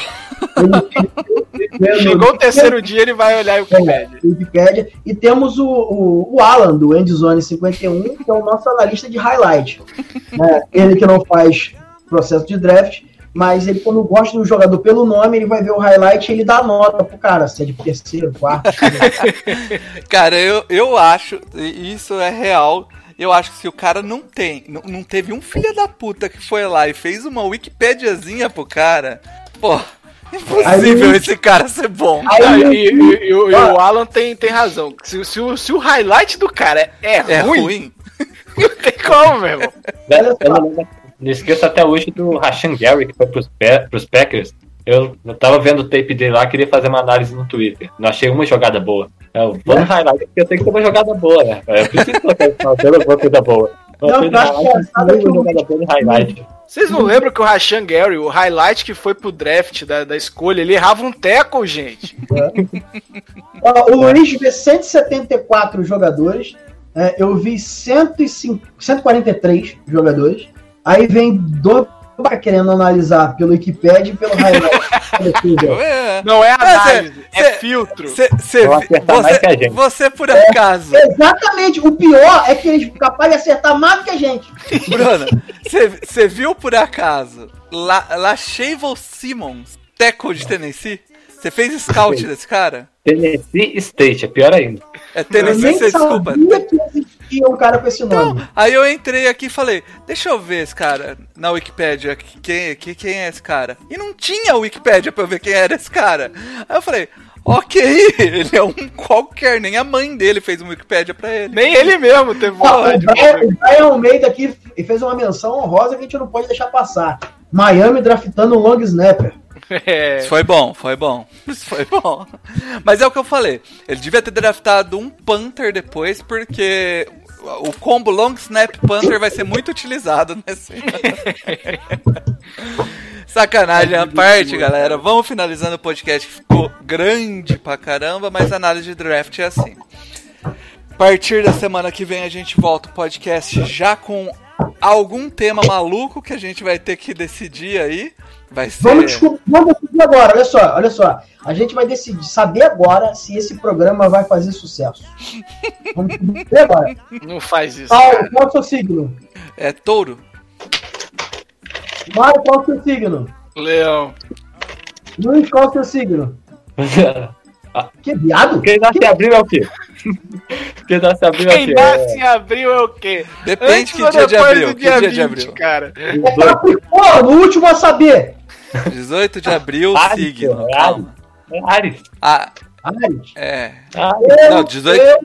[0.57, 4.19] Ele- Chegou o terceiro dia, ele vai olhar o que pede.
[4.25, 4.89] Wikipedia.
[5.05, 9.19] E temos o, o, o Alan, do Endzone 51, que é o nosso analista de
[9.19, 9.81] highlight.
[10.33, 10.63] né?
[10.73, 11.73] Ele que não faz
[12.09, 13.03] processo de draft,
[13.35, 16.45] mas ele, quando gosta do jogador pelo nome, ele vai ver o highlight e ele
[16.45, 18.71] dá nota pro cara, se é de terceiro, quarto.
[20.09, 22.89] Cara, eu, eu acho, e isso é real.
[23.19, 26.29] Eu acho que se o cara não tem, não, não teve um filho da puta
[26.29, 29.21] que foi lá e fez uma Wikipediazinha pro cara,
[29.61, 29.79] pô,
[30.33, 32.23] impossível Aí- esse cara ser bom.
[32.31, 34.95] Aí- e, e- e o- e o Alan tem, tem razão.
[35.03, 37.93] Se, se o, se o highlight do cara é, É ruim, ruim?
[38.57, 39.73] não tem como, meu irmão.
[41.19, 43.51] Não, não esqueço até hoje do Rashan Gary, que foi pros,
[43.91, 44.55] pros Packers.
[44.87, 47.91] Eu, eu tava vendo o tape dele lá, queria fazer uma análise no Twitter.
[47.99, 49.09] Não achei uma jogada boa.
[49.35, 51.61] Eu vou no highlight porque eu tenho que ter uma jogada boa, né?
[51.67, 53.71] Eu preciso colocar isso na tela, ter da boa.
[54.01, 56.47] Não, fiz eu acho highlight, engraçado uma que o- jogada boa no highlight.
[56.67, 60.17] Vocês não lembram que o Rashan Gary, o highlight que foi pro draft da, da
[60.17, 62.17] escolha, ele errava um tackle, gente.
[63.63, 66.57] Ó, o Luiz vê 174 jogadores.
[66.95, 70.49] é, eu vi 105, 143 jogadores.
[70.85, 71.87] Aí vem do
[72.43, 74.79] querendo analisar pelo Wikipedia e pelo highlight.
[75.81, 76.23] É.
[76.25, 78.09] Não é cê- análise, é cê- filtro.
[78.09, 81.81] Cê- cê que você, você, por acaso, Exatamente.
[81.81, 84.53] O pior é que eles são capazes de acertar mais do que a gente.
[84.89, 85.27] Bruna,
[86.05, 91.01] você viu por acaso La, Lashavel Simmons, tackle de Tennessee?
[91.29, 92.89] Você fez scout desse cara?
[93.05, 94.83] Tennessee State, é pior ainda.
[95.15, 96.33] É Tennessee, cê, desculpa.
[96.33, 96.67] sabia
[97.29, 98.47] que um cara com esse nome.
[98.55, 102.95] Aí eu entrei aqui e falei, deixa eu ver esse cara na Wikipédia, quem, quem,
[102.95, 103.77] quem é esse cara?
[103.91, 106.33] E não tinha Wikipédia pra eu ver quem era esse cara.
[106.69, 107.09] Aí eu falei,
[107.45, 107.83] ok,
[108.19, 111.55] ele é um qualquer, nem a mãe dele fez uma Wikipédia pra ele.
[111.55, 113.07] Nem ele mesmo teve o vontade.
[113.07, 114.55] Brian, o Brian Almeida aqui
[114.87, 117.19] fez uma menção honrosa que a gente não pode deixar passar.
[117.51, 119.35] Miami draftando um long snapper.
[119.87, 120.21] É.
[120.21, 121.27] Isso foi bom, foi bom.
[121.47, 122.27] Isso foi bom.
[122.85, 123.61] Mas é o que eu falei.
[123.87, 127.07] Ele devia ter draftado um Panther depois, porque
[127.61, 130.73] o combo Long Snap Panther vai ser muito utilizado nesse.
[133.27, 134.97] Sacanagem à parte, galera.
[134.97, 139.45] Vamos finalizando o podcast que ficou grande pra caramba, mas a análise de draft é
[139.45, 139.77] assim.
[140.43, 144.33] A partir da semana que vem a gente volta o podcast já com
[144.81, 148.13] algum tema maluco que a gente vai ter que decidir aí.
[148.51, 148.83] Vai ser.
[148.83, 151.21] Vamos, descobrir, vamos decidir agora, olha só, olha só.
[151.45, 155.05] A gente vai decidir, saber agora se esse programa vai fazer sucesso.
[155.95, 156.95] Vamos descobrir agora.
[157.27, 157.89] Não faz isso.
[157.89, 159.17] Paulo, qual é o seu signo?
[159.57, 160.19] É touro?
[162.15, 163.29] Mário, qual é o seu signo?
[163.57, 164.15] Leão.
[165.19, 166.39] Luiz, qual é o seu signo?
[168.03, 168.61] Que viado?
[168.61, 169.69] Quem nasce em abril é o quê?
[170.89, 171.75] Quem nasce em abril é o Quem quê?
[171.75, 173.27] nasce em abril é o quê?
[173.45, 174.69] Depende Antes que dia de depois abril.
[174.69, 175.53] do Que dia dia de 20, abril?
[175.53, 175.93] cara.
[175.95, 178.35] É Capricórnio, o último a saber.
[178.91, 180.57] 18 de abril, signo.
[180.57, 181.15] pô, Calma.
[181.53, 182.03] É Ares.
[182.21, 183.33] Ah, Ares.
[183.37, 183.73] é.
[183.95, 184.51] Ares.
[184.51, 185.19] Não, 18 Eu-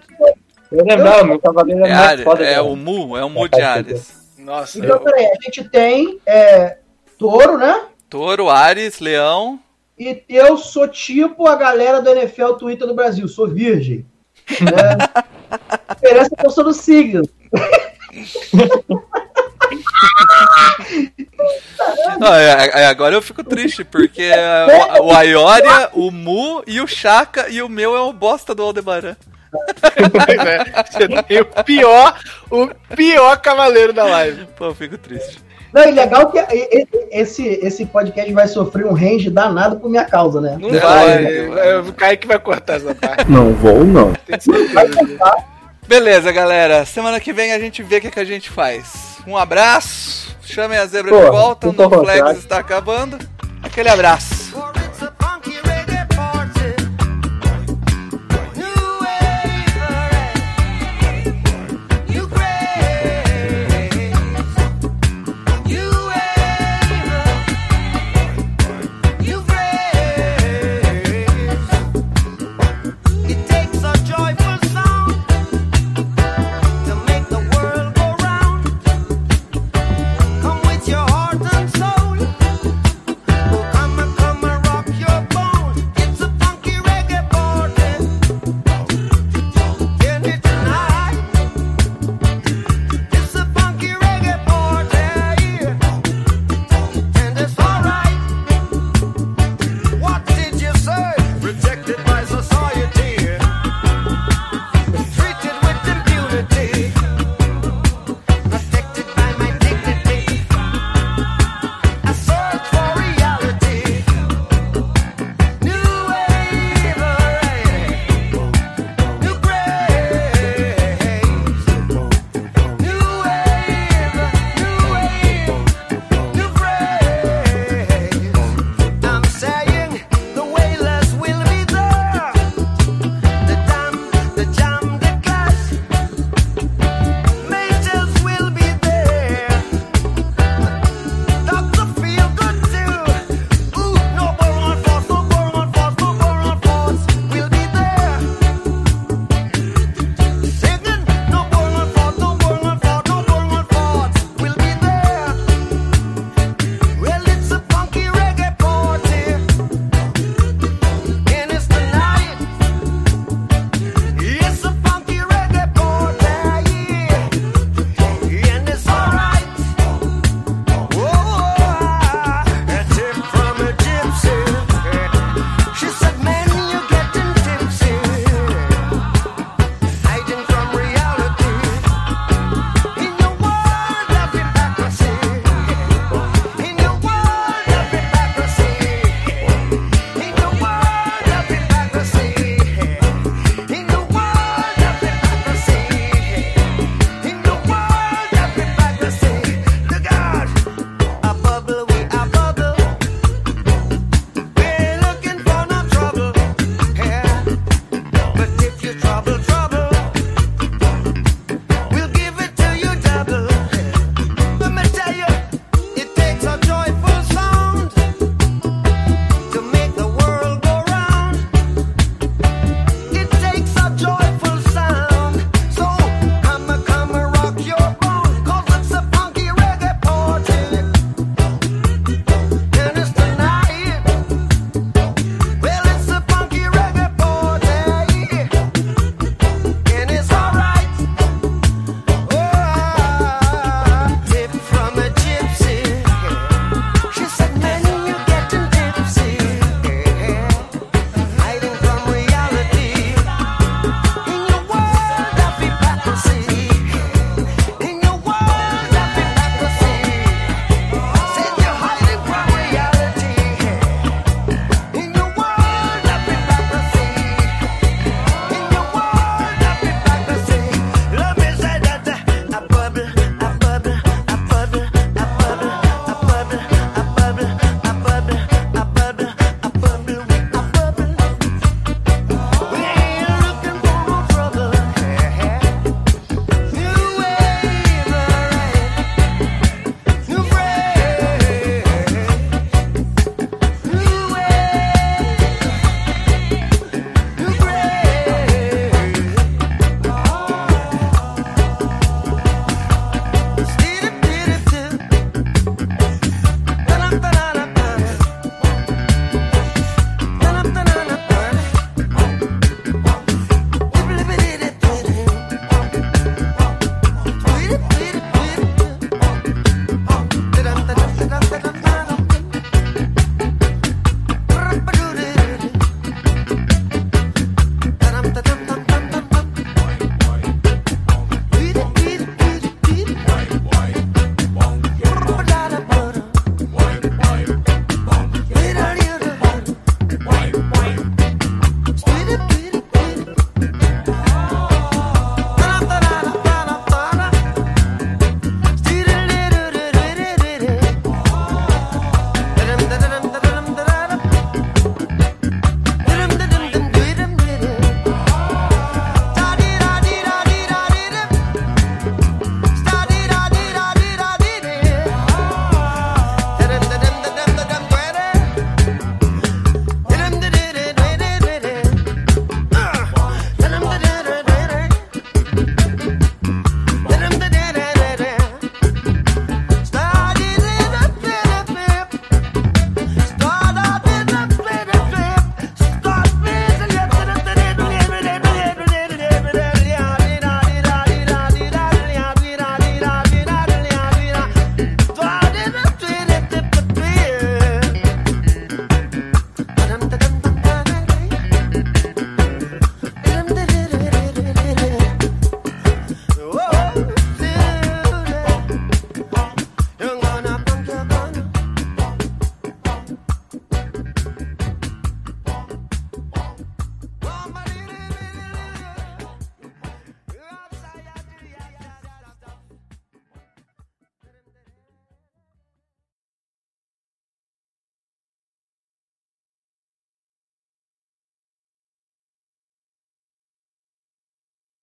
[0.71, 2.23] Eu lembrava, meu cavaleiro é, é mais Ares.
[2.23, 2.43] foda.
[2.45, 2.61] É né?
[2.61, 4.33] o Mu, é o Mu de Ares.
[4.39, 4.99] Nossa, Então, eu...
[5.01, 6.77] peraí, a gente tem é,
[7.19, 7.83] touro, né?
[8.09, 9.59] Touro, Ares, Leão.
[9.99, 14.05] E eu sou tipo a galera do NFL Twitter do Brasil, sou virgem.
[14.49, 14.97] É,
[15.89, 17.21] a diferença é que eu sou do signo.
[22.19, 26.79] Não, é- é- agora eu fico triste, porque é, o, o Aioria, o Mu e
[26.81, 29.15] o Chaka e o meu é o bosta do Aldebaran.
[30.11, 32.19] Pois é, você tem o pior,
[32.49, 34.47] o pior cavaleiro da live.
[34.57, 35.39] Pô, eu fico triste.
[35.73, 36.37] Não, e legal que
[37.11, 40.55] esse, esse podcast vai sofrer um range danado por minha causa, né?
[40.59, 43.29] Não Não vai, vai, é o Kaique vai cortar essa parte.
[43.29, 44.13] Não vou, não.
[44.27, 45.17] Certeza.
[45.87, 46.85] Beleza, galera.
[46.85, 49.12] Semana que vem a gente vê o que, que a gente faz.
[49.25, 50.35] Um abraço.
[50.43, 51.69] Chamem a zebra de volta.
[51.69, 52.31] O contrário.
[52.37, 53.17] está acabando.
[53.61, 54.42] Aquele abraço.